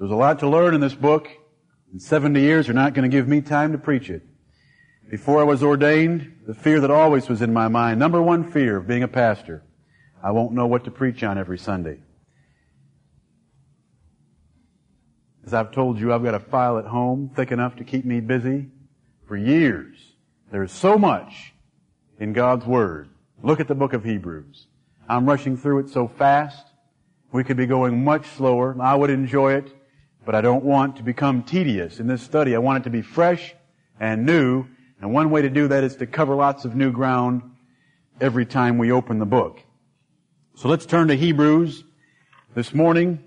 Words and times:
There's 0.00 0.12
a 0.12 0.16
lot 0.16 0.38
to 0.38 0.48
learn 0.48 0.74
in 0.74 0.80
this 0.80 0.94
book, 0.94 1.28
and 1.92 2.00
70 2.00 2.40
years 2.40 2.70
are 2.70 2.72
not 2.72 2.94
going 2.94 3.08
to 3.08 3.14
give 3.14 3.28
me 3.28 3.42
time 3.42 3.72
to 3.72 3.78
preach 3.78 4.08
it. 4.08 4.22
Before 5.10 5.40
I 5.40 5.44
was 5.44 5.62
ordained, 5.62 6.38
the 6.46 6.54
fear 6.54 6.80
that 6.80 6.90
always 6.90 7.28
was 7.28 7.42
in 7.42 7.52
my 7.52 7.68
mind, 7.68 8.00
number 8.00 8.22
one 8.22 8.50
fear 8.50 8.78
of 8.78 8.86
being 8.86 9.02
a 9.02 9.08
pastor, 9.08 9.62
I 10.22 10.30
won't 10.30 10.54
know 10.54 10.66
what 10.66 10.84
to 10.84 10.90
preach 10.90 11.22
on 11.22 11.36
every 11.36 11.58
Sunday. 11.58 11.98
As 15.44 15.52
I've 15.52 15.70
told 15.70 16.00
you, 16.00 16.14
I've 16.14 16.24
got 16.24 16.34
a 16.34 16.40
file 16.40 16.78
at 16.78 16.86
home 16.86 17.30
thick 17.36 17.52
enough 17.52 17.76
to 17.76 17.84
keep 17.84 18.06
me 18.06 18.20
busy 18.20 18.68
for 19.28 19.36
years. 19.36 19.98
There's 20.50 20.72
so 20.72 20.96
much 20.96 21.52
in 22.18 22.32
God's 22.32 22.64
Word. 22.64 23.10
Look 23.42 23.60
at 23.60 23.68
the 23.68 23.74
book 23.74 23.92
of 23.92 24.04
Hebrews. 24.04 24.66
I'm 25.10 25.26
rushing 25.26 25.58
through 25.58 25.80
it 25.80 25.90
so 25.90 26.08
fast. 26.08 26.68
We 27.32 27.44
could 27.44 27.58
be 27.58 27.66
going 27.66 28.02
much 28.02 28.26
slower. 28.28 28.74
I 28.80 28.94
would 28.94 29.10
enjoy 29.10 29.56
it, 29.56 29.74
but 30.24 30.34
I 30.34 30.40
don't 30.40 30.64
want 30.64 30.96
to 30.96 31.02
become 31.02 31.42
tedious 31.42 32.00
in 32.00 32.06
this 32.06 32.22
study. 32.22 32.54
I 32.54 32.58
want 32.58 32.82
it 32.82 32.84
to 32.84 32.90
be 32.90 33.02
fresh 33.02 33.54
and 33.98 34.26
new, 34.26 34.66
and 35.00 35.12
one 35.12 35.30
way 35.30 35.42
to 35.42 35.50
do 35.50 35.68
that 35.68 35.84
is 35.84 35.96
to 35.96 36.06
cover 36.06 36.34
lots 36.34 36.64
of 36.64 36.74
new 36.74 36.92
ground 36.92 37.42
every 38.20 38.44
time 38.44 38.78
we 38.78 38.92
open 38.92 39.18
the 39.18 39.26
book. 39.26 39.60
So 40.54 40.68
let's 40.68 40.86
turn 40.86 41.08
to 41.08 41.16
Hebrews 41.16 41.84
this 42.54 42.74
morning. 42.74 43.22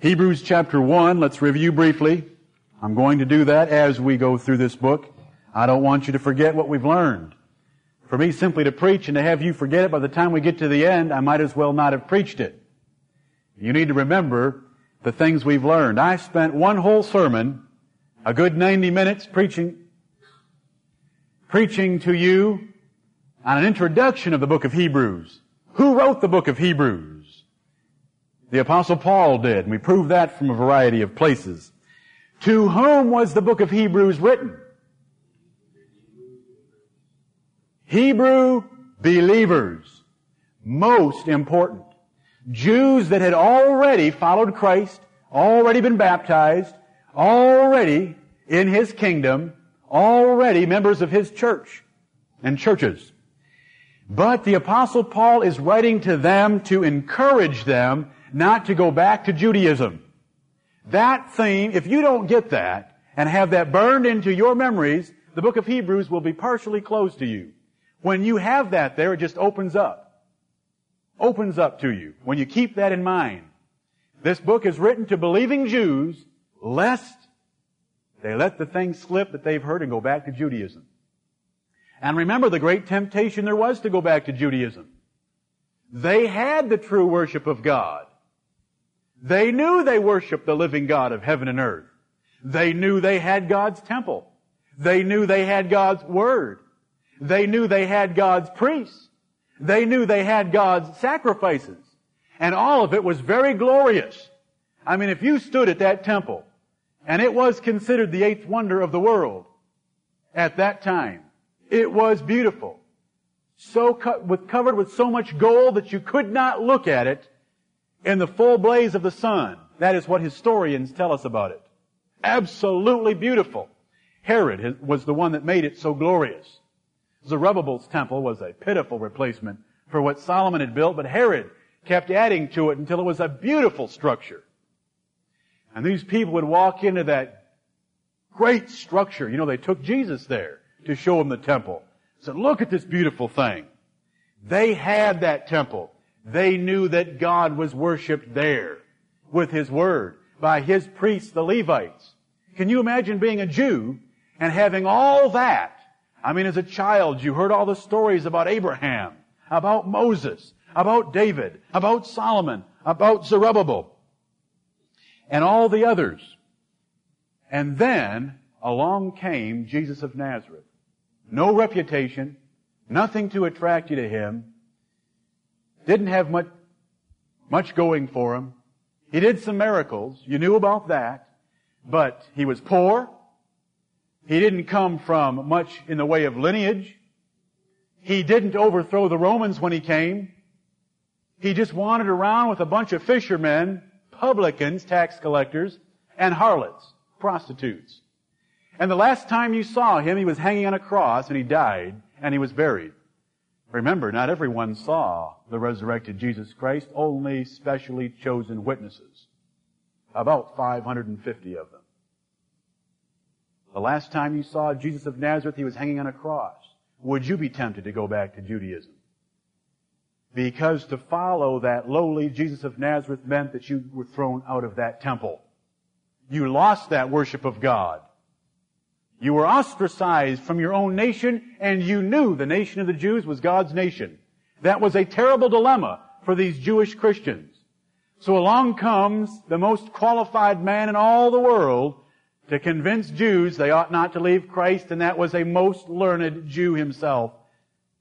Hebrews 0.00 0.42
chapter 0.42 0.80
1, 0.80 1.18
let's 1.18 1.42
review 1.42 1.72
briefly. 1.72 2.24
I'm 2.82 2.94
going 2.94 3.18
to 3.20 3.24
do 3.24 3.44
that 3.44 3.70
as 3.70 4.00
we 4.00 4.16
go 4.16 4.36
through 4.36 4.58
this 4.58 4.76
book. 4.76 5.12
I 5.54 5.66
don't 5.66 5.82
want 5.82 6.06
you 6.06 6.12
to 6.12 6.18
forget 6.18 6.54
what 6.54 6.68
we've 6.68 6.84
learned. 6.84 7.34
For 8.08 8.18
me 8.18 8.30
simply 8.30 8.64
to 8.64 8.72
preach 8.72 9.08
and 9.08 9.14
to 9.16 9.22
have 9.22 9.40
you 9.40 9.52
forget 9.52 9.84
it 9.84 9.90
by 9.90 9.98
the 9.98 10.08
time 10.08 10.30
we 10.30 10.40
get 10.40 10.58
to 10.58 10.68
the 10.68 10.86
end, 10.86 11.12
I 11.12 11.20
might 11.20 11.40
as 11.40 11.56
well 11.56 11.72
not 11.72 11.92
have 11.92 12.06
preached 12.06 12.40
it. 12.40 12.62
You 13.58 13.72
need 13.72 13.88
to 13.88 13.94
remember 13.94 14.63
the 15.04 15.12
things 15.12 15.44
we've 15.44 15.64
learned. 15.64 16.00
I 16.00 16.16
spent 16.16 16.54
one 16.54 16.78
whole 16.78 17.02
sermon, 17.02 17.62
a 18.24 18.34
good 18.34 18.56
90 18.56 18.90
minutes 18.90 19.26
preaching, 19.30 19.84
preaching 21.48 22.00
to 22.00 22.12
you 22.12 22.68
on 23.44 23.58
an 23.58 23.66
introduction 23.66 24.32
of 24.32 24.40
the 24.40 24.46
book 24.46 24.64
of 24.64 24.72
Hebrews. 24.72 25.40
Who 25.74 25.98
wrote 25.98 26.20
the 26.20 26.28
book 26.28 26.48
of 26.48 26.58
Hebrews? 26.58 27.44
The 28.50 28.58
apostle 28.60 28.96
Paul 28.96 29.38
did, 29.38 29.58
and 29.58 29.70
we 29.70 29.78
prove 29.78 30.08
that 30.08 30.38
from 30.38 30.50
a 30.50 30.54
variety 30.54 31.02
of 31.02 31.14
places. 31.14 31.70
To 32.40 32.68
whom 32.68 33.10
was 33.10 33.34
the 33.34 33.42
book 33.42 33.60
of 33.60 33.70
Hebrews 33.70 34.18
written? 34.18 34.56
Hebrew 37.84 38.64
believers. 39.00 40.02
Most 40.64 41.28
important. 41.28 41.84
Jews 42.50 43.08
that 43.08 43.20
had 43.20 43.34
already 43.34 44.10
followed 44.10 44.54
Christ, 44.54 45.00
already 45.32 45.80
been 45.80 45.96
baptized, 45.96 46.74
already 47.16 48.16
in 48.46 48.68
His 48.68 48.92
kingdom, 48.92 49.52
already 49.90 50.66
members 50.66 51.00
of 51.02 51.10
His 51.10 51.30
church 51.30 51.82
and 52.42 52.58
churches. 52.58 53.12
But 54.08 54.44
the 54.44 54.54
apostle 54.54 55.04
Paul 55.04 55.42
is 55.42 55.58
writing 55.58 56.00
to 56.02 56.16
them 56.16 56.60
to 56.64 56.82
encourage 56.82 57.64
them 57.64 58.10
not 58.32 58.66
to 58.66 58.74
go 58.74 58.90
back 58.90 59.24
to 59.24 59.32
Judaism. 59.32 60.02
That 60.86 61.32
theme, 61.32 61.70
if 61.72 61.86
you 61.86 62.02
don't 62.02 62.26
get 62.26 62.50
that 62.50 62.98
and 63.16 63.28
have 63.28 63.50
that 63.50 63.72
burned 63.72 64.06
into 64.06 64.32
your 64.32 64.54
memories, 64.54 65.12
the 65.34 65.40
book 65.40 65.56
of 65.56 65.66
Hebrews 65.66 66.10
will 66.10 66.20
be 66.20 66.34
partially 66.34 66.82
closed 66.82 67.18
to 67.20 67.26
you. 67.26 67.52
When 68.02 68.22
you 68.22 68.36
have 68.36 68.72
that 68.72 68.96
there, 68.96 69.14
it 69.14 69.18
just 69.18 69.38
opens 69.38 69.74
up. 69.74 70.03
Opens 71.18 71.58
up 71.58 71.80
to 71.80 71.90
you. 71.90 72.14
When 72.24 72.38
you 72.38 72.46
keep 72.46 72.76
that 72.76 72.92
in 72.92 73.02
mind. 73.02 73.42
This 74.22 74.40
book 74.40 74.66
is 74.66 74.78
written 74.78 75.06
to 75.06 75.16
believing 75.16 75.66
Jews, 75.66 76.24
lest 76.62 77.14
they 78.22 78.34
let 78.34 78.56
the 78.56 78.66
things 78.66 78.98
slip 78.98 79.32
that 79.32 79.44
they've 79.44 79.62
heard 79.62 79.82
and 79.82 79.90
go 79.90 80.00
back 80.00 80.24
to 80.24 80.32
Judaism. 80.32 80.86
And 82.00 82.16
remember 82.16 82.48
the 82.48 82.58
great 82.58 82.86
temptation 82.86 83.44
there 83.44 83.54
was 83.56 83.80
to 83.80 83.90
go 83.90 84.00
back 84.00 84.24
to 84.26 84.32
Judaism. 84.32 84.88
They 85.92 86.26
had 86.26 86.68
the 86.68 86.78
true 86.78 87.06
worship 87.06 87.46
of 87.46 87.62
God. 87.62 88.06
They 89.22 89.52
knew 89.52 89.84
they 89.84 89.98
worshiped 89.98 90.44
the 90.44 90.56
living 90.56 90.86
God 90.86 91.12
of 91.12 91.22
heaven 91.22 91.48
and 91.48 91.60
earth. 91.60 91.86
They 92.42 92.72
knew 92.72 93.00
they 93.00 93.18
had 93.18 93.48
God's 93.48 93.80
temple. 93.80 94.26
They 94.76 95.02
knew 95.02 95.24
they 95.24 95.46
had 95.46 95.70
God's 95.70 96.02
Word. 96.04 96.58
They 97.20 97.46
knew 97.46 97.68
they 97.68 97.86
had 97.86 98.14
God's 98.14 98.50
priests. 98.50 99.08
They 99.60 99.84
knew 99.84 100.06
they 100.06 100.24
had 100.24 100.52
God's 100.52 100.98
sacrifices. 100.98 101.78
And 102.40 102.54
all 102.54 102.84
of 102.84 102.94
it 102.94 103.04
was 103.04 103.20
very 103.20 103.54
glorious. 103.54 104.28
I 104.86 104.96
mean, 104.96 105.08
if 105.08 105.22
you 105.22 105.38
stood 105.38 105.68
at 105.68 105.78
that 105.78 106.04
temple, 106.04 106.44
and 107.06 107.22
it 107.22 107.32
was 107.32 107.60
considered 107.60 108.10
the 108.10 108.22
eighth 108.22 108.46
wonder 108.46 108.80
of 108.80 108.92
the 108.92 109.00
world 109.00 109.46
at 110.34 110.56
that 110.56 110.82
time, 110.82 111.22
it 111.70 111.90
was 111.90 112.20
beautiful. 112.20 112.80
So 113.56 113.98
with, 114.24 114.48
covered 114.48 114.76
with 114.76 114.92
so 114.92 115.10
much 115.10 115.38
gold 115.38 115.76
that 115.76 115.92
you 115.92 116.00
could 116.00 116.32
not 116.32 116.60
look 116.60 116.88
at 116.88 117.06
it 117.06 117.28
in 118.04 118.18
the 118.18 118.26
full 118.26 118.58
blaze 118.58 118.94
of 118.94 119.02
the 119.02 119.10
sun. 119.10 119.58
That 119.78 119.94
is 119.94 120.08
what 120.08 120.20
historians 120.20 120.92
tell 120.92 121.12
us 121.12 121.24
about 121.24 121.52
it. 121.52 121.62
Absolutely 122.22 123.14
beautiful. 123.14 123.68
Herod 124.22 124.86
was 124.86 125.04
the 125.04 125.14
one 125.14 125.32
that 125.32 125.44
made 125.44 125.64
it 125.64 125.78
so 125.78 125.94
glorious. 125.94 126.60
Zerubbabel's 127.26 127.86
temple 127.88 128.22
was 128.22 128.40
a 128.40 128.52
pitiful 128.52 128.98
replacement 128.98 129.58
for 129.88 130.02
what 130.02 130.20
Solomon 130.20 130.60
had 130.60 130.74
built, 130.74 130.96
but 130.96 131.06
Herod 131.06 131.50
kept 131.84 132.10
adding 132.10 132.48
to 132.50 132.70
it 132.70 132.78
until 132.78 133.00
it 133.00 133.04
was 133.04 133.20
a 133.20 133.28
beautiful 133.28 133.88
structure. 133.88 134.42
And 135.74 135.84
these 135.84 136.04
people 136.04 136.34
would 136.34 136.44
walk 136.44 136.84
into 136.84 137.04
that 137.04 137.52
great 138.32 138.70
structure. 138.70 139.28
You 139.28 139.36
know, 139.36 139.46
they 139.46 139.56
took 139.56 139.82
Jesus 139.82 140.26
there 140.26 140.60
to 140.86 140.94
show 140.94 141.20
him 141.20 141.28
the 141.28 141.36
temple. 141.36 141.82
Said, 142.20 142.36
look 142.36 142.62
at 142.62 142.70
this 142.70 142.84
beautiful 142.84 143.28
thing. 143.28 143.66
They 144.46 144.74
had 144.74 145.20
that 145.20 145.46
temple. 145.46 145.90
They 146.24 146.56
knew 146.56 146.88
that 146.88 147.18
God 147.18 147.56
was 147.56 147.74
worshiped 147.74 148.34
there 148.34 148.78
with 149.30 149.50
His 149.50 149.70
Word 149.70 150.16
by 150.40 150.60
His 150.60 150.86
priests, 150.86 151.32
the 151.32 151.42
Levites. 151.42 152.14
Can 152.56 152.68
you 152.68 152.80
imagine 152.80 153.18
being 153.18 153.40
a 153.40 153.46
Jew 153.46 153.98
and 154.38 154.52
having 154.52 154.86
all 154.86 155.30
that 155.30 155.73
I 156.24 156.32
mean, 156.32 156.46
as 156.46 156.56
a 156.56 156.62
child, 156.62 157.22
you 157.22 157.34
heard 157.34 157.52
all 157.52 157.66
the 157.66 157.74
stories 157.74 158.24
about 158.24 158.48
Abraham, 158.48 159.12
about 159.50 159.86
Moses, 159.86 160.54
about 160.74 161.12
David, 161.12 161.60
about 161.74 162.06
Solomon, 162.06 162.64
about 162.84 163.26
Zerubbabel, 163.26 163.94
and 165.28 165.44
all 165.44 165.68
the 165.68 165.84
others. 165.84 166.22
And 167.50 167.76
then 167.76 168.38
along 168.62 169.12
came 169.12 169.66
Jesus 169.66 170.02
of 170.02 170.16
Nazareth. 170.16 170.64
No 171.30 171.54
reputation, 171.54 172.38
nothing 172.88 173.28
to 173.30 173.44
attract 173.44 173.90
you 173.90 173.96
to 173.96 174.08
him, 174.08 174.54
didn't 175.86 176.06
have 176.06 176.30
much, 176.30 176.48
much 177.50 177.74
going 177.74 178.08
for 178.08 178.34
him. 178.34 178.54
He 179.12 179.20
did 179.20 179.40
some 179.40 179.58
miracles. 179.58 180.22
You 180.24 180.38
knew 180.38 180.54
about 180.54 180.88
that. 180.88 181.28
But 181.86 182.26
he 182.34 182.46
was 182.46 182.60
poor. 182.62 183.10
He 184.26 184.40
didn't 184.40 184.64
come 184.64 184.98
from 184.98 185.48
much 185.48 185.82
in 185.86 185.98
the 185.98 186.06
way 186.06 186.24
of 186.24 186.36
lineage. 186.36 186.96
He 188.00 188.22
didn't 188.22 188.56
overthrow 188.56 189.08
the 189.08 189.18
Romans 189.18 189.60
when 189.60 189.72
he 189.72 189.80
came. 189.80 190.32
He 191.40 191.52
just 191.52 191.74
wandered 191.74 192.08
around 192.08 192.48
with 192.48 192.60
a 192.60 192.66
bunch 192.66 192.92
of 192.92 193.02
fishermen, 193.02 193.82
publicans, 194.10 194.84
tax 194.84 195.18
collectors, 195.20 195.78
and 196.16 196.32
harlots, 196.32 196.94
prostitutes. 197.18 198.00
And 198.78 198.90
the 198.90 198.96
last 198.96 199.28
time 199.28 199.54
you 199.54 199.62
saw 199.62 200.00
him, 200.00 200.16
he 200.16 200.24
was 200.24 200.38
hanging 200.38 200.66
on 200.66 200.74
a 200.74 200.78
cross 200.78 201.28
and 201.28 201.36
he 201.36 201.42
died 201.42 202.00
and 202.20 202.32
he 202.34 202.38
was 202.38 202.52
buried. 202.52 202.92
Remember, 203.70 204.12
not 204.12 204.30
everyone 204.30 204.74
saw 204.74 205.34
the 205.50 205.58
resurrected 205.58 206.18
Jesus 206.18 206.52
Christ, 206.52 206.88
only 206.94 207.44
specially 207.44 208.14
chosen 208.22 208.64
witnesses. 208.64 209.26
About 210.14 210.56
550 210.56 211.56
of 211.56 211.70
them. 211.70 211.73
The 213.74 213.80
last 213.80 214.12
time 214.12 214.36
you 214.36 214.44
saw 214.44 214.72
Jesus 214.72 215.04
of 215.04 215.18
Nazareth, 215.18 215.56
he 215.56 215.64
was 215.64 215.74
hanging 215.74 215.98
on 215.98 216.06
a 216.06 216.12
cross. 216.12 216.54
Would 217.02 217.26
you 217.26 217.36
be 217.36 217.48
tempted 217.48 217.84
to 217.84 217.92
go 217.92 218.06
back 218.06 218.36
to 218.36 218.40
Judaism? 218.40 218.92
Because 220.32 220.84
to 220.86 220.96
follow 220.96 221.58
that 221.60 221.90
lowly 221.90 222.30
Jesus 222.30 222.62
of 222.62 222.78
Nazareth 222.78 223.26
meant 223.26 223.52
that 223.52 223.68
you 223.68 223.84
were 223.92 224.04
thrown 224.04 224.44
out 224.48 224.62
of 224.62 224.76
that 224.76 225.00
temple. 225.00 225.42
You 226.30 226.50
lost 226.52 226.90
that 226.90 227.10
worship 227.10 227.44
of 227.44 227.60
God. 227.60 228.00
You 229.20 229.34
were 229.34 229.46
ostracized 229.46 230.42
from 230.42 230.60
your 230.60 230.72
own 230.72 230.94
nation 230.94 231.56
and 231.58 231.82
you 231.82 232.00
knew 232.00 232.36
the 232.36 232.46
nation 232.46 232.80
of 232.80 232.86
the 232.86 232.92
Jews 232.92 233.26
was 233.26 233.40
God's 233.40 233.74
nation. 233.74 234.18
That 234.62 234.80
was 234.80 234.94
a 234.94 235.04
terrible 235.04 235.48
dilemma 235.48 236.00
for 236.24 236.36
these 236.36 236.58
Jewish 236.60 236.94
Christians. 236.94 237.54
So 238.20 238.36
along 238.38 238.76
comes 238.76 239.30
the 239.48 239.58
most 239.58 239.92
qualified 239.92 240.62
man 240.62 240.88
in 240.88 240.96
all 240.96 241.30
the 241.30 241.40
world 241.40 241.96
to 242.48 242.58
convince 242.58 243.10
Jews 243.10 243.56
they 243.56 243.70
ought 243.70 243.90
not 243.90 244.12
to 244.12 244.20
leave 244.20 244.48
Christ, 244.48 244.90
and 244.90 245.00
that 245.00 245.18
was 245.18 245.34
a 245.34 245.44
most 245.44 245.88
learned 245.88 246.48
Jew 246.48 246.74
himself, 246.74 247.32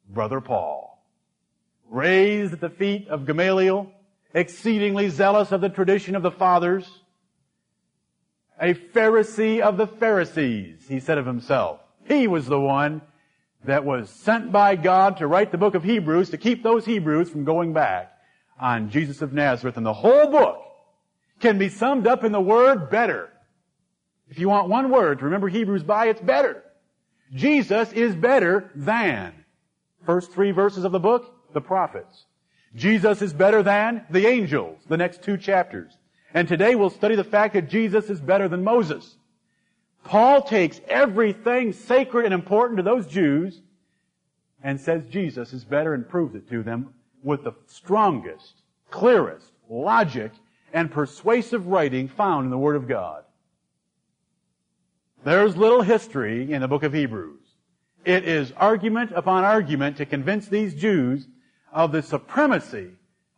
Brother 0.09 0.41
Paul. 0.41 1.01
Raised 1.89 2.53
at 2.53 2.59
the 2.59 2.69
feet 2.69 3.07
of 3.07 3.25
Gamaliel, 3.25 3.91
exceedingly 4.33 5.09
zealous 5.09 5.51
of 5.51 5.61
the 5.61 5.69
tradition 5.69 6.15
of 6.15 6.23
the 6.23 6.31
fathers, 6.31 6.87
a 8.59 8.73
Pharisee 8.73 9.61
of 9.61 9.77
the 9.77 9.87
Pharisees, 9.87 10.85
he 10.87 10.99
said 10.99 11.17
of 11.17 11.25
himself. 11.25 11.79
He 12.05 12.27
was 12.27 12.45
the 12.45 12.59
one 12.59 13.01
that 13.65 13.85
was 13.85 14.09
sent 14.09 14.51
by 14.51 14.75
God 14.75 15.17
to 15.17 15.27
write 15.27 15.51
the 15.51 15.57
book 15.57 15.75
of 15.75 15.83
Hebrews 15.83 16.29
to 16.31 16.37
keep 16.37 16.63
those 16.63 16.85
Hebrews 16.85 17.29
from 17.29 17.45
going 17.45 17.73
back 17.73 18.11
on 18.59 18.89
Jesus 18.89 19.21
of 19.21 19.33
Nazareth. 19.33 19.77
And 19.77 19.85
the 19.85 19.93
whole 19.93 20.29
book 20.29 20.59
can 21.39 21.57
be 21.57 21.69
summed 21.69 22.07
up 22.07 22.23
in 22.23 22.31
the 22.31 22.41
word 22.41 22.89
better. 22.89 23.32
If 24.29 24.39
you 24.39 24.49
want 24.49 24.69
one 24.69 24.89
word 24.89 25.19
to 25.19 25.25
remember 25.25 25.47
Hebrews 25.47 25.83
by, 25.83 26.07
it's 26.07 26.21
better. 26.21 26.63
Jesus 27.33 27.91
is 27.93 28.15
better 28.15 28.71
than. 28.75 29.33
First 30.05 30.31
three 30.31 30.51
verses 30.51 30.83
of 30.83 30.91
the 30.91 30.99
book, 30.99 31.53
the 31.53 31.61
prophets. 31.61 32.25
Jesus 32.75 33.21
is 33.21 33.33
better 33.33 33.61
than 33.61 34.05
the 34.09 34.27
angels, 34.27 34.79
the 34.87 34.97
next 34.97 35.21
two 35.21 35.37
chapters. 35.37 35.97
And 36.33 36.47
today 36.47 36.75
we'll 36.75 36.89
study 36.89 37.15
the 37.15 37.23
fact 37.23 37.53
that 37.53 37.69
Jesus 37.69 38.09
is 38.09 38.19
better 38.19 38.47
than 38.47 38.63
Moses. 38.63 39.17
Paul 40.03 40.41
takes 40.41 40.81
everything 40.87 41.71
sacred 41.71 42.25
and 42.25 42.33
important 42.33 42.77
to 42.77 42.83
those 42.83 43.07
Jews 43.07 43.61
and 44.63 44.79
says 44.79 45.05
Jesus 45.05 45.53
is 45.53 45.63
better 45.63 45.93
and 45.93 46.07
proves 46.07 46.35
it 46.35 46.49
to 46.49 46.63
them 46.63 46.93
with 47.21 47.43
the 47.43 47.53
strongest, 47.67 48.61
clearest 48.89 49.47
logic 49.69 50.31
and 50.73 50.91
persuasive 50.91 51.67
writing 51.67 52.07
found 52.07 52.45
in 52.45 52.51
the 52.51 52.57
Word 52.57 52.75
of 52.75 52.87
God. 52.87 53.22
There's 55.23 55.55
little 55.55 55.81
history 55.81 56.51
in 56.51 56.61
the 56.61 56.67
book 56.67 56.83
of 56.83 56.91
Hebrews. 56.91 57.39
It 58.03 58.27
is 58.27 58.51
argument 58.57 59.11
upon 59.15 59.45
argument 59.45 59.97
to 59.97 60.05
convince 60.05 60.47
these 60.47 60.75
Jews 60.75 61.25
of 61.71 61.93
the 61.93 62.01
supremacy 62.01 62.89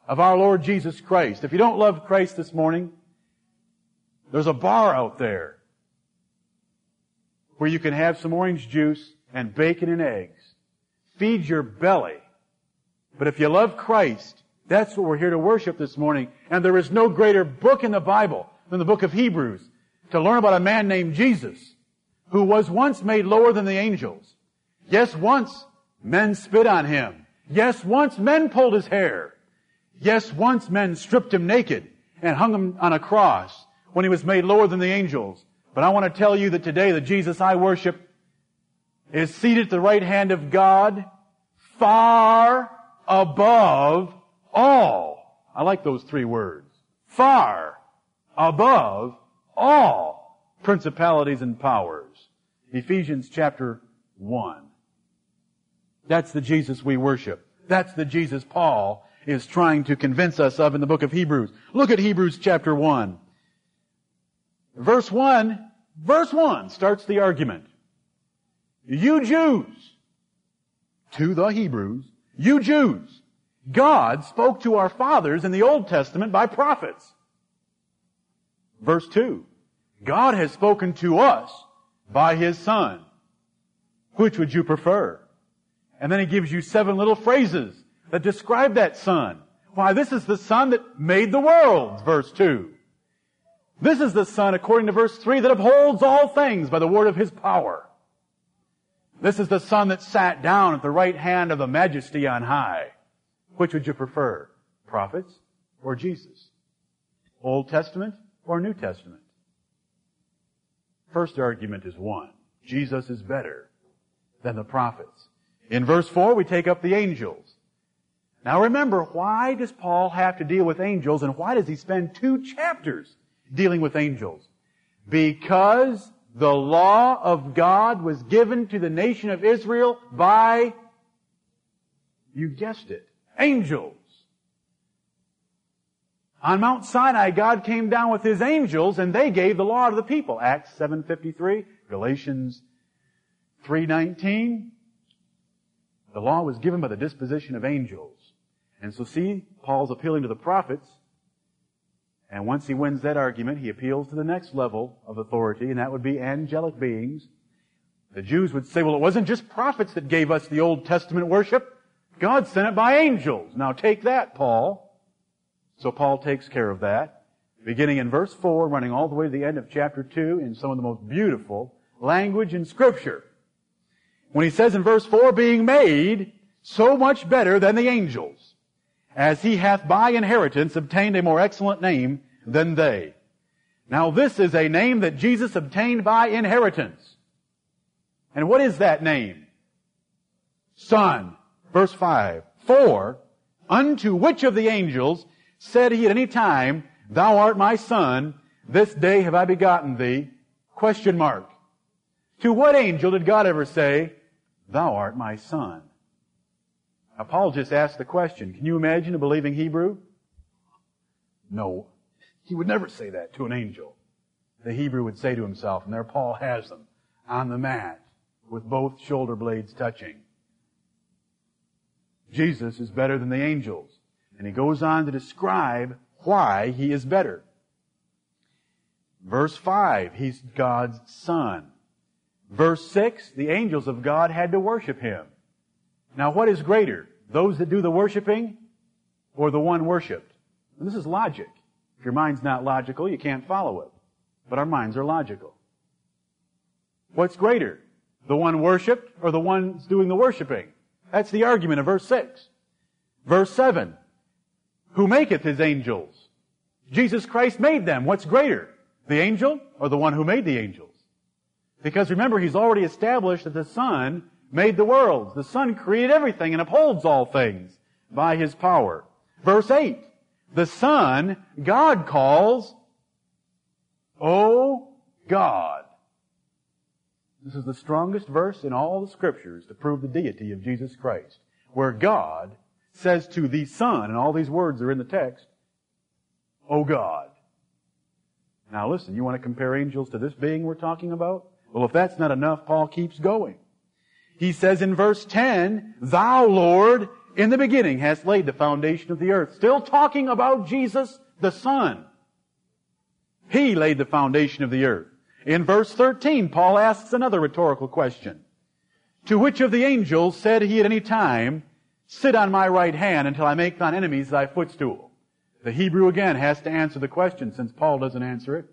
of 0.08 0.20
our 0.20 0.36
Lord 0.36 0.64
Jesus 0.64 1.00
Christ. 1.00 1.44
If 1.44 1.52
you 1.52 1.60
don't 1.60 1.78
love 1.78 2.08
Christ 2.08 2.38
this 2.38 2.54
morning, 2.54 2.92
there's 4.32 4.48
a 4.48 4.54
bar 4.54 4.96
out 4.96 5.20
there 5.20 5.58
where 7.58 7.70
you 7.70 7.78
can 7.78 7.94
have 7.94 8.20
some 8.20 8.34
orange 8.34 8.68
juice 8.68 9.14
and 9.32 9.54
bacon 9.54 9.90
and 9.90 10.02
eggs. 10.02 10.42
Feed 11.18 11.48
your 11.48 11.62
belly. 11.62 12.18
But 13.20 13.28
if 13.28 13.40
you 13.40 13.48
love 13.48 13.78
Christ, 13.78 14.42
that's 14.68 14.98
what 14.98 15.08
we're 15.08 15.18
here 15.18 15.30
to 15.30 15.38
worship 15.38 15.78
this 15.78 16.00
morning. 16.00 16.30
And 16.50 16.66
there 16.66 16.78
is 16.78 16.90
no 16.90 17.10
greater 17.10 17.44
book 17.44 17.84
in 17.84 17.92
the 17.92 18.00
Bible 18.00 18.50
than 18.72 18.80
the 18.80 18.86
book 18.86 19.04
of 19.04 19.14
Hebrews 19.14 19.62
to 20.10 20.20
learn 20.20 20.40
about 20.40 20.54
a 20.54 20.60
man 20.60 20.88
named 20.88 21.14
Jesus 21.14 21.75
who 22.36 22.44
was 22.44 22.70
once 22.70 23.02
made 23.02 23.26
lower 23.26 23.54
than 23.54 23.64
the 23.64 23.78
angels. 23.78 24.36
Yes, 24.90 25.16
once 25.16 25.66
men 26.04 26.36
spit 26.36 26.68
on 26.68 26.84
him. 26.84 27.26
Yes, 27.50 27.82
once 27.86 28.20
men 28.20 28.50
pulled 28.50 28.74
his 28.74 28.88
hair. 28.88 29.36
Yes, 30.02 30.34
once 30.34 30.70
men 30.70 30.98
stripped 30.98 31.34
him 31.34 31.48
naked 31.48 31.88
and 32.22 32.36
hung 32.36 32.54
him 32.54 32.78
on 32.82 32.92
a 32.92 33.00
cross 33.00 33.66
when 33.94 34.04
he 34.04 34.10
was 34.10 34.26
made 34.26 34.44
lower 34.44 34.68
than 34.68 34.82
the 34.82 34.92
angels. 34.92 35.46
But 35.74 35.86
I 35.86 35.90
want 35.92 36.14
to 36.14 36.20
tell 36.20 36.36
you 36.36 36.50
that 36.50 36.66
today 36.66 36.92
the 36.92 37.00
Jesus 37.00 37.40
I 37.40 37.56
worship 37.56 38.02
is 39.14 39.34
seated 39.34 39.68
at 39.68 39.70
the 39.70 39.80
right 39.80 40.04
hand 40.04 40.32
of 40.32 40.50
God 40.50 41.06
far 41.80 42.70
above 43.08 44.14
all. 44.54 45.40
I 45.56 45.64
like 45.64 45.86
those 45.86 46.04
three 46.04 46.26
words. 46.26 46.68
Far 47.08 47.78
above 48.38 49.16
all 49.56 50.38
principalities 50.64 51.42
and 51.42 51.58
powers. 51.58 52.05
Ephesians 52.76 53.30
chapter 53.30 53.80
1. 54.18 54.58
That's 56.10 56.34
the 56.34 56.42
Jesus 56.42 56.84
we 56.84 56.98
worship. 56.98 57.48
That's 57.70 57.94
the 57.94 58.04
Jesus 58.04 58.44
Paul 58.44 59.08
is 59.26 59.46
trying 59.46 59.86
to 59.86 59.96
convince 59.96 60.42
us 60.42 60.60
of 60.60 60.76
in 60.76 60.82
the 60.82 60.88
book 60.88 61.02
of 61.02 61.14
Hebrews. 61.14 61.52
Look 61.74 61.90
at 61.90 62.00
Hebrews 62.00 62.38
chapter 62.38 62.76
1. 62.76 63.18
Verse 64.76 65.10
1, 65.10 65.72
verse 66.04 66.34
1 66.34 66.70
starts 66.70 67.06
the 67.06 67.20
argument. 67.20 67.66
You 68.86 69.24
Jews, 69.24 69.94
to 71.12 71.34
the 71.34 71.48
Hebrews, 71.48 72.04
you 72.38 72.60
Jews, 72.60 73.22
God 73.72 74.26
spoke 74.26 74.62
to 74.64 74.76
our 74.76 74.90
fathers 74.90 75.46
in 75.46 75.54
the 75.54 75.64
Old 75.64 75.88
Testament 75.88 76.34
by 76.34 76.46
prophets. 76.46 77.14
Verse 78.82 79.08
2, 79.08 79.46
God 80.04 80.34
has 80.34 80.52
spoken 80.52 80.92
to 80.96 81.20
us 81.20 81.65
by 82.12 82.36
his 82.36 82.58
son. 82.58 83.02
Which 84.14 84.38
would 84.38 84.54
you 84.54 84.64
prefer? 84.64 85.20
And 86.00 86.12
then 86.12 86.20
he 86.20 86.26
gives 86.26 86.52
you 86.52 86.62
seven 86.62 86.98
little 86.98 87.16
phrases 87.16 87.76
that 88.12 88.22
describe 88.22 88.76
that 88.76 88.98
son. 88.98 89.42
Why, 89.74 89.94
this 89.94 90.12
is 90.12 90.26
the 90.26 90.38
son 90.38 90.70
that 90.70 91.00
made 91.00 91.32
the 91.32 91.40
world, 91.40 92.04
verse 92.06 92.32
2. 92.32 92.72
This 93.82 94.00
is 94.00 94.14
the 94.14 94.26
son, 94.26 94.54
according 94.54 94.88
to 94.88 94.94
verse 94.94 95.18
3, 95.18 95.42
that 95.42 95.52
upholds 95.52 96.02
all 96.02 96.30
things 96.30 96.70
by 96.70 96.80
the 96.80 96.88
word 96.88 97.08
of 97.08 97.16
his 97.16 97.30
power. 97.30 97.86
This 99.22 99.40
is 99.40 99.48
the 99.48 99.60
son 99.60 99.90
that 99.90 100.02
sat 100.02 100.42
down 100.42 100.74
at 100.74 100.82
the 100.82 100.92
right 100.92 101.16
hand 101.16 101.52
of 101.52 101.58
the 101.58 101.68
majesty 101.68 102.28
on 102.28 102.44
high. 102.44 102.92
Which 103.58 103.74
would 103.74 103.88
you 103.88 103.94
prefer? 103.94 104.50
Prophets 104.88 105.40
or 105.82 105.96
Jesus? 105.96 106.50
Old 107.42 107.70
Testament 107.70 108.16
or 108.46 108.60
New 108.60 108.74
Testament? 108.74 109.22
First 111.16 111.40
argument 111.40 111.86
is 111.86 111.96
one. 111.96 112.32
Jesus 112.66 113.10
is 113.10 113.22
better 113.22 113.70
than 114.44 114.58
the 114.58 114.66
prophets. 114.66 115.30
In 115.70 115.86
verse 115.86 116.10
4, 116.10 116.34
we 116.34 116.44
take 116.44 116.68
up 116.68 116.82
the 116.82 116.94
angels. 116.94 117.54
Now 118.44 118.64
remember, 118.64 119.02
why 119.02 119.54
does 119.54 119.72
Paul 119.72 120.10
have 120.10 120.38
to 120.40 120.44
deal 120.44 120.66
with 120.66 120.82
angels 120.82 121.24
and 121.24 121.38
why 121.38 121.56
does 121.56 121.70
he 121.70 121.78
spend 121.78 122.16
two 122.16 122.44
chapters 122.44 123.16
dealing 123.54 123.80
with 123.80 123.96
angels? 123.96 124.50
Because 125.08 126.12
the 126.36 126.54
law 126.54 127.24
of 127.24 127.54
God 127.54 128.02
was 128.02 128.22
given 128.24 128.68
to 128.68 128.78
the 128.78 128.90
nation 128.90 129.30
of 129.30 129.46
Israel 129.46 130.00
by, 130.12 130.74
you 132.34 132.50
guessed 132.50 132.92
it, 132.92 133.08
angels. 133.40 133.96
On 136.46 136.60
Mount 136.60 136.86
Sinai, 136.86 137.32
God 137.32 137.64
came 137.64 137.90
down 137.90 138.12
with 138.12 138.22
His 138.22 138.40
angels 138.40 139.00
and 139.00 139.12
they 139.12 139.32
gave 139.32 139.58
the 139.58 139.66
law 139.66 139.90
to 139.90 139.96
the 139.96 140.04
people. 140.04 140.40
Acts 140.40 140.70
7.53, 140.78 141.66
Galatians 141.90 142.62
3.19. 143.66 144.70
The 146.14 146.20
law 146.20 146.44
was 146.44 146.60
given 146.60 146.82
by 146.82 146.88
the 146.88 146.96
disposition 146.96 147.56
of 147.56 147.66
angels. 147.66 148.34
And 148.80 148.94
so 148.94 149.04
see, 149.04 149.48
Paul's 149.64 149.90
appealing 149.90 150.22
to 150.22 150.28
the 150.28 150.36
prophets. 150.36 150.86
And 152.30 152.46
once 152.46 152.68
he 152.68 152.76
wins 152.76 153.02
that 153.02 153.18
argument, 153.18 153.58
he 153.58 153.70
appeals 153.70 154.10
to 154.10 154.16
the 154.16 154.24
next 154.24 154.54
level 154.54 155.00
of 155.08 155.18
authority, 155.18 155.72
and 155.72 155.80
that 155.80 155.92
would 155.92 156.04
be 156.04 156.20
angelic 156.20 156.80
beings. 156.80 157.28
The 158.14 158.22
Jews 158.22 158.54
would 158.54 158.68
say, 158.68 158.84
well, 158.84 158.94
it 158.94 159.02
wasn't 159.02 159.28
just 159.28 159.50
prophets 159.50 159.96
that 159.96 160.10
gave 160.10 160.30
us 160.30 160.48
the 160.48 160.60
Old 160.60 160.86
Testament 160.86 161.26
worship. 161.26 161.76
God 162.20 162.48
sent 162.48 162.68
it 162.68 162.76
by 162.76 162.98
angels. 162.98 163.54
Now 163.56 163.72
take 163.72 164.04
that, 164.04 164.36
Paul. 164.36 164.85
So 165.78 165.92
Paul 165.92 166.18
takes 166.18 166.48
care 166.48 166.70
of 166.70 166.80
that. 166.82 167.24
Beginning 167.66 167.98
in 167.98 168.10
verse 168.10 168.34
4, 168.34 168.68
running 168.68 168.92
all 168.92 169.08
the 169.08 169.16
way 169.16 169.26
to 169.26 169.32
the 169.32 169.44
end 169.44 169.58
of 169.58 169.70
chapter 169.70 170.04
2 170.04 170.40
in 170.40 170.54
some 170.54 170.72
of 170.72 170.78
the 170.78 170.84
most 170.84 171.08
beautiful 171.08 171.74
language 172.00 172.54
in 172.54 172.66
scripture. 172.66 173.24
When 174.32 174.44
he 174.44 174.52
says 174.52 174.76
in 174.76 174.84
verse 174.84 175.06
4, 175.06 175.32
being 175.32 175.66
made 175.66 176.34
so 176.62 176.96
much 176.96 177.28
better 177.28 177.60
than 177.60 177.76
the 177.76 177.88
angels, 177.88 178.56
as 179.16 179.42
he 179.42 179.58
hath 179.58 179.88
by 179.88 180.12
inheritance 180.12 180.76
obtained 180.76 181.16
a 181.16 181.24
more 181.24 181.40
excellent 181.40 181.82
name 181.82 182.22
than 182.46 182.76
they. 182.76 183.14
Now 183.90 184.12
this 184.12 184.40
is 184.40 184.54
a 184.54 184.70
name 184.70 185.00
that 185.02 185.18
Jesus 185.18 185.56
obtained 185.56 186.04
by 186.04 186.28
inheritance. 186.28 187.16
And 188.36 188.50
what 188.50 188.62
is 188.62 188.78
that 188.80 189.04
name? 189.04 189.48
Son. 190.76 191.38
Verse 191.72 191.94
5. 191.94 192.44
For 192.66 193.18
unto 193.70 194.16
which 194.16 194.44
of 194.44 194.56
the 194.56 194.68
angels 194.68 195.26
said 195.58 195.92
he 195.92 196.06
at 196.06 196.12
any 196.12 196.28
time, 196.28 196.84
Thou 197.10 197.38
art 197.38 197.58
my 197.58 197.76
son, 197.76 198.36
this 198.68 198.94
day 198.94 199.22
have 199.22 199.36
I 199.36 199.46
begotten 199.46 199.98
thee? 199.98 200.30
Question 200.74 201.18
mark. 201.18 201.50
To 202.42 202.52
what 202.52 202.76
angel 202.76 203.12
did 203.12 203.26
God 203.26 203.48
ever 203.48 203.66
say, 203.66 204.14
Thou 204.68 204.96
art 204.96 205.18
my 205.18 205.36
son? 205.36 205.84
Now 207.18 207.24
Paul 207.24 207.52
just 207.52 207.72
asked 207.72 207.98
the 207.98 208.06
question. 208.06 208.54
Can 208.54 208.66
you 208.66 208.76
imagine 208.76 209.16
a 209.16 209.20
believing 209.20 209.54
Hebrew? 209.54 209.98
No. 211.50 211.88
He 212.44 212.56
would 212.56 212.68
never 212.68 212.90
say 212.90 213.10
that 213.10 213.34
to 213.34 213.46
an 213.46 213.54
angel. 213.54 213.96
The 214.64 214.74
Hebrew 214.74 215.04
would 215.04 215.18
say 215.18 215.36
to 215.36 215.42
himself, 215.42 215.86
and 215.86 215.94
there 215.94 216.04
Paul 216.04 216.34
has 216.34 216.70
them, 216.70 216.88
on 217.28 217.50
the 217.50 217.58
mat, 217.58 218.02
with 218.50 218.64
both 218.64 219.00
shoulder 219.00 219.36
blades 219.36 219.74
touching. 219.74 220.18
Jesus 222.32 222.80
is 222.80 222.90
better 222.90 223.18
than 223.18 223.30
the 223.30 223.42
angels. 223.42 223.95
And 224.38 224.46
he 224.46 224.54
goes 224.54 224.84
on 224.84 225.06
to 225.06 225.12
describe 225.12 225.98
why 226.20 226.72
he 226.72 226.92
is 226.92 227.06
better. 227.06 227.44
Verse 229.24 229.56
5, 229.56 230.14
he's 230.14 230.42
God's 230.56 231.00
son. 231.06 231.72
Verse 232.52 232.90
6, 232.92 233.32
the 233.32 233.50
angels 233.50 233.88
of 233.88 234.04
God 234.04 234.30
had 234.32 234.52
to 234.52 234.60
worship 234.60 235.02
him. 235.02 235.26
Now 236.16 236.32
what 236.32 236.48
is 236.48 236.62
greater? 236.62 237.10
Those 237.32 237.58
that 237.58 237.70
do 237.70 237.82
the 237.82 237.92
worshiping 237.92 238.58
or 239.34 239.52
the 239.52 239.60
one 239.60 239.86
worshiped? 239.86 240.32
And 240.80 240.88
this 240.88 240.96
is 240.96 241.08
logic. 241.08 241.50
If 242.00 242.06
your 242.06 242.14
mind's 242.14 242.44
not 242.44 242.64
logical, 242.64 243.10
you 243.10 243.18
can't 243.18 243.48
follow 243.48 243.82
it. 243.82 243.90
but 244.50 244.60
our 244.60 244.66
minds 244.66 244.96
are 244.98 245.06
logical. 245.06 245.54
What's 247.14 247.36
greater? 247.36 247.80
The 248.28 248.36
one 248.36 248.62
worshipped 248.62 249.12
or 249.22 249.32
the 249.32 249.40
one 249.40 249.82
doing 249.88 250.08
the 250.08 250.16
worshiping? 250.16 250.68
That's 251.12 251.32
the 251.32 251.44
argument 251.44 251.80
of 251.80 251.86
verse 251.86 252.06
6. 252.08 252.50
Verse 253.26 253.52
7. 253.52 253.96
Who 254.96 255.08
maketh 255.08 255.44
his 255.44 255.60
angels? 255.60 256.30
Jesus 256.92 257.26
Christ 257.26 257.60
made 257.60 257.86
them. 257.86 258.06
What's 258.06 258.26
greater? 258.26 258.70
The 259.08 259.20
angel 259.20 259.60
or 259.80 259.90
the 259.90 259.98
one 259.98 260.14
who 260.14 260.24
made 260.24 260.46
the 260.46 260.58
angels? 260.58 260.94
Because 261.84 262.10
remember, 262.10 262.40
he's 262.40 262.56
already 262.56 262.84
established 262.84 263.44
that 263.44 263.54
the 263.54 263.66
Son 263.66 264.24
made 264.52 264.78
the 264.78 264.86
worlds. 264.86 265.36
The 265.36 265.44
Son 265.44 265.76
created 265.76 266.12
everything 266.12 266.54
and 266.54 266.62
upholds 266.62 267.06
all 267.06 267.26
things 267.26 267.78
by 268.10 268.38
his 268.38 268.56
power. 268.56 269.06
Verse 269.44 269.70
8. 269.70 270.00
The 270.54 270.66
Son, 270.66 271.38
God 271.62 272.08
calls, 272.08 272.74
O 274.20 274.94
God. 275.28 275.84
This 277.44 277.56
is 277.56 277.66
the 277.66 277.74
strongest 277.74 278.28
verse 278.28 278.64
in 278.64 278.74
all 278.74 279.06
the 279.06 279.12
scriptures 279.12 279.66
to 279.68 279.74
prove 279.74 280.02
the 280.02 280.08
deity 280.08 280.52
of 280.52 280.64
Jesus 280.64 280.96
Christ, 280.96 281.40
where 281.74 281.92
God 281.92 282.56
says 282.96 283.28
to 283.30 283.48
the 283.48 283.66
Son, 283.66 284.06
and 284.06 284.18
all 284.18 284.34
these 284.34 284.50
words 284.50 284.82
are 284.82 284.92
in 284.92 284.98
the 284.98 285.04
text, 285.04 285.46
O 286.70 286.84
God. 286.84 287.30
Now 288.72 288.90
listen, 288.90 289.16
you 289.16 289.24
want 289.24 289.36
to 289.36 289.44
compare 289.44 289.76
angels 289.76 290.10
to 290.10 290.18
this 290.18 290.34
being 290.34 290.64
we're 290.64 290.76
talking 290.76 291.12
about? 291.12 291.48
Well, 291.72 291.86
if 291.86 291.92
that's 291.92 292.18
not 292.18 292.32
enough, 292.32 292.66
Paul 292.66 292.88
keeps 292.88 293.20
going. 293.20 293.56
He 294.38 294.52
says 294.52 294.82
in 294.82 294.96
verse 294.96 295.26
10, 295.26 295.96
Thou, 296.02 296.46
Lord, 296.46 297.10
in 297.36 297.50
the 297.50 297.58
beginning 297.58 298.00
hast 298.00 298.26
laid 298.26 298.46
the 298.46 298.54
foundation 298.54 299.12
of 299.12 299.20
the 299.20 299.32
earth. 299.32 299.56
Still 299.56 299.82
talking 299.82 300.30
about 300.30 300.68
Jesus, 300.68 301.20
the 301.42 301.52
Son. 301.52 302.06
He 303.50 303.76
laid 303.76 303.98
the 303.98 304.06
foundation 304.06 304.64
of 304.64 304.72
the 304.72 304.86
earth. 304.86 305.08
In 305.46 305.64
verse 305.64 305.94
13, 305.94 306.50
Paul 306.50 306.78
asks 306.78 307.14
another 307.14 307.40
rhetorical 307.40 307.88
question. 307.88 308.42
To 309.26 309.38
which 309.38 309.62
of 309.62 309.72
the 309.72 309.84
angels 309.84 310.38
said 310.38 310.62
he 310.62 310.80
at 310.80 310.86
any 310.86 311.02
time, 311.02 311.64
Sit 312.08 312.36
on 312.36 312.52
my 312.52 312.68
right 312.68 312.94
hand 312.94 313.28
until 313.28 313.46
I 313.46 313.56
make 313.56 313.80
thine 313.80 313.96
enemies 313.96 314.30
thy 314.30 314.46
footstool? 314.46 315.12
The 315.64 315.72
Hebrew 315.72 316.08
again 316.08 316.36
has 316.36 316.62
to 316.62 316.70
answer 316.70 317.00
the 317.00 317.08
question 317.08 317.54
since 317.54 317.72
Paul 317.72 317.98
doesn't 317.98 318.22
answer 318.22 318.56
it. 318.56 318.66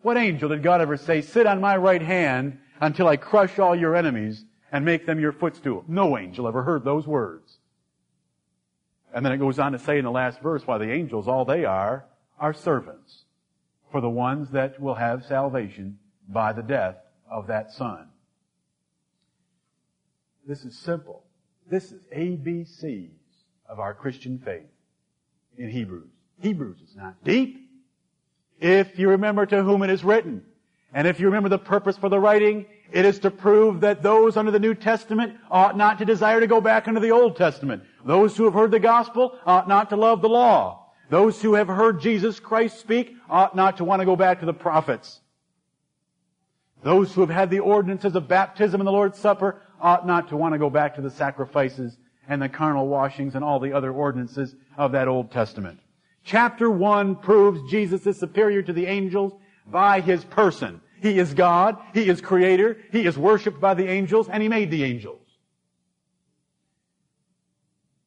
What 0.00 0.16
angel 0.16 0.48
did 0.48 0.62
God 0.62 0.80
ever 0.80 0.96
say, 0.96 1.20
sit 1.20 1.46
on 1.46 1.60
my 1.60 1.76
right 1.76 2.00
hand 2.00 2.58
until 2.80 3.08
I 3.08 3.16
crush 3.16 3.58
all 3.58 3.76
your 3.76 3.94
enemies 3.94 4.44
and 4.72 4.84
make 4.84 5.04
them 5.04 5.20
your 5.20 5.32
footstool? 5.32 5.84
No 5.86 6.16
angel 6.16 6.48
ever 6.48 6.62
heard 6.62 6.84
those 6.84 7.06
words. 7.06 7.58
And 9.12 9.24
then 9.24 9.32
it 9.32 9.38
goes 9.38 9.58
on 9.58 9.72
to 9.72 9.78
say 9.78 9.98
in 9.98 10.04
the 10.04 10.10
last 10.10 10.40
verse, 10.40 10.66
why 10.66 10.78
the 10.78 10.90
angels, 10.90 11.28
all 11.28 11.44
they 11.44 11.64
are, 11.64 12.06
are 12.38 12.54
servants 12.54 13.24
for 13.92 14.00
the 14.00 14.08
ones 14.08 14.50
that 14.50 14.80
will 14.80 14.94
have 14.94 15.24
salvation 15.24 15.98
by 16.28 16.52
the 16.52 16.62
death 16.62 16.96
of 17.30 17.48
that 17.48 17.72
son. 17.72 18.08
This 20.46 20.64
is 20.64 20.78
simple. 20.78 21.25
This 21.68 21.90
is 21.90 22.02
ABCs 22.14 23.10
of 23.68 23.80
our 23.80 23.92
Christian 23.92 24.38
faith 24.38 24.66
in 25.58 25.68
Hebrews. 25.68 26.10
Hebrews 26.40 26.78
is 26.80 26.94
not 26.94 27.22
deep. 27.24 27.68
If 28.60 28.98
you 28.98 29.10
remember 29.10 29.46
to 29.46 29.62
whom 29.62 29.82
it 29.82 29.90
is 29.90 30.04
written, 30.04 30.44
and 30.92 31.08
if 31.08 31.18
you 31.18 31.26
remember 31.26 31.48
the 31.48 31.58
purpose 31.58 31.96
for 31.96 32.08
the 32.08 32.20
writing, 32.20 32.66
it 32.92 33.04
is 33.04 33.18
to 33.20 33.30
prove 33.30 33.80
that 33.80 34.02
those 34.02 34.36
under 34.36 34.52
the 34.52 34.60
New 34.60 34.74
Testament 34.74 35.36
ought 35.50 35.76
not 35.76 35.98
to 35.98 36.04
desire 36.04 36.40
to 36.40 36.46
go 36.46 36.60
back 36.60 36.86
into 36.86 37.00
the 37.00 37.10
Old 37.10 37.36
Testament. 37.36 37.82
Those 38.04 38.36
who 38.36 38.44
have 38.44 38.54
heard 38.54 38.70
the 38.70 38.78
gospel 38.78 39.36
ought 39.44 39.68
not 39.68 39.90
to 39.90 39.96
love 39.96 40.22
the 40.22 40.28
law. 40.28 40.92
Those 41.10 41.42
who 41.42 41.54
have 41.54 41.68
heard 41.68 42.00
Jesus 42.00 42.38
Christ 42.38 42.78
speak 42.78 43.14
ought 43.28 43.56
not 43.56 43.78
to 43.78 43.84
want 43.84 44.00
to 44.00 44.06
go 44.06 44.16
back 44.16 44.40
to 44.40 44.46
the 44.46 44.54
prophets. 44.54 45.20
Those 46.82 47.12
who 47.12 47.20
have 47.22 47.30
had 47.30 47.50
the 47.50 47.60
ordinances 47.60 48.14
of 48.14 48.28
baptism 48.28 48.80
and 48.80 48.86
the 48.86 48.92
Lord's 48.92 49.18
Supper 49.18 49.60
ought 49.80 50.06
not 50.06 50.28
to 50.28 50.36
want 50.36 50.54
to 50.54 50.58
go 50.58 50.70
back 50.70 50.94
to 50.96 51.00
the 51.00 51.10
sacrifices 51.10 51.96
and 52.28 52.42
the 52.42 52.48
carnal 52.48 52.88
washings 52.88 53.34
and 53.34 53.44
all 53.44 53.60
the 53.60 53.72
other 53.72 53.92
ordinances 53.92 54.54
of 54.76 54.92
that 54.92 55.08
Old 55.08 55.30
Testament. 55.30 55.78
Chapter 56.24 56.70
1 56.70 57.16
proves 57.16 57.70
Jesus 57.70 58.06
is 58.06 58.18
superior 58.18 58.62
to 58.62 58.72
the 58.72 58.86
angels 58.86 59.32
by 59.66 60.00
his 60.00 60.24
person. 60.24 60.80
He 61.00 61.18
is 61.18 61.34
God, 61.34 61.76
He 61.94 62.08
is 62.08 62.20
Creator, 62.20 62.78
He 62.90 63.06
is 63.06 63.18
worshipped 63.18 63.60
by 63.60 63.74
the 63.74 63.88
angels, 63.88 64.28
and 64.28 64.42
He 64.42 64.48
made 64.48 64.70
the 64.70 64.84
angels. 64.84 65.20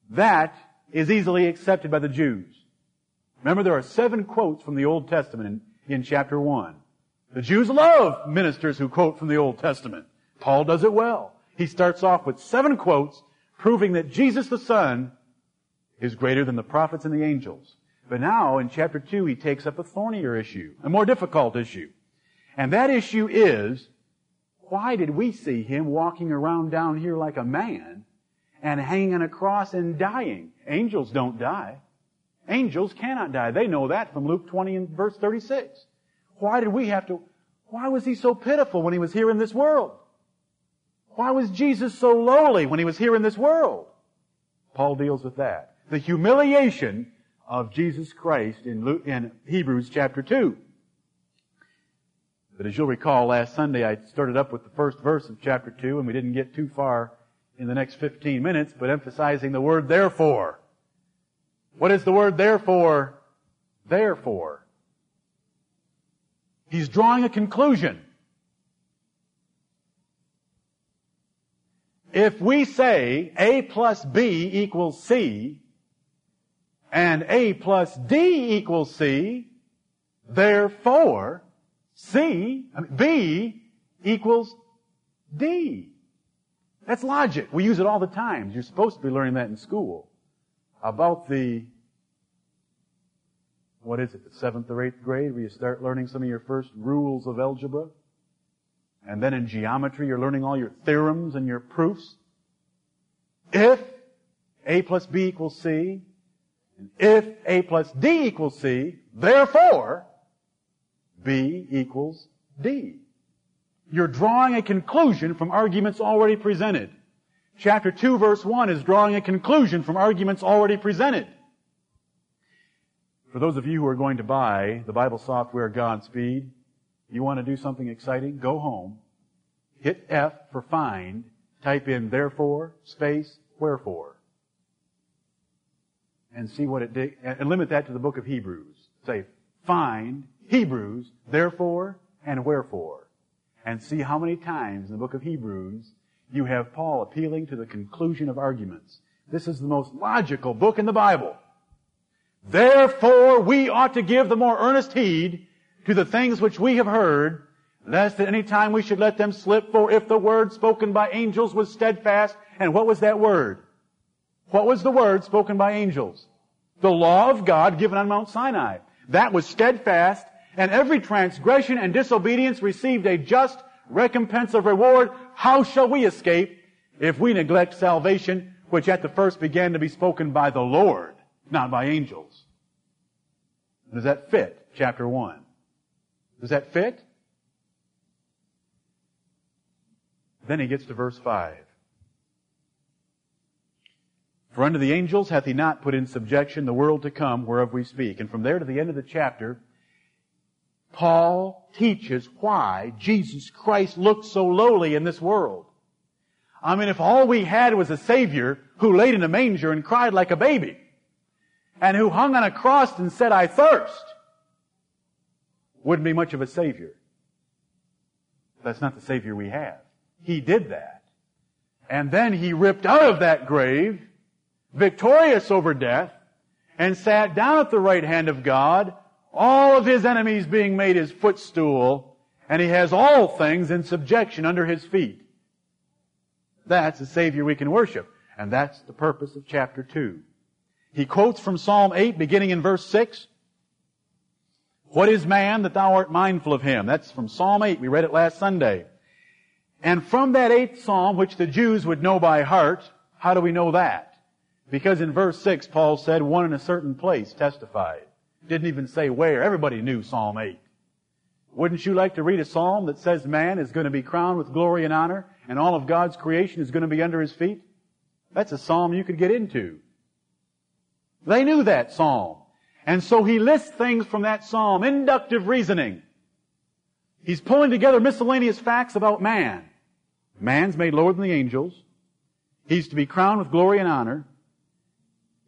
That 0.09 0.55
is 0.91 1.11
easily 1.11 1.47
accepted 1.47 1.91
by 1.91 1.99
the 1.99 2.09
Jews. 2.09 2.47
Remember, 3.43 3.63
there 3.63 3.77
are 3.77 3.81
seven 3.81 4.23
quotes 4.23 4.63
from 4.63 4.75
the 4.75 4.85
Old 4.85 5.07
Testament 5.07 5.61
in, 5.87 5.95
in 5.95 6.03
chapter 6.03 6.39
1. 6.39 6.75
The 7.33 7.41
Jews 7.41 7.69
love 7.69 8.27
ministers 8.27 8.77
who 8.77 8.89
quote 8.89 9.19
from 9.19 9.27
the 9.27 9.37
Old 9.37 9.59
Testament. 9.59 10.07
Paul 10.39 10.63
does 10.63 10.83
it 10.83 10.91
well. 10.91 11.33
He 11.59 11.67
starts 11.67 12.03
off 12.03 12.25
with 12.25 12.39
seven 12.39 12.77
quotes 12.77 13.21
proving 13.57 13.91
that 13.91 14.09
Jesus 14.09 14.47
the 14.47 14.57
Son 14.57 15.11
is 15.99 16.15
greater 16.15 16.45
than 16.45 16.55
the 16.55 16.63
prophets 16.63 17.03
and 17.03 17.13
the 17.13 17.25
angels. 17.25 17.75
But 18.07 18.21
now, 18.21 18.59
in 18.59 18.69
chapter 18.69 18.97
2, 18.97 19.25
he 19.25 19.35
takes 19.35 19.67
up 19.67 19.77
a 19.77 19.83
thornier 19.83 20.37
issue, 20.37 20.73
a 20.85 20.89
more 20.89 21.05
difficult 21.05 21.57
issue. 21.57 21.89
And 22.55 22.71
that 22.71 22.89
issue 22.89 23.27
is, 23.29 23.89
why 24.69 24.95
did 24.95 25.09
we 25.09 25.33
see 25.33 25.61
him 25.61 25.87
walking 25.87 26.31
around 26.31 26.69
down 26.69 26.97
here 26.97 27.17
like 27.17 27.35
a 27.35 27.43
man 27.43 28.05
and 28.63 28.79
hanging 28.79 29.13
on 29.13 29.21
a 29.21 29.27
cross 29.27 29.73
and 29.73 29.97
dying? 29.97 30.51
Angels 30.65 31.11
don't 31.11 31.37
die. 31.37 31.79
Angels 32.47 32.93
cannot 32.93 33.33
die. 33.33 33.51
They 33.51 33.67
know 33.67 33.89
that 33.89 34.13
from 34.13 34.25
Luke 34.25 34.47
20 34.47 34.77
and 34.77 34.89
verse 34.91 35.17
36. 35.17 35.87
Why 36.37 36.61
did 36.61 36.69
we 36.69 36.87
have 36.87 37.05
to, 37.07 37.21
why 37.65 37.89
was 37.89 38.05
he 38.05 38.15
so 38.15 38.33
pitiful 38.33 38.81
when 38.81 38.93
he 38.93 38.99
was 38.99 39.11
here 39.11 39.29
in 39.29 39.37
this 39.37 39.53
world? 39.53 39.98
Why 41.19 41.31
was 41.31 41.49
Jesus 41.49 41.99
so 41.99 42.13
lowly 42.13 42.65
when 42.65 42.79
he 42.79 42.85
was 42.85 42.97
here 42.97 43.13
in 43.13 43.21
this 43.21 43.37
world? 43.37 43.87
Paul 44.73 44.95
deals 44.95 45.21
with 45.21 45.35
that. 45.35 45.73
The 45.89 45.97
humiliation 45.97 47.11
of 47.45 47.73
Jesus 47.73 48.13
Christ 48.13 48.59
in, 48.63 48.85
Luke, 48.85 49.05
in 49.05 49.33
Hebrews 49.45 49.89
chapter 49.89 50.21
2. 50.21 50.55
But 52.55 52.67
as 52.67 52.77
you'll 52.77 52.87
recall, 52.87 53.25
last 53.25 53.53
Sunday 53.53 53.83
I 53.83 53.97
started 54.07 54.37
up 54.37 54.53
with 54.53 54.63
the 54.63 54.69
first 54.69 55.01
verse 55.01 55.27
of 55.27 55.41
chapter 55.41 55.71
2 55.71 55.97
and 55.97 56.07
we 56.07 56.13
didn't 56.13 56.31
get 56.31 56.55
too 56.55 56.69
far 56.73 57.11
in 57.57 57.67
the 57.67 57.75
next 57.75 57.95
15 57.95 58.41
minutes, 58.41 58.73
but 58.79 58.89
emphasizing 58.89 59.51
the 59.51 59.59
word 59.59 59.89
therefore. 59.89 60.61
What 61.77 61.91
is 61.91 62.05
the 62.05 62.13
word 62.13 62.37
therefore? 62.37 63.19
Therefore. 63.85 64.65
He's 66.69 66.87
drawing 66.87 67.25
a 67.25 67.29
conclusion. 67.29 68.05
If 72.11 72.41
we 72.41 72.65
say 72.65 73.33
A 73.37 73.61
plus 73.63 74.03
B 74.03 74.49
equals 74.53 75.03
C, 75.03 75.59
and 76.91 77.25
A 77.29 77.53
plus 77.53 77.95
D 77.95 78.57
equals 78.57 78.93
C, 78.95 79.47
therefore, 80.27 81.43
C, 81.93 82.65
I 82.75 82.81
mean, 82.81 82.95
B 82.95 83.63
equals 84.03 84.55
D. 85.35 85.89
That's 86.87 87.03
logic. 87.03 87.49
We 87.51 87.63
use 87.63 87.79
it 87.79 87.85
all 87.85 87.99
the 87.99 88.07
time. 88.07 88.49
You're 88.51 88.63
supposed 88.63 88.97
to 88.97 89.03
be 89.03 89.09
learning 89.09 89.35
that 89.35 89.49
in 89.49 89.57
school. 89.57 90.09
About 90.81 91.29
the, 91.29 91.65
what 93.83 93.99
is 93.99 94.15
it, 94.15 94.23
the 94.23 94.35
seventh 94.35 94.71
or 94.71 94.81
eighth 94.81 95.03
grade 95.03 95.33
where 95.33 95.43
you 95.43 95.49
start 95.49 95.83
learning 95.83 96.07
some 96.07 96.23
of 96.23 96.27
your 96.27 96.39
first 96.39 96.71
rules 96.75 97.27
of 97.27 97.39
algebra? 97.39 97.89
And 99.09 99.23
then 99.23 99.33
in 99.33 99.47
geometry, 99.47 100.05
you're 100.05 100.19
learning 100.19 100.43
all 100.43 100.55
your 100.55 100.71
theorems 100.85 101.33
and 101.33 101.47
your 101.47 101.59
proofs. 101.59 102.15
If 103.51 103.81
A 104.67 104.83
plus 104.83 105.07
B 105.07 105.25
equals 105.25 105.59
C, 105.59 106.03
and 106.77 106.89
if 106.99 107.25
A 107.47 107.63
plus 107.63 107.91
D 107.93 108.27
equals 108.27 108.59
C, 108.59 108.97
therefore, 109.15 110.05
B 111.23 111.65
equals 111.71 112.27
D. 112.61 112.97
You're 113.91 114.07
drawing 114.07 114.53
a 114.53 114.61
conclusion 114.61 115.33
from 115.33 115.49
arguments 115.49 115.99
already 115.99 116.35
presented. 116.35 116.91
Chapter 117.57 117.91
2 117.91 118.19
verse 118.19 118.45
1 118.45 118.69
is 118.69 118.83
drawing 118.83 119.15
a 119.15 119.21
conclusion 119.21 119.81
from 119.81 119.97
arguments 119.97 120.43
already 120.43 120.77
presented. 120.77 121.27
For 123.31 123.39
those 123.39 123.57
of 123.57 123.65
you 123.65 123.81
who 123.81 123.87
are 123.87 123.95
going 123.95 124.17
to 124.17 124.23
buy 124.23 124.83
the 124.85 124.93
Bible 124.93 125.17
software 125.17 125.67
Godspeed, 125.67 126.51
you 127.11 127.23
want 127.23 127.39
to 127.39 127.43
do 127.43 127.57
something 127.57 127.87
exciting? 127.87 128.37
Go 128.37 128.59
home, 128.59 128.99
hit 129.79 130.05
F 130.09 130.33
for 130.51 130.61
find, 130.61 131.23
type 131.63 131.87
in 131.87 132.09
therefore, 132.09 132.75
space, 132.83 133.37
wherefore. 133.59 134.17
And 136.35 136.49
see 136.49 136.67
what 136.67 136.81
it, 136.81 136.93
did, 136.93 137.15
and 137.23 137.49
limit 137.49 137.69
that 137.69 137.87
to 137.87 137.93
the 137.93 137.99
book 137.99 138.17
of 138.17 138.25
Hebrews. 138.25 138.75
Say, 139.05 139.25
find 139.65 140.25
Hebrews, 140.47 141.11
therefore, 141.29 141.99
and 142.25 142.45
wherefore. 142.45 143.07
And 143.65 143.81
see 143.81 144.01
how 144.01 144.19
many 144.19 144.35
times 144.35 144.89
in 144.89 144.93
the 144.93 144.99
book 144.99 145.13
of 145.13 145.23
Hebrews 145.23 145.91
you 146.31 146.45
have 146.45 146.73
Paul 146.73 147.01
appealing 147.01 147.47
to 147.47 147.55
the 147.55 147.65
conclusion 147.65 148.29
of 148.29 148.37
arguments. 148.37 148.99
This 149.31 149.47
is 149.47 149.59
the 149.59 149.67
most 149.67 149.93
logical 149.93 150.53
book 150.53 150.79
in 150.79 150.85
the 150.85 150.93
Bible. 150.93 151.35
Therefore, 152.47 153.39
we 153.39 153.69
ought 153.69 153.93
to 153.95 154.01
give 154.01 154.29
the 154.29 154.35
more 154.35 154.57
earnest 154.57 154.93
heed 154.93 155.47
to 155.89 155.95
the 155.95 156.05
things 156.05 156.39
which 156.39 156.59
we 156.59 156.75
have 156.75 156.85
heard, 156.85 157.47
lest 157.87 158.19
at 158.19 158.27
any 158.27 158.43
time 158.43 158.71
we 158.71 158.83
should 158.83 158.99
let 158.99 159.17
them 159.17 159.31
slip, 159.31 159.71
for 159.71 159.91
if 159.91 160.07
the 160.07 160.19
word 160.19 160.53
spoken 160.53 160.93
by 160.93 161.09
angels 161.09 161.55
was 161.55 161.73
steadfast, 161.73 162.37
and 162.59 162.71
what 162.75 162.85
was 162.85 162.99
that 162.99 163.19
word? 163.19 163.63
What 164.51 164.67
was 164.67 164.83
the 164.83 164.91
word 164.91 165.23
spoken 165.23 165.57
by 165.57 165.71
angels? 165.71 166.27
The 166.81 166.91
law 166.91 167.31
of 167.31 167.43
God 167.43 167.79
given 167.79 167.97
on 167.97 168.07
Mount 168.07 168.29
Sinai. 168.29 168.77
That 169.07 169.33
was 169.33 169.47
steadfast, 169.47 170.27
and 170.55 170.69
every 170.69 170.99
transgression 170.99 171.79
and 171.79 171.91
disobedience 171.91 172.61
received 172.61 173.07
a 173.07 173.17
just 173.17 173.57
recompense 173.89 174.53
of 174.53 174.67
reward. 174.67 175.09
How 175.33 175.63
shall 175.63 175.89
we 175.89 176.05
escape 176.05 176.55
if 176.99 177.19
we 177.19 177.33
neglect 177.33 177.73
salvation, 177.73 178.53
which 178.69 178.89
at 178.89 179.01
the 179.01 179.09
first 179.09 179.39
began 179.39 179.73
to 179.73 179.79
be 179.79 179.89
spoken 179.89 180.29
by 180.29 180.51
the 180.51 180.61
Lord, 180.61 181.15
not 181.49 181.71
by 181.71 181.85
angels? 181.85 182.43
Does 183.91 184.03
that 184.03 184.29
fit 184.29 184.67
chapter 184.75 185.07
1? 185.07 185.45
Does 186.39 186.49
that 186.49 186.71
fit? 186.71 187.03
Then 190.47 190.59
he 190.59 190.67
gets 190.67 190.85
to 190.85 190.93
verse 190.93 191.17
5. 191.17 191.55
For 194.51 194.63
unto 194.63 194.79
the 194.79 194.93
angels 194.93 195.29
hath 195.29 195.45
he 195.45 195.53
not 195.53 195.81
put 195.81 195.93
in 195.93 196.07
subjection 196.07 196.65
the 196.65 196.73
world 196.73 197.03
to 197.03 197.11
come 197.11 197.45
whereof 197.45 197.71
we 197.71 197.83
speak. 197.83 198.19
And 198.19 198.29
from 198.29 198.41
there 198.41 198.57
to 198.57 198.65
the 198.65 198.79
end 198.79 198.89
of 198.89 198.95
the 198.95 199.03
chapter, 199.03 199.61
Paul 200.91 201.69
teaches 201.77 202.27
why 202.39 202.93
Jesus 202.97 203.49
Christ 203.51 203.97
looked 203.97 204.25
so 204.25 204.47
lowly 204.47 204.95
in 204.95 205.03
this 205.03 205.21
world. 205.21 205.65
I 206.61 206.75
mean, 206.75 206.89
if 206.89 206.99
all 206.99 207.27
we 207.27 207.45
had 207.45 207.75
was 207.75 207.89
a 207.89 207.97
Savior 207.97 208.59
who 208.77 208.95
laid 208.95 209.13
in 209.13 209.23
a 209.23 209.27
manger 209.27 209.71
and 209.71 209.83
cried 209.83 210.13
like 210.13 210.31
a 210.31 210.35
baby, 210.35 210.77
and 211.79 211.95
who 211.95 212.09
hung 212.09 212.35
on 212.35 212.43
a 212.43 212.51
cross 212.51 212.97
and 212.99 213.11
said, 213.11 213.31
I 213.31 213.47
thirst, 213.47 214.03
wouldn't 215.83 216.03
be 216.03 216.13
much 216.13 216.33
of 216.33 216.41
a 216.41 216.47
Savior. 216.47 216.91
That's 218.63 218.81
not 218.81 218.95
the 218.95 219.01
Savior 219.01 219.35
we 219.35 219.49
have. 219.49 219.79
He 220.21 220.41
did 220.41 220.69
that. 220.69 221.03
And 221.89 222.11
then 222.11 222.33
He 222.33 222.53
ripped 222.53 222.85
out 222.85 223.01
of 223.01 223.19
that 223.19 223.47
grave, 223.47 224.01
victorious 224.73 225.49
over 225.49 225.73
death, 225.73 226.11
and 226.77 226.95
sat 226.97 227.35
down 227.35 227.59
at 227.59 227.71
the 227.71 227.79
right 227.79 228.03
hand 228.03 228.29
of 228.29 228.43
God, 228.43 228.93
all 229.33 229.77
of 229.77 229.85
His 229.85 230.05
enemies 230.05 230.45
being 230.45 230.77
made 230.77 230.95
His 230.95 231.11
footstool, 231.11 232.17
and 232.47 232.61
He 232.61 232.67
has 232.67 232.93
all 232.93 233.27
things 233.27 233.71
in 233.71 233.83
subjection 233.83 234.45
under 234.45 234.65
His 234.65 234.83
feet. 234.83 235.21
That's 236.65 236.99
the 236.99 237.05
Savior 237.05 237.43
we 237.43 237.55
can 237.55 237.71
worship. 237.71 238.07
And 238.37 238.51
that's 238.51 238.79
the 238.81 238.93
purpose 238.93 239.35
of 239.35 239.45
chapter 239.45 239.83
2. 239.83 240.19
He 240.93 241.05
quotes 241.05 241.39
from 241.39 241.57
Psalm 241.57 241.91
8 241.93 242.17
beginning 242.17 242.51
in 242.51 242.61
verse 242.61 242.85
6. 242.85 243.27
What 244.91 245.09
is 245.09 245.25
man 245.25 245.61
that 245.63 245.75
thou 245.75 245.93
art 245.93 246.11
mindful 246.11 246.53
of 246.53 246.63
him? 246.63 246.87
That's 246.87 247.11
from 247.11 247.27
Psalm 247.27 247.61
8. 247.61 247.79
We 247.79 247.87
read 247.87 248.05
it 248.05 248.13
last 248.13 248.39
Sunday. 248.39 248.85
And 249.83 250.03
from 250.05 250.33
that 250.33 250.51
eighth 250.51 250.83
psalm, 250.83 251.15
which 251.15 251.35
the 251.35 251.47
Jews 251.47 251.85
would 251.85 252.01
know 252.01 252.19
by 252.19 252.41
heart, 252.41 252.89
how 253.17 253.33
do 253.33 253.39
we 253.39 253.51
know 253.51 253.71
that? 253.71 254.15
Because 254.71 254.99
in 254.99 255.13
verse 255.13 255.39
6, 255.41 255.67
Paul 255.67 255.97
said, 255.97 256.21
one 256.21 256.45
in 256.45 256.53
a 256.53 256.59
certain 256.59 256.95
place 256.95 257.33
testified. 257.33 258.01
Didn't 258.47 258.67
even 258.67 258.87
say 258.87 259.09
where. 259.09 259.43
Everybody 259.43 259.81
knew 259.81 260.01
Psalm 260.01 260.37
8. 260.37 260.59
Wouldn't 261.53 261.85
you 261.85 261.93
like 261.93 262.15
to 262.15 262.23
read 262.23 262.39
a 262.39 262.45
psalm 262.45 262.87
that 262.87 262.99
says 262.99 263.25
man 263.25 263.59
is 263.59 263.71
going 263.71 263.85
to 263.85 263.91
be 263.91 264.01
crowned 264.01 264.37
with 264.37 264.53
glory 264.53 264.85
and 264.85 264.93
honor 264.93 265.27
and 265.47 265.59
all 265.59 265.75
of 265.75 265.87
God's 265.87 266.17
creation 266.17 266.61
is 266.61 266.71
going 266.71 266.81
to 266.81 266.87
be 266.87 267.01
under 267.01 267.21
his 267.21 267.31
feet? 267.31 267.61
That's 268.31 268.51
a 268.51 268.57
psalm 268.57 268.93
you 268.93 269.03
could 269.03 269.17
get 269.17 269.31
into. 269.31 269.79
They 271.25 271.43
knew 271.43 271.63
that 271.63 271.91
psalm. 271.91 272.37
And 272.85 273.03
so 273.03 273.23
he 273.23 273.39
lists 273.39 273.69
things 273.69 274.05
from 274.05 274.23
that 274.23 274.43
psalm, 274.43 274.83
inductive 274.83 275.47
reasoning. 275.47 276.01
He's 277.23 277.41
pulling 277.41 277.69
together 277.69 277.99
miscellaneous 277.99 278.57
facts 278.57 278.95
about 278.95 279.21
man. 279.21 279.63
Man's 280.39 280.77
made 280.77 280.93
lower 280.93 281.13
than 281.13 281.23
the 281.23 281.31
angels. 281.31 281.73
He's 282.65 282.87
to 282.89 282.95
be 282.95 283.05
crowned 283.05 283.39
with 283.39 283.51
glory 283.51 283.79
and 283.79 283.87
honor. 283.87 284.25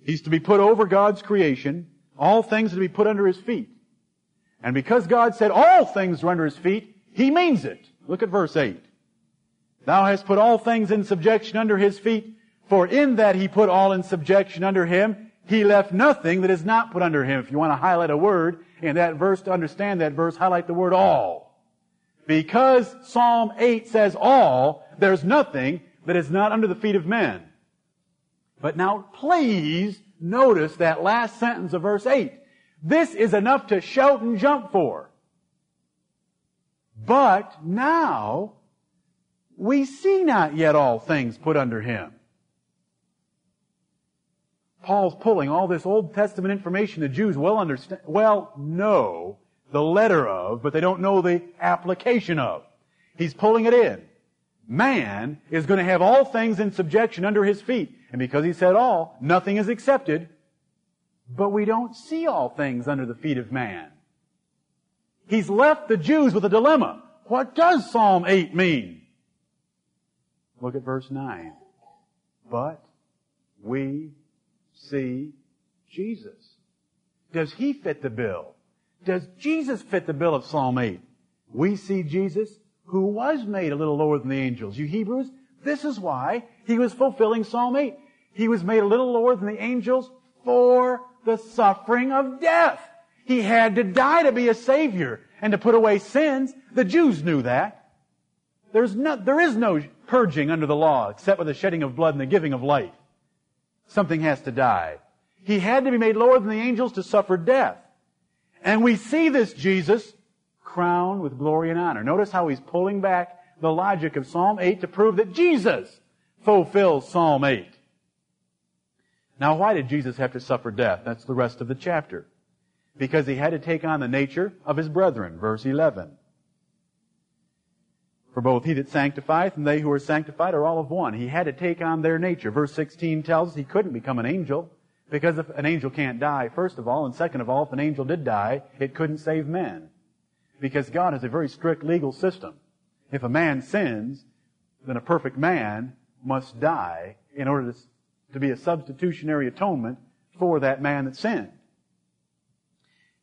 He's 0.04 0.22
to 0.24 0.30
be 0.30 0.40
put 0.40 0.60
over 0.60 0.86
God's 0.86 1.22
creation. 1.22 1.88
All 2.18 2.44
things 2.44 2.72
to 2.72 2.80
be 2.80 2.88
put 2.88 3.08
under 3.08 3.26
his 3.26 3.38
feet. 3.38 3.70
And 4.64 4.74
because 4.74 5.08
God 5.08 5.36
said 5.36 5.50
all 5.50 5.86
things 5.86 6.24
are 6.24 6.30
under 6.30 6.46
his 6.46 6.58
feet, 6.58 6.96
he 7.14 7.32
means 7.32 7.66
it. 7.66 7.88
Look 8.08 8.22
at 8.22 8.30
verse 8.30 8.56
8. 8.56 8.84
Thou 9.86 10.06
hast 10.06 10.26
put 10.26 10.38
all 10.38 10.58
things 10.58 10.92
in 10.92 11.04
subjection 11.04 11.58
under 11.58 11.78
his 11.78 11.98
feet, 11.98 12.38
for 12.68 12.86
in 12.86 13.16
that 13.16 13.36
he 13.36 13.48
put 13.48 13.70
all 13.70 13.94
in 13.94 14.04
subjection 14.04 14.64
under 14.64 14.86
him, 14.86 15.31
he 15.48 15.64
left 15.64 15.92
nothing 15.92 16.42
that 16.42 16.52
is 16.52 16.64
not 16.64 16.92
put 16.92 17.02
under 17.02 17.26
him. 17.26 17.40
If 17.40 17.52
you 17.52 17.58
want 17.58 17.72
to 17.72 17.78
highlight 17.78 18.10
a 18.10 18.18
word 18.18 18.66
in 18.82 18.96
that 18.96 19.16
verse 19.16 19.42
to 19.44 19.52
understand 19.52 20.02
that 20.02 20.14
verse, 20.14 20.36
highlight 20.36 20.68
the 20.68 20.74
word 20.74 20.94
all. 20.94 21.60
Because 22.28 22.96
Psalm 23.04 23.52
8 23.58 23.88
says 23.88 24.16
all, 24.20 24.88
there's 24.98 25.24
nothing 25.24 25.82
that 26.06 26.16
is 26.16 26.30
not 26.30 26.52
under 26.52 26.68
the 26.68 26.76
feet 26.76 26.96
of 26.96 27.06
men. 27.06 27.44
But 28.62 28.78
now 28.78 29.10
please 29.14 30.00
notice 30.20 30.76
that 30.78 31.04
last 31.04 31.40
sentence 31.40 31.74
of 31.74 31.82
verse 31.82 32.06
8. 32.06 32.32
This 32.84 33.14
is 33.14 33.34
enough 33.34 33.68
to 33.68 33.82
shout 33.82 34.22
and 34.22 34.40
jump 34.40 34.72
for. 34.72 35.10
But 37.04 37.66
now 37.66 38.54
we 39.58 39.86
see 39.86 40.24
not 40.24 40.56
yet 40.56 40.76
all 40.76 41.00
things 41.00 41.38
put 41.38 41.58
under 41.58 41.82
him. 41.82 42.14
Paul's 44.84 45.16
pulling 45.20 45.50
all 45.50 45.68
this 45.68 45.86
Old 45.86 46.14
Testament 46.14 46.52
information 46.52 47.02
the 47.02 47.10
Jews 47.10 47.38
well 47.38 47.58
understand, 47.58 48.02
well 48.06 48.52
know 48.58 49.38
the 49.72 49.82
letter 49.82 50.28
of, 50.28 50.62
but 50.62 50.74
they 50.74 50.82
don't 50.82 51.02
know 51.02 51.22
the 51.22 51.42
application 51.60 52.40
of. 52.40 52.64
He's 53.16 53.34
pulling 53.34 53.66
it 53.66 53.74
in. 53.74 54.02
Man 54.68 55.40
is 55.50 55.66
going 55.66 55.78
to 55.78 55.84
have 55.84 56.02
all 56.02 56.26
things 56.26 56.60
in 56.60 56.72
subjection 56.72 57.26
under 57.26 57.44
his 57.44 57.62
feet. 57.62 57.96
And 58.12 58.20
because 58.20 58.44
he 58.44 58.54
said 58.54 58.76
all, 58.76 59.18
nothing 59.22 59.58
is 59.58 59.68
accepted. 59.68 60.30
But 61.30 61.50
we 61.50 61.66
don't 61.66 61.96
see 61.96 62.28
all 62.28 62.50
things 62.50 62.88
under 62.88 63.06
the 63.06 63.16
feet 63.16 63.38
of 63.38 63.52
man. 63.52 63.90
He's 65.28 65.50
left 65.50 65.88
the 65.88 65.98
Jews 65.98 66.34
with 66.34 66.44
a 66.44 66.50
dilemma. 66.50 67.04
What 67.26 67.56
does 67.56 67.90
Psalm 67.92 68.26
8 68.28 68.54
mean? 68.54 69.02
Look 70.60 70.76
at 70.76 70.84
verse 70.84 71.10
9. 71.10 71.54
But 72.50 72.84
we 73.64 74.12
see 74.90 75.32
Jesus. 75.90 76.56
Does 77.32 77.54
he 77.54 77.74
fit 77.74 78.02
the 78.02 78.10
bill? 78.10 78.56
Does 79.06 79.28
Jesus 79.38 79.82
fit 79.82 80.06
the 80.06 80.14
bill 80.14 80.36
of 80.36 80.46
Psalm 80.46 80.78
8? 80.78 81.00
We 81.54 81.76
see 81.76 82.04
Jesus 82.04 82.50
who 82.86 83.06
was 83.06 83.46
made 83.46 83.72
a 83.72 83.76
little 83.76 83.98
lower 83.98 84.20
than 84.20 84.30
the 84.30 84.40
angels. 84.40 84.78
You 84.78 84.86
Hebrews, 84.86 85.30
this 85.64 85.86
is 85.86 86.00
why 86.00 86.46
he 86.66 86.78
was 86.78 86.94
fulfilling 86.94 87.44
Psalm 87.44 87.76
8. 87.76 87.96
He 88.34 88.48
was 88.48 88.64
made 88.64 88.80
a 88.80 88.88
little 88.88 89.12
lower 89.12 89.36
than 89.36 89.48
the 89.48 89.62
angels 89.62 90.12
for 90.44 91.02
the 91.26 91.38
suffering 91.38 92.12
of 92.12 92.42
death. 92.42 92.82
He 93.26 93.42
had 93.42 93.76
to 93.76 93.84
die 93.84 94.24
to 94.24 94.32
be 94.32 94.50
a 94.50 94.54
savior 94.54 95.22
and 95.42 95.52
to 95.52 95.58
put 95.58 95.76
away 95.76 96.00
sins. 96.00 96.54
The 96.74 96.84
Jews 96.84 97.24
knew 97.24 97.42
that. 97.44 97.90
There's 98.74 98.96
no, 98.96 99.16
there 99.16 99.40
is 99.40 99.56
no 99.56 99.82
purging 100.08 100.50
under 100.50 100.66
the 100.66 100.76
law 100.76 101.10
except 101.10 101.40
with 101.40 101.48
the 101.48 101.54
shedding 101.54 101.84
of 101.84 101.96
blood 101.96 102.14
and 102.14 102.22
the 102.22 102.26
giving 102.26 102.54
of 102.54 102.64
life. 102.64 102.92
Something 103.92 104.22
has 104.22 104.40
to 104.42 104.52
die. 104.52 105.00
He 105.44 105.60
had 105.60 105.84
to 105.84 105.92
be 105.92 105.98
made 105.98 106.16
lower 106.16 106.40
than 106.40 106.48
the 106.48 106.56
angels 106.56 106.94
to 106.94 107.04
suffer 107.04 107.36
death. 107.36 107.78
And 108.64 108.84
we 108.84 108.96
see 108.96 109.28
this 109.28 109.52
Jesus 109.52 110.14
crowned 110.64 111.22
with 111.22 111.38
glory 111.38 111.70
and 111.72 111.80
honor. 111.80 112.02
Notice 112.02 112.32
how 112.32 112.48
he's 112.48 112.60
pulling 112.62 113.02
back 113.02 113.38
the 113.60 113.72
logic 113.72 114.16
of 114.16 114.28
Psalm 114.28 114.60
8 114.60 114.80
to 114.82 114.88
prove 114.88 115.18
that 115.18 115.34
Jesus 115.34 116.00
fulfills 116.46 117.10
Psalm 117.10 117.44
8. 117.44 117.68
Now, 119.42 119.56
why 119.56 119.74
did 119.74 119.90
Jesus 119.90 120.16
have 120.18 120.32
to 120.34 120.40
suffer 120.40 120.72
death? 120.72 121.02
That's 121.04 121.26
the 121.26 121.34
rest 121.34 121.60
of 121.60 121.68
the 121.68 121.76
chapter. 121.76 122.28
Because 122.96 123.28
he 123.28 123.36
had 123.36 123.52
to 123.52 123.60
take 123.60 123.84
on 123.84 124.00
the 124.00 124.08
nature 124.08 124.54
of 124.66 124.78
his 124.78 124.88
brethren. 124.88 125.38
Verse 125.38 125.66
11. 125.66 126.12
For 128.34 128.42
both 128.42 128.64
he 128.64 128.74
that 128.74 128.90
sanctifieth 128.90 129.58
and 129.58 129.68
they 129.68 129.82
who 129.82 129.92
are 129.92 130.00
sanctified 130.00 130.54
are 130.54 130.66
all 130.66 130.80
of 130.80 130.90
one. 130.90 131.14
He 131.14 131.28
had 131.28 131.44
to 131.44 131.54
take 131.54 131.82
on 131.82 132.02
their 132.02 132.18
nature. 132.18 132.52
Verse 132.52 132.74
16 132.74 133.24
tells 133.24 133.50
us 133.50 133.56
he 133.56 133.64
couldn't 133.64 133.92
become 133.92 134.20
an 134.20 134.26
angel 134.26 134.72
because 135.10 135.38
if 135.38 135.50
an 135.50 135.66
angel 135.66 135.90
can't 135.90 136.20
die, 136.20 136.50
first 136.50 136.78
of 136.78 136.88
all, 136.88 137.06
and 137.06 137.14
second 137.14 137.42
of 137.42 137.50
all, 137.50 137.64
if 137.64 137.74
an 137.74 137.80
angel 137.80 138.06
did 138.06 138.24
die, 138.24 138.64
it 138.80 138.96
couldn't 138.96 139.18
save 139.18 139.48
men. 139.48 139.90
Because 140.62 140.90
God 140.90 141.14
has 141.14 141.24
a 141.24 141.30
very 141.30 141.50
strict 141.50 141.84
legal 141.84 142.14
system. 142.14 142.56
If 143.12 143.24
a 143.24 143.30
man 143.30 143.62
sins, 143.62 144.24
then 144.88 144.96
a 144.96 145.02
perfect 145.02 145.38
man 145.38 145.94
must 146.24 146.60
die 146.60 147.18
in 147.36 147.48
order 147.48 147.74
to 147.74 147.78
to 148.34 148.40
be 148.40 148.52
a 148.52 148.58
substitutionary 148.58 149.48
atonement 149.48 149.98
for 150.38 150.60
that 150.60 150.82
man 150.82 151.06
that 151.06 151.16
sinned. 151.16 151.52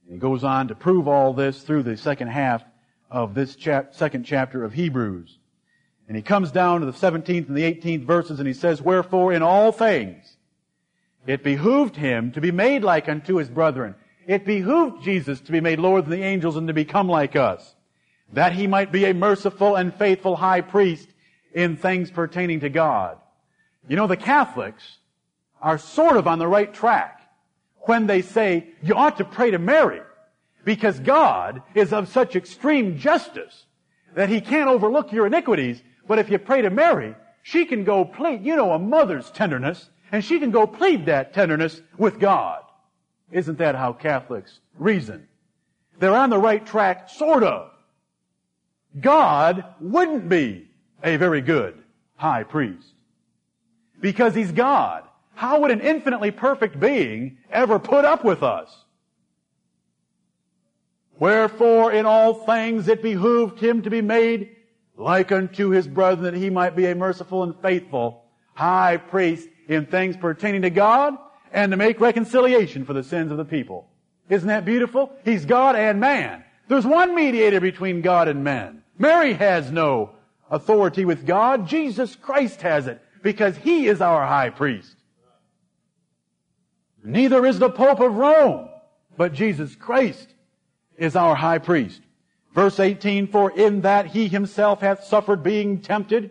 And 0.04 0.14
he 0.14 0.18
goes 0.18 0.44
on 0.44 0.68
to 0.68 0.74
prove 0.74 1.08
all 1.08 1.32
this 1.32 1.62
through 1.62 1.82
the 1.84 1.96
second 1.96 2.28
half 2.28 2.62
of 3.10 3.34
this 3.34 3.56
chap- 3.56 3.94
second 3.94 4.24
chapter 4.24 4.64
of 4.64 4.74
Hebrews. 4.74 5.38
And 6.06 6.16
he 6.16 6.22
comes 6.22 6.50
down 6.50 6.80
to 6.80 6.86
the 6.86 6.92
17th 6.92 7.48
and 7.48 7.56
the 7.56 7.62
18th 7.62 8.04
verses 8.04 8.38
and 8.38 8.48
he 8.48 8.54
says, 8.54 8.80
Wherefore 8.80 9.32
in 9.32 9.42
all 9.42 9.72
things 9.72 10.36
it 11.26 11.44
behooved 11.44 11.96
him 11.96 12.32
to 12.32 12.40
be 12.40 12.50
made 12.50 12.82
like 12.82 13.08
unto 13.08 13.36
his 13.36 13.48
brethren. 13.48 13.94
it 14.26 14.44
behooved 14.44 15.02
Jesus 15.02 15.40
to 15.40 15.52
be 15.52 15.60
made 15.60 15.78
lower 15.78 16.00
than 16.02 16.10
the 16.10 16.22
angels 16.22 16.56
and 16.56 16.68
to 16.68 16.74
become 16.74 17.08
like 17.08 17.34
us, 17.36 17.74
that 18.32 18.52
he 18.52 18.66
might 18.66 18.92
be 18.92 19.06
a 19.06 19.14
merciful 19.14 19.76
and 19.76 19.94
faithful 19.94 20.36
high 20.36 20.60
priest 20.60 21.08
in 21.52 21.76
things 21.76 22.10
pertaining 22.10 22.60
to 22.60 22.68
God. 22.68 23.18
You 23.88 23.96
know, 23.96 24.06
the 24.06 24.16
Catholics 24.16 24.98
are 25.60 25.78
sort 25.78 26.16
of 26.16 26.26
on 26.26 26.38
the 26.38 26.46
right 26.46 26.72
track 26.72 27.22
when 27.80 28.06
they 28.06 28.22
say 28.22 28.68
you 28.82 28.94
ought 28.94 29.16
to 29.16 29.24
pray 29.24 29.50
to 29.50 29.58
Mary 29.58 30.00
because 30.68 31.00
God 31.00 31.62
is 31.74 31.94
of 31.94 32.10
such 32.10 32.36
extreme 32.36 32.98
justice 32.98 33.64
that 34.14 34.28
he 34.28 34.38
can't 34.38 34.68
overlook 34.68 35.10
your 35.14 35.26
iniquities. 35.26 35.82
But 36.06 36.18
if 36.18 36.28
you 36.28 36.38
pray 36.38 36.60
to 36.60 36.68
Mary, 36.68 37.14
she 37.42 37.64
can 37.64 37.84
go 37.84 38.04
plead, 38.04 38.44
you 38.44 38.54
know, 38.54 38.72
a 38.72 38.78
mother's 38.78 39.30
tenderness, 39.30 39.88
and 40.12 40.22
she 40.22 40.38
can 40.38 40.50
go 40.50 40.66
plead 40.66 41.06
that 41.06 41.32
tenderness 41.32 41.80
with 41.96 42.20
God. 42.20 42.64
Isn't 43.32 43.56
that 43.56 43.76
how 43.76 43.94
Catholics 43.94 44.60
reason? 44.78 45.26
They're 46.00 46.14
on 46.14 46.28
the 46.28 46.36
right 46.36 46.66
track, 46.66 47.08
sort 47.08 47.44
of. 47.44 47.70
God 49.00 49.64
wouldn't 49.80 50.28
be 50.28 50.68
a 51.02 51.16
very 51.16 51.40
good 51.40 51.82
high 52.16 52.42
priest. 52.42 52.92
Because 54.02 54.34
he's 54.34 54.52
God. 54.52 55.04
How 55.34 55.60
would 55.62 55.70
an 55.70 55.80
infinitely 55.80 56.30
perfect 56.30 56.78
being 56.78 57.38
ever 57.50 57.78
put 57.78 58.04
up 58.04 58.22
with 58.22 58.42
us? 58.42 58.84
Wherefore 61.18 61.92
in 61.92 62.06
all 62.06 62.34
things 62.34 62.88
it 62.88 63.02
behooved 63.02 63.60
him 63.60 63.82
to 63.82 63.90
be 63.90 64.02
made 64.02 64.56
like 64.96 65.32
unto 65.32 65.70
his 65.70 65.86
brethren 65.86 66.24
that 66.24 66.34
he 66.34 66.50
might 66.50 66.76
be 66.76 66.86
a 66.86 66.94
merciful 66.94 67.42
and 67.42 67.54
faithful 67.60 68.24
high 68.54 68.96
priest 68.96 69.48
in 69.68 69.86
things 69.86 70.16
pertaining 70.16 70.62
to 70.62 70.70
God 70.70 71.16
and 71.52 71.70
to 71.70 71.76
make 71.76 72.00
reconciliation 72.00 72.84
for 72.84 72.92
the 72.92 73.04
sins 73.04 73.30
of 73.30 73.38
the 73.38 73.44
people. 73.44 73.88
Isn't 74.28 74.48
that 74.48 74.64
beautiful? 74.64 75.12
He's 75.24 75.44
God 75.44 75.76
and 75.76 76.00
man. 76.00 76.44
There's 76.66 76.86
one 76.86 77.14
mediator 77.14 77.60
between 77.60 78.02
God 78.02 78.28
and 78.28 78.44
men. 78.44 78.82
Mary 78.98 79.32
has 79.34 79.70
no 79.70 80.10
authority 80.50 81.04
with 81.04 81.24
God. 81.24 81.66
Jesus 81.66 82.16
Christ 82.16 82.60
has 82.62 82.86
it 82.86 83.00
because 83.22 83.56
he 83.56 83.86
is 83.86 84.00
our 84.00 84.26
high 84.26 84.50
priest. 84.50 84.96
Neither 87.02 87.46
is 87.46 87.58
the 87.58 87.70
Pope 87.70 88.00
of 88.00 88.16
Rome, 88.16 88.68
but 89.16 89.32
Jesus 89.32 89.74
Christ 89.76 90.34
is 90.98 91.16
our 91.16 91.34
high 91.34 91.58
priest. 91.58 92.02
Verse 92.54 92.80
18, 92.80 93.28
for 93.28 93.50
in 93.52 93.82
that 93.82 94.06
he 94.08 94.28
himself 94.28 94.80
hath 94.80 95.04
suffered 95.04 95.42
being 95.42 95.80
tempted, 95.80 96.30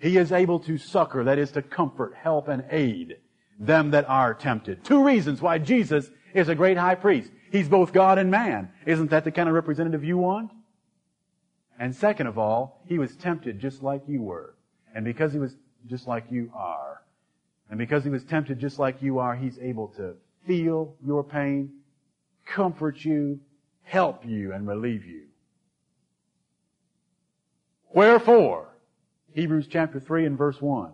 he 0.00 0.18
is 0.18 0.30
able 0.32 0.60
to 0.60 0.78
succor, 0.78 1.24
that 1.24 1.38
is 1.38 1.52
to 1.52 1.62
comfort, 1.62 2.14
help, 2.14 2.48
and 2.48 2.64
aid 2.70 3.16
them 3.58 3.90
that 3.92 4.08
are 4.08 4.34
tempted. 4.34 4.84
Two 4.84 5.04
reasons 5.04 5.40
why 5.40 5.58
Jesus 5.58 6.10
is 6.34 6.48
a 6.48 6.54
great 6.54 6.76
high 6.76 6.96
priest. 6.96 7.30
He's 7.50 7.68
both 7.68 7.92
God 7.92 8.18
and 8.18 8.30
man. 8.30 8.70
Isn't 8.86 9.10
that 9.10 9.24
the 9.24 9.30
kind 9.30 9.48
of 9.48 9.54
representative 9.54 10.04
you 10.04 10.18
want? 10.18 10.50
And 11.78 11.94
second 11.94 12.26
of 12.26 12.38
all, 12.38 12.82
he 12.86 12.98
was 12.98 13.16
tempted 13.16 13.60
just 13.60 13.82
like 13.82 14.02
you 14.06 14.22
were. 14.22 14.56
And 14.94 15.04
because 15.04 15.32
he 15.32 15.38
was 15.38 15.56
just 15.86 16.06
like 16.06 16.24
you 16.30 16.50
are, 16.54 17.02
and 17.70 17.78
because 17.78 18.04
he 18.04 18.10
was 18.10 18.24
tempted 18.24 18.58
just 18.58 18.78
like 18.78 19.00
you 19.00 19.18
are, 19.18 19.34
he's 19.34 19.58
able 19.58 19.88
to 19.96 20.14
feel 20.46 20.94
your 21.04 21.24
pain, 21.24 21.70
comfort 22.44 23.04
you, 23.04 23.40
help 23.82 24.24
you, 24.24 24.52
and 24.52 24.66
relieve 24.66 25.04
you. 25.04 25.24
Wherefore, 27.94 28.68
Hebrews 29.34 29.66
chapter 29.68 30.00
3 30.00 30.26
and 30.26 30.38
verse 30.38 30.60
1. 30.60 30.92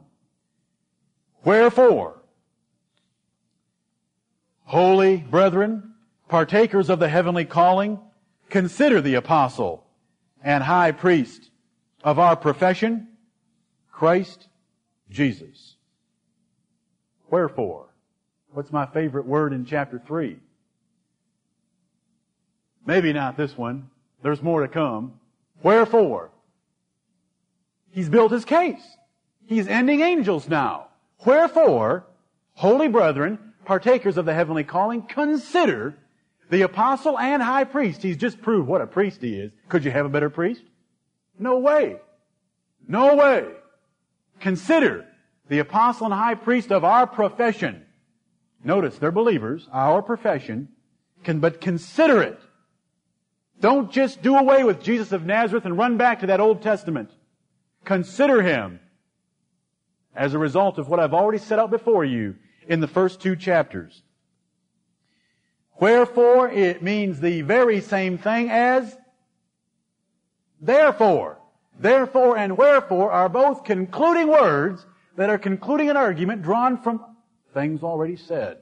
Wherefore, 1.45 2.23
holy 4.65 5.19
brethren, 5.19 5.95
partakers 6.29 6.91
of 6.91 6.99
the 6.99 7.09
heavenly 7.09 7.45
calling, 7.45 8.01
consider 8.51 9.01
the 9.01 9.15
apostle 9.15 9.87
and 10.43 10.65
high 10.65 10.93
priest 10.93 11.51
of 12.03 12.19
our 12.19 12.37
profession, 12.37 13.09
Christ 13.91 14.49
Jesus. 15.11 15.77
Wherefore? 17.31 17.87
What's 18.53 18.73
my 18.73 18.87
favorite 18.87 19.27
word 19.27 19.53
in 19.53 19.65
chapter 19.65 19.99
3? 20.05 20.39
Maybe 22.89 23.13
not 23.13 23.37
this 23.37 23.55
one. 23.55 23.91
There's 24.23 24.43
more 24.43 24.63
to 24.63 24.69
come. 24.69 25.21
Wherefore? 25.63 26.31
He's 27.91 28.09
built 28.09 28.33
his 28.33 28.47
case. 28.47 28.81
He's 29.45 29.69
ending 29.69 30.01
angels 30.01 30.49
now. 30.49 30.87
Wherefore, 31.27 32.07
holy 32.55 32.89
brethren, 32.89 33.39
partakers 33.67 34.17
of 34.17 34.25
the 34.25 34.33
heavenly 34.33 34.65
calling, 34.65 35.03
consider 35.03 35.99
the 36.49 36.63
apostle 36.63 37.19
and 37.19 37.43
high 37.43 37.65
priest. 37.65 38.03
He's 38.03 38.17
just 38.17 38.41
proved 38.41 38.67
what 38.67 38.81
a 38.81 38.87
priest 38.87 39.21
he 39.21 39.35
is. 39.35 39.53
Could 39.69 39.85
you 39.85 39.91
have 39.91 40.07
a 40.07 40.09
better 40.09 40.31
priest? 40.31 40.63
No 41.39 41.59
way. 41.59 41.99
No 42.89 43.17
way. 43.17 43.49
Consider 44.41 45.05
the 45.51 45.59
apostle 45.59 46.07
and 46.07 46.15
high 46.15 46.37
priest 46.37 46.73
of 46.73 46.85
our 46.85 47.07
profession. 47.07 47.85
Notice, 48.65 48.97
they're 48.97 49.13
believers, 49.13 49.69
our 49.75 50.01
profession, 50.01 50.69
can, 51.23 51.39
but 51.39 51.61
consider 51.61 52.23
it. 52.23 52.41
Don't 53.61 53.91
just 53.91 54.23
do 54.23 54.37
away 54.37 54.63
with 54.63 54.83
Jesus 54.83 55.13
of 55.13 55.27
Nazareth 55.27 55.65
and 55.65 55.77
run 55.77 55.97
back 55.97 56.21
to 56.21 56.27
that 56.27 56.41
Old 56.41 56.63
Testament. 56.63 57.11
Consider 57.85 58.43
him 58.43 58.81
as 60.15 60.35
a 60.35 60.39
result 60.39 60.79
of 60.79 60.89
what 60.89 61.01
I've 61.01 61.15
already 61.15 61.39
set 61.39 61.59
out 61.59 61.71
before 61.71 62.05
you 62.05 62.37
in 62.69 62.81
the 62.81 62.87
first 62.87 63.21
two 63.21 63.35
chapters. 63.35 64.03
Wherefore, 65.81 66.51
it 66.51 66.83
means 66.83 67.21
the 67.21 67.43
very 67.43 67.81
same 67.81 68.19
thing 68.19 68.51
as 68.51 68.97
therefore. 70.61 71.39
Therefore 71.79 72.37
and 72.37 72.59
wherefore 72.59 73.13
are 73.13 73.29
both 73.29 73.63
concluding 73.63 74.29
words 74.29 74.85
that 75.17 75.31
are 75.31 75.39
concluding 75.39 75.91
an 75.91 75.97
argument 75.97 76.43
drawn 76.43 76.77
from 76.77 77.05
things 77.55 77.83
already 77.83 78.17
said. 78.17 78.59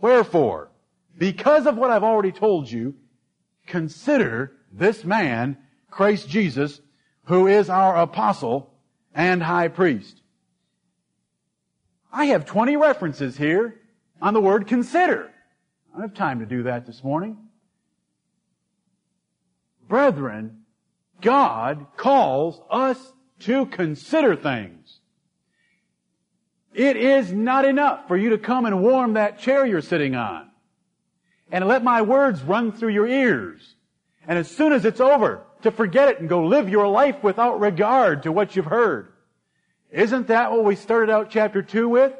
Wherefore, 0.00 0.70
because 1.16 1.66
of 1.66 1.76
what 1.76 1.90
I've 1.90 2.02
already 2.02 2.32
told 2.32 2.68
you, 2.68 2.94
consider 3.66 4.52
this 4.72 5.04
man, 5.04 5.58
Christ 5.90 6.28
Jesus, 6.28 6.80
who 7.24 7.46
is 7.46 7.68
our 7.68 7.96
apostle 7.96 8.72
and 9.14 9.42
high 9.42 9.68
priest. 9.68 10.20
I 12.12 12.26
have 12.26 12.44
20 12.44 12.76
references 12.76 13.36
here 13.36 13.80
on 14.20 14.34
the 14.34 14.40
word 14.40 14.66
consider. 14.66 15.30
I 15.92 15.98
don't 15.98 16.08
have 16.08 16.14
time 16.14 16.40
to 16.40 16.46
do 16.46 16.64
that 16.64 16.86
this 16.86 17.02
morning. 17.02 17.36
Brethren, 19.88 20.62
God 21.20 21.86
calls 21.96 22.60
us 22.70 23.12
to 23.40 23.66
consider 23.66 24.36
things. 24.36 25.00
It 26.74 26.96
is 26.96 27.32
not 27.32 27.64
enough 27.64 28.08
for 28.08 28.16
you 28.16 28.30
to 28.30 28.38
come 28.38 28.64
and 28.64 28.82
warm 28.82 29.14
that 29.14 29.38
chair 29.38 29.66
you're 29.66 29.82
sitting 29.82 30.14
on 30.14 30.51
and 31.52 31.68
let 31.68 31.84
my 31.84 32.00
words 32.00 32.42
run 32.42 32.72
through 32.72 32.88
your 32.88 33.06
ears. 33.06 33.76
And 34.26 34.38
as 34.38 34.50
soon 34.50 34.72
as 34.72 34.86
it's 34.86 35.00
over, 35.00 35.42
to 35.62 35.70
forget 35.70 36.08
it 36.08 36.18
and 36.18 36.28
go 36.28 36.44
live 36.44 36.68
your 36.68 36.88
life 36.88 37.22
without 37.22 37.60
regard 37.60 38.22
to 38.22 38.32
what 38.32 38.56
you've 38.56 38.64
heard. 38.64 39.12
Isn't 39.90 40.28
that 40.28 40.50
what 40.50 40.64
we 40.64 40.74
started 40.74 41.12
out 41.12 41.30
chapter 41.30 41.62
2 41.62 41.88
with? 41.88 42.14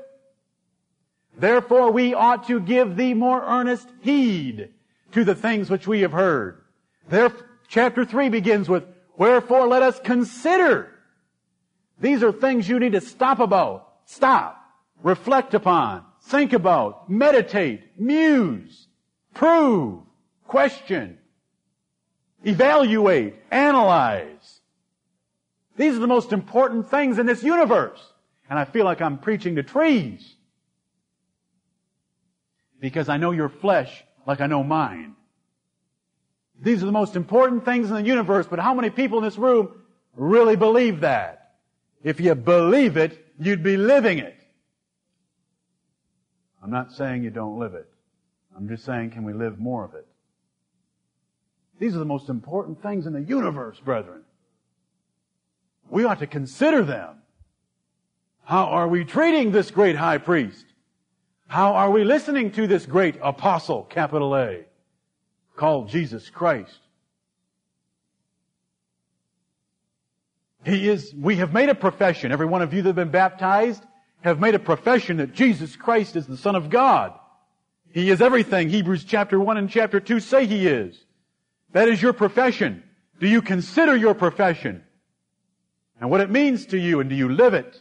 Therefore 1.36 1.90
we 1.90 2.12
ought 2.12 2.46
to 2.48 2.60
give 2.60 2.96
thee 2.96 3.14
more 3.14 3.42
earnest 3.42 3.88
heed 4.02 4.68
to 5.12 5.24
the 5.24 5.34
things 5.34 5.70
which 5.70 5.88
we 5.88 6.02
have 6.02 6.12
heard. 6.12 6.62
There, 7.08 7.32
chapter 7.68 8.04
3 8.04 8.28
begins 8.28 8.68
with, 8.68 8.84
Wherefore 9.16 9.66
let 9.66 9.82
us 9.82 9.98
consider. 9.98 10.90
These 11.98 12.22
are 12.22 12.32
things 12.32 12.68
you 12.68 12.78
need 12.78 12.92
to 12.92 13.00
stop 13.00 13.40
about, 13.40 13.88
stop, 14.04 14.62
reflect 15.02 15.54
upon, 15.54 16.04
think 16.20 16.52
about, 16.52 17.08
meditate, 17.08 17.98
muse, 17.98 18.88
prove, 19.34 20.00
question, 20.46 21.18
evaluate, 22.44 23.34
analyze. 23.50 24.60
These 25.76 25.96
are 25.96 26.00
the 26.00 26.06
most 26.06 26.32
important 26.32 26.90
things 26.90 27.18
in 27.18 27.26
this 27.26 27.42
universe. 27.42 28.00
And 28.48 28.58
I 28.58 28.64
feel 28.64 28.84
like 28.84 29.00
I'm 29.00 29.18
preaching 29.18 29.56
to 29.56 29.62
trees. 29.62 30.34
Because 32.80 33.08
I 33.08 33.16
know 33.16 33.30
your 33.30 33.48
flesh 33.48 34.04
like 34.26 34.40
I 34.40 34.46
know 34.46 34.62
mine. 34.62 35.14
These 36.60 36.82
are 36.82 36.86
the 36.86 36.92
most 36.92 37.16
important 37.16 37.64
things 37.64 37.88
in 37.88 37.96
the 37.96 38.02
universe, 38.02 38.46
but 38.48 38.58
how 38.58 38.74
many 38.74 38.90
people 38.90 39.18
in 39.18 39.24
this 39.24 39.38
room 39.38 39.70
really 40.14 40.56
believe 40.56 41.00
that? 41.00 41.54
If 42.04 42.20
you 42.20 42.34
believe 42.34 42.96
it, 42.96 43.24
you'd 43.38 43.62
be 43.62 43.76
living 43.76 44.18
it. 44.18 44.36
I'm 46.62 46.70
not 46.70 46.92
saying 46.92 47.24
you 47.24 47.30
don't 47.30 47.58
live 47.58 47.74
it. 47.74 47.91
I'm 48.56 48.68
just 48.68 48.84
saying, 48.84 49.10
can 49.10 49.24
we 49.24 49.32
live 49.32 49.58
more 49.58 49.84
of 49.84 49.94
it? 49.94 50.06
These 51.78 51.96
are 51.96 51.98
the 51.98 52.04
most 52.04 52.28
important 52.28 52.82
things 52.82 53.06
in 53.06 53.12
the 53.12 53.22
universe, 53.22 53.80
brethren. 53.80 54.22
We 55.90 56.04
ought 56.04 56.20
to 56.20 56.26
consider 56.26 56.82
them. 56.82 57.16
How 58.44 58.66
are 58.66 58.88
we 58.88 59.04
treating 59.04 59.52
this 59.52 59.70
great 59.70 59.96
high 59.96 60.18
priest? 60.18 60.64
How 61.48 61.74
are 61.74 61.90
we 61.90 62.04
listening 62.04 62.50
to 62.52 62.66
this 62.66 62.86
great 62.86 63.16
apostle, 63.22 63.82
capital 63.84 64.36
A, 64.36 64.60
called 65.56 65.88
Jesus 65.88 66.30
Christ? 66.30 66.78
He 70.64 70.88
is, 70.88 71.12
we 71.14 71.36
have 71.36 71.52
made 71.52 71.68
a 71.68 71.74
profession. 71.74 72.32
Every 72.32 72.46
one 72.46 72.62
of 72.62 72.72
you 72.72 72.82
that 72.82 72.88
have 72.90 72.96
been 72.96 73.10
baptized 73.10 73.84
have 74.22 74.38
made 74.38 74.54
a 74.54 74.60
profession 74.60 75.16
that 75.16 75.34
Jesus 75.34 75.74
Christ 75.74 76.14
is 76.16 76.26
the 76.26 76.36
Son 76.36 76.54
of 76.54 76.70
God. 76.70 77.12
He 77.92 78.10
is 78.10 78.22
everything 78.22 78.70
Hebrews 78.70 79.04
chapter 79.04 79.38
1 79.38 79.56
and 79.58 79.68
chapter 79.68 80.00
2 80.00 80.20
say 80.20 80.46
He 80.46 80.66
is. 80.66 80.98
That 81.72 81.88
is 81.88 82.00
your 82.00 82.12
profession. 82.12 82.82
Do 83.20 83.28
you 83.28 83.42
consider 83.42 83.96
your 83.96 84.14
profession? 84.14 84.82
And 86.00 86.10
what 86.10 86.20
it 86.20 86.30
means 86.30 86.66
to 86.66 86.78
you, 86.78 87.00
and 87.00 87.08
do 87.08 87.16
you 87.16 87.28
live 87.28 87.54
it? 87.54 87.80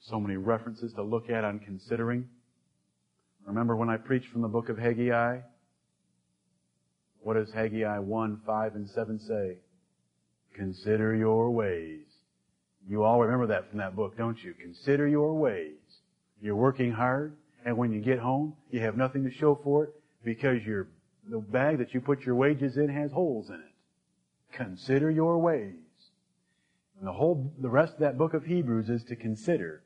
So 0.00 0.20
many 0.20 0.36
references 0.36 0.92
to 0.94 1.02
look 1.02 1.30
at 1.30 1.44
on 1.44 1.58
considering. 1.58 2.28
Remember 3.44 3.74
when 3.74 3.88
I 3.88 3.96
preached 3.96 4.28
from 4.28 4.42
the 4.42 4.48
book 4.48 4.68
of 4.68 4.78
Haggai? 4.78 5.40
What 7.20 7.34
does 7.34 7.52
Haggai 7.52 7.98
1, 7.98 8.40
5, 8.46 8.74
and 8.74 8.88
7 8.88 9.18
say? 9.18 9.56
Consider 10.54 11.14
your 11.14 11.50
ways. 11.50 12.04
You 12.88 13.04
all 13.04 13.20
remember 13.20 13.46
that 13.48 13.68
from 13.68 13.78
that 13.78 13.96
book, 13.96 14.16
don't 14.16 14.42
you? 14.42 14.54
Consider 14.54 15.08
your 15.08 15.34
ways. 15.34 15.76
You're 16.40 16.56
working 16.56 16.92
hard, 16.92 17.36
and 17.68 17.76
when 17.76 17.92
you 17.92 18.00
get 18.00 18.18
home, 18.18 18.54
you 18.70 18.80
have 18.80 18.96
nothing 18.96 19.24
to 19.24 19.30
show 19.30 19.54
for 19.62 19.84
it 19.84 19.90
because 20.24 20.64
your 20.64 20.88
the 21.28 21.38
bag 21.38 21.76
that 21.76 21.92
you 21.92 22.00
put 22.00 22.24
your 22.24 22.34
wages 22.34 22.78
in 22.78 22.88
has 22.88 23.12
holes 23.12 23.50
in 23.50 23.56
it. 23.56 23.74
Consider 24.52 25.10
your 25.10 25.38
ways. 25.38 25.74
And 26.98 27.06
the 27.06 27.12
whole 27.12 27.52
the 27.58 27.68
rest 27.68 27.92
of 27.92 27.98
that 27.98 28.16
book 28.16 28.32
of 28.32 28.46
Hebrews 28.46 28.88
is 28.88 29.04
to 29.04 29.16
consider 29.16 29.82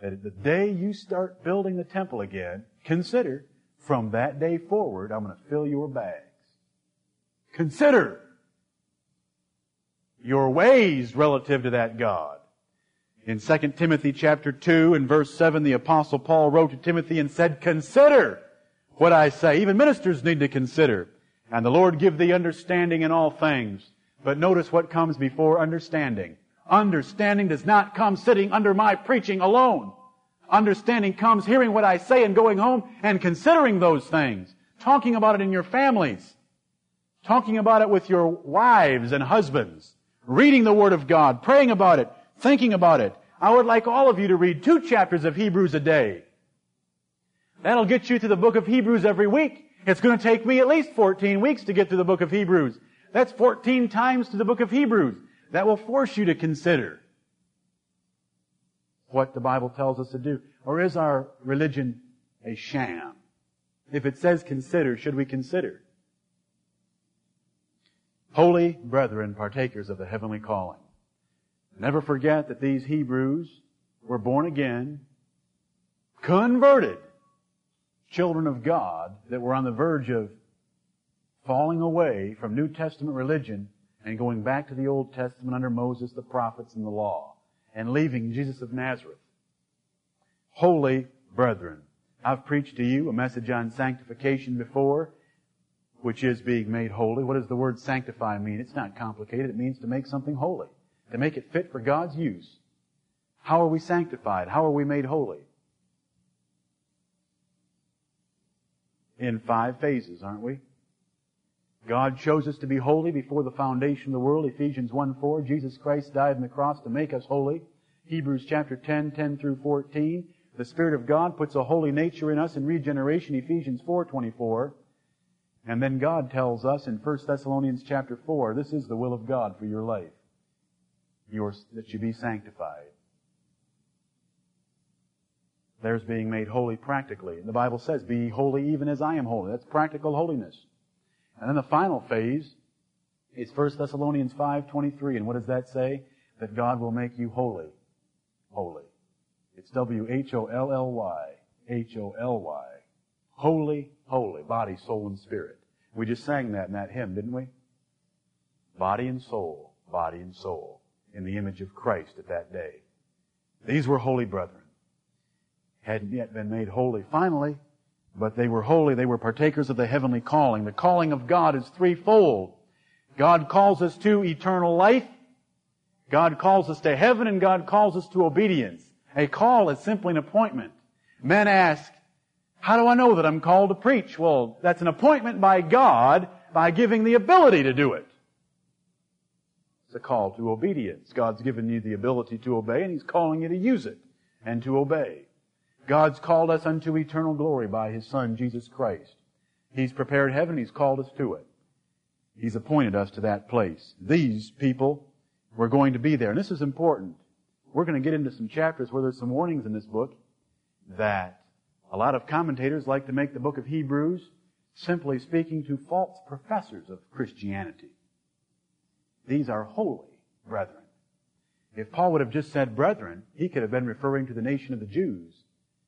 that 0.00 0.22
the 0.22 0.30
day 0.30 0.70
you 0.70 0.92
start 0.92 1.42
building 1.42 1.76
the 1.76 1.82
temple 1.82 2.20
again, 2.20 2.64
consider 2.84 3.46
from 3.80 4.12
that 4.12 4.38
day 4.38 4.56
forward, 4.56 5.10
I'm 5.10 5.24
going 5.24 5.34
to 5.34 5.50
fill 5.50 5.66
your 5.66 5.88
bags. 5.88 6.22
Consider 7.54 8.20
your 10.22 10.50
ways 10.50 11.16
relative 11.16 11.64
to 11.64 11.70
that 11.70 11.98
God. 11.98 12.38
In 13.26 13.40
2 13.40 13.58
Timothy 13.76 14.12
chapter 14.12 14.52
2 14.52 14.94
and 14.94 15.08
verse 15.08 15.34
7, 15.34 15.64
the 15.64 15.72
apostle 15.72 16.20
Paul 16.20 16.48
wrote 16.48 16.70
to 16.70 16.76
Timothy 16.76 17.18
and 17.18 17.28
said, 17.28 17.60
consider 17.60 18.40
what 18.94 19.12
I 19.12 19.30
say. 19.30 19.60
Even 19.60 19.76
ministers 19.76 20.22
need 20.22 20.38
to 20.38 20.48
consider. 20.48 21.08
And 21.50 21.66
the 21.66 21.70
Lord 21.70 21.98
give 21.98 22.18
thee 22.18 22.32
understanding 22.32 23.02
in 23.02 23.10
all 23.10 23.32
things. 23.32 23.90
But 24.22 24.38
notice 24.38 24.70
what 24.70 24.90
comes 24.90 25.16
before 25.16 25.58
understanding. 25.58 26.36
Understanding 26.70 27.48
does 27.48 27.66
not 27.66 27.96
come 27.96 28.14
sitting 28.14 28.52
under 28.52 28.74
my 28.74 28.94
preaching 28.94 29.40
alone. 29.40 29.92
Understanding 30.48 31.12
comes 31.12 31.44
hearing 31.44 31.72
what 31.72 31.82
I 31.82 31.98
say 31.98 32.22
and 32.22 32.32
going 32.32 32.58
home 32.58 32.84
and 33.02 33.20
considering 33.20 33.80
those 33.80 34.04
things. 34.06 34.54
Talking 34.78 35.16
about 35.16 35.34
it 35.34 35.40
in 35.40 35.50
your 35.50 35.64
families. 35.64 36.34
Talking 37.24 37.58
about 37.58 37.82
it 37.82 37.90
with 37.90 38.08
your 38.08 38.28
wives 38.28 39.10
and 39.10 39.24
husbands 39.24 39.96
reading 40.26 40.64
the 40.64 40.72
Word 40.72 40.92
of 40.92 41.06
God, 41.06 41.42
praying 41.42 41.70
about 41.70 41.98
it, 41.98 42.10
thinking 42.38 42.72
about 42.72 43.00
it. 43.00 43.14
I 43.40 43.50
would 43.54 43.66
like 43.66 43.86
all 43.86 44.08
of 44.08 44.18
you 44.18 44.28
to 44.28 44.36
read 44.36 44.62
two 44.62 44.80
chapters 44.80 45.24
of 45.24 45.36
Hebrews 45.36 45.74
a 45.74 45.80
day. 45.80 46.22
That'll 47.62 47.84
get 47.84 48.08
you 48.08 48.18
to 48.18 48.28
the 48.28 48.36
book 48.36 48.56
of 48.56 48.66
Hebrews 48.66 49.04
every 49.04 49.26
week. 49.26 49.70
It's 49.86 50.00
going 50.00 50.16
to 50.16 50.22
take 50.22 50.44
me 50.44 50.60
at 50.60 50.66
least 50.66 50.90
14 50.92 51.40
weeks 51.40 51.64
to 51.64 51.72
get 51.72 51.90
to 51.90 51.96
the 51.96 52.04
book 52.04 52.20
of 52.20 52.30
Hebrews. 52.30 52.78
That's 53.12 53.32
14 53.32 53.88
times 53.88 54.28
to 54.30 54.36
the 54.36 54.44
book 54.44 54.60
of 54.60 54.70
Hebrews. 54.70 55.16
That 55.52 55.66
will 55.66 55.76
force 55.76 56.16
you 56.16 56.24
to 56.26 56.34
consider 56.34 57.00
what 59.08 59.32
the 59.32 59.40
Bible 59.40 59.70
tells 59.70 60.00
us 60.00 60.10
to 60.10 60.18
do. 60.18 60.40
Or 60.64 60.80
is 60.80 60.96
our 60.96 61.28
religion 61.42 62.00
a 62.44 62.54
sham? 62.54 63.12
If 63.92 64.04
it 64.04 64.18
says 64.18 64.42
consider, 64.42 64.96
should 64.96 65.14
we 65.14 65.24
consider? 65.24 65.82
Holy 68.32 68.78
brethren, 68.82 69.34
partakers 69.34 69.88
of 69.88 69.98
the 69.98 70.06
heavenly 70.06 70.40
calling. 70.40 70.80
Never 71.78 72.00
forget 72.00 72.48
that 72.48 72.60
these 72.60 72.84
Hebrews 72.84 73.48
were 74.02 74.18
born 74.18 74.46
again, 74.46 75.00
converted 76.22 76.98
children 78.10 78.46
of 78.46 78.62
God 78.62 79.16
that 79.30 79.40
were 79.40 79.54
on 79.54 79.64
the 79.64 79.72
verge 79.72 80.10
of 80.10 80.30
falling 81.46 81.80
away 81.80 82.36
from 82.40 82.54
New 82.54 82.68
Testament 82.68 83.14
religion 83.14 83.68
and 84.04 84.18
going 84.18 84.42
back 84.42 84.68
to 84.68 84.74
the 84.74 84.86
Old 84.86 85.12
Testament 85.12 85.54
under 85.54 85.70
Moses, 85.70 86.12
the 86.12 86.22
prophets, 86.22 86.74
and 86.74 86.84
the 86.84 86.90
law, 86.90 87.34
and 87.74 87.90
leaving 87.90 88.32
Jesus 88.32 88.62
of 88.62 88.72
Nazareth. 88.72 89.18
Holy 90.50 91.06
brethren, 91.34 91.82
I've 92.24 92.46
preached 92.46 92.76
to 92.76 92.84
you 92.84 93.08
a 93.08 93.12
message 93.12 93.50
on 93.50 93.70
sanctification 93.70 94.56
before 94.56 95.10
which 96.00 96.22
is 96.22 96.40
being 96.40 96.70
made 96.70 96.92
holy. 96.92 97.24
What 97.24 97.34
does 97.34 97.48
the 97.48 97.56
word 97.56 97.80
sanctify 97.80 98.38
mean? 98.38 98.60
It's 98.60 98.76
not 98.76 98.96
complicated. 98.96 99.50
It 99.50 99.56
means 99.56 99.78
to 99.80 99.86
make 99.86 100.06
something 100.06 100.34
holy, 100.34 100.68
to 101.12 101.18
make 101.18 101.36
it 101.36 101.52
fit 101.52 101.70
for 101.70 101.80
God's 101.80 102.16
use. 102.16 102.56
How 103.42 103.62
are 103.62 103.68
we 103.68 103.78
sanctified? 103.78 104.48
How 104.48 104.64
are 104.64 104.70
we 104.70 104.84
made 104.84 105.04
holy? 105.04 105.40
In 109.18 109.40
five 109.40 109.80
phases, 109.80 110.22
aren't 110.22 110.42
we? 110.42 110.58
God 111.88 112.18
chose 112.18 112.48
us 112.48 112.58
to 112.58 112.66
be 112.66 112.76
holy 112.76 113.12
before 113.12 113.44
the 113.44 113.52
foundation 113.52 114.08
of 114.08 114.12
the 114.12 114.18
world, 114.18 114.46
Ephesians 114.46 114.92
1 114.92 115.16
4. 115.20 115.42
Jesus 115.42 115.78
Christ 115.78 116.12
died 116.12 116.36
on 116.36 116.42
the 116.42 116.48
cross 116.48 116.80
to 116.82 116.90
make 116.90 117.12
us 117.12 117.24
holy. 117.24 117.62
Hebrews 118.06 118.44
chapter 118.48 118.76
10, 118.76 119.12
10 119.12 119.38
through 119.38 119.60
14. 119.62 120.26
The 120.58 120.64
Spirit 120.64 120.94
of 120.94 121.06
God 121.06 121.36
puts 121.36 121.54
a 121.54 121.64
holy 121.64 121.92
nature 121.92 122.32
in 122.32 122.38
us 122.38 122.56
in 122.56 122.64
regeneration, 122.64 123.34
Ephesians 123.36 123.80
4 123.86 124.04
24. 124.06 124.74
And 125.68 125.82
then 125.82 125.98
God 125.98 126.30
tells 126.30 126.64
us 126.64 126.86
in 126.86 126.96
1 126.96 127.18
Thessalonians 127.26 127.82
chapter 127.82 128.18
4, 128.24 128.54
this 128.54 128.72
is 128.72 128.86
the 128.86 128.96
will 128.96 129.12
of 129.12 129.26
God 129.26 129.56
for 129.58 129.66
your 129.66 129.82
life. 129.82 130.12
Your, 131.30 131.52
that 131.74 131.88
you 131.88 131.98
be 131.98 132.12
sanctified. 132.12 132.86
There's 135.82 136.02
being 136.02 136.30
made 136.30 136.48
holy 136.48 136.76
practically. 136.76 137.38
And 137.38 137.48
the 137.48 137.52
Bible 137.52 137.78
says, 137.78 138.02
be 138.02 138.28
holy 138.28 138.72
even 138.72 138.88
as 138.88 139.02
I 139.02 139.16
am 139.16 139.26
holy. 139.26 139.50
That's 139.50 139.64
practical 139.64 140.14
holiness. 140.14 140.56
And 141.40 141.48
then 141.48 141.56
the 141.56 141.62
final 141.62 142.00
phase 142.08 142.54
is 143.36 143.50
1 143.54 143.76
Thessalonians 143.76 144.32
5.23. 144.32 145.16
And 145.16 145.26
what 145.26 145.34
does 145.34 145.46
that 145.46 145.68
say? 145.68 146.02
That 146.40 146.54
God 146.54 146.80
will 146.80 146.90
make 146.90 147.18
you 147.18 147.28
holy. 147.28 147.70
Holy. 148.52 148.84
It's 149.56 149.70
W-H-O-L-L-Y. 149.70 151.26
H-O-L-Y. 151.68 152.66
Holy, 153.32 153.90
holy, 154.06 154.42
body, 154.42 154.76
soul, 154.86 155.08
and 155.08 155.18
spirit. 155.18 155.58
We 155.94 156.06
just 156.06 156.24
sang 156.24 156.52
that 156.52 156.68
in 156.68 156.74
that 156.74 156.90
hymn, 156.90 157.14
didn't 157.14 157.32
we? 157.32 157.48
Body 158.78 159.08
and 159.08 159.22
soul, 159.22 159.72
body 159.90 160.18
and 160.18 160.34
soul, 160.34 160.80
in 161.14 161.24
the 161.24 161.36
image 161.36 161.60
of 161.60 161.74
Christ 161.74 162.14
at 162.18 162.28
that 162.28 162.52
day. 162.52 162.82
These 163.66 163.88
were 163.88 163.98
holy 163.98 164.24
brethren. 164.24 164.62
Hadn't 165.80 166.12
yet 166.12 166.34
been 166.34 166.50
made 166.50 166.68
holy 166.68 167.04
finally, 167.10 167.56
but 168.14 168.36
they 168.36 168.48
were 168.48 168.62
holy. 168.62 168.94
They 168.94 169.06
were 169.06 169.18
partakers 169.18 169.70
of 169.70 169.76
the 169.76 169.86
heavenly 169.86 170.20
calling. 170.20 170.64
The 170.64 170.72
calling 170.72 171.12
of 171.12 171.26
God 171.26 171.54
is 171.54 171.68
threefold. 171.76 172.54
God 173.16 173.48
calls 173.48 173.82
us 173.82 173.96
to 173.98 174.24
eternal 174.24 174.76
life. 174.76 175.06
God 176.10 176.38
calls 176.38 176.70
us 176.70 176.80
to 176.80 176.96
heaven 176.96 177.26
and 177.26 177.40
God 177.40 177.66
calls 177.66 177.96
us 177.96 178.08
to 178.10 178.24
obedience. 178.24 178.82
A 179.16 179.26
call 179.26 179.70
is 179.70 179.78
simply 179.80 180.12
an 180.12 180.18
appointment. 180.18 180.72
Men 181.22 181.48
ask, 181.48 181.90
how 182.60 182.76
do 182.76 182.86
I 182.86 182.94
know 182.94 183.14
that 183.14 183.26
I'm 183.26 183.40
called 183.40 183.70
to 183.70 183.74
preach? 183.74 184.18
Well, 184.18 184.58
that's 184.62 184.82
an 184.82 184.88
appointment 184.88 185.40
by 185.40 185.60
God 185.60 186.28
by 186.52 186.70
giving 186.70 187.04
the 187.04 187.14
ability 187.14 187.64
to 187.64 187.72
do 187.72 187.94
it. 187.94 188.06
A 189.96 189.98
call 189.98 190.30
to 190.32 190.50
obedience. 190.50 191.10
God's 191.14 191.40
given 191.40 191.70
you 191.70 191.80
the 191.80 191.94
ability 191.94 192.36
to 192.38 192.58
obey 192.58 192.82
and 192.82 192.92
He's 192.92 193.02
calling 193.02 193.40
you 193.40 193.48
to 193.48 193.56
use 193.56 193.86
it 193.86 193.96
and 194.44 194.62
to 194.62 194.76
obey. 194.76 195.22
God's 195.86 196.20
called 196.20 196.50
us 196.50 196.66
unto 196.66 196.98
eternal 196.98 197.32
glory 197.32 197.66
by 197.66 197.90
His 197.92 198.06
Son, 198.06 198.36
Jesus 198.36 198.68
Christ. 198.68 199.14
He's 199.74 199.94
prepared 199.94 200.34
heaven. 200.34 200.58
He's 200.58 200.70
called 200.70 201.00
us 201.00 201.08
to 201.16 201.32
it. 201.32 201.46
He's 202.38 202.56
appointed 202.56 202.94
us 202.94 203.10
to 203.12 203.22
that 203.22 203.48
place. 203.48 203.94
These 203.98 204.50
people 204.50 205.02
were 205.56 205.68
going 205.68 205.94
to 205.94 205.98
be 205.98 206.14
there. 206.14 206.28
And 206.28 206.38
this 206.38 206.50
is 206.50 206.60
important. 206.60 207.14
We're 207.72 207.86
going 207.86 208.02
to 208.02 208.04
get 208.04 208.12
into 208.12 208.30
some 208.30 208.48
chapters 208.48 208.92
where 208.92 209.02
there's 209.02 209.18
some 209.18 209.30
warnings 209.30 209.64
in 209.64 209.72
this 209.72 209.86
book 209.86 210.14
that 210.98 211.40
a 211.90 211.96
lot 211.96 212.14
of 212.14 212.26
commentators 212.26 212.86
like 212.86 213.06
to 213.06 213.12
make 213.12 213.32
the 213.32 213.40
book 213.40 213.56
of 213.56 213.64
Hebrews 213.64 214.28
simply 214.74 215.18
speaking 215.18 215.64
to 215.64 215.78
false 215.88 216.18
professors 216.28 216.90
of 216.90 216.98
Christianity. 217.10 217.88
These 219.26 219.48
are 219.48 219.64
holy 219.64 220.08
brethren. 220.48 220.82
If 221.74 221.92
Paul 221.92 222.12
would 222.12 222.20
have 222.20 222.30
just 222.30 222.52
said 222.52 222.76
brethren, 222.76 223.24
he 223.34 223.48
could 223.48 223.62
have 223.62 223.70
been 223.70 223.86
referring 223.86 224.26
to 224.28 224.32
the 224.32 224.42
nation 224.42 224.72
of 224.72 224.80
the 224.80 224.86
Jews 224.86 225.34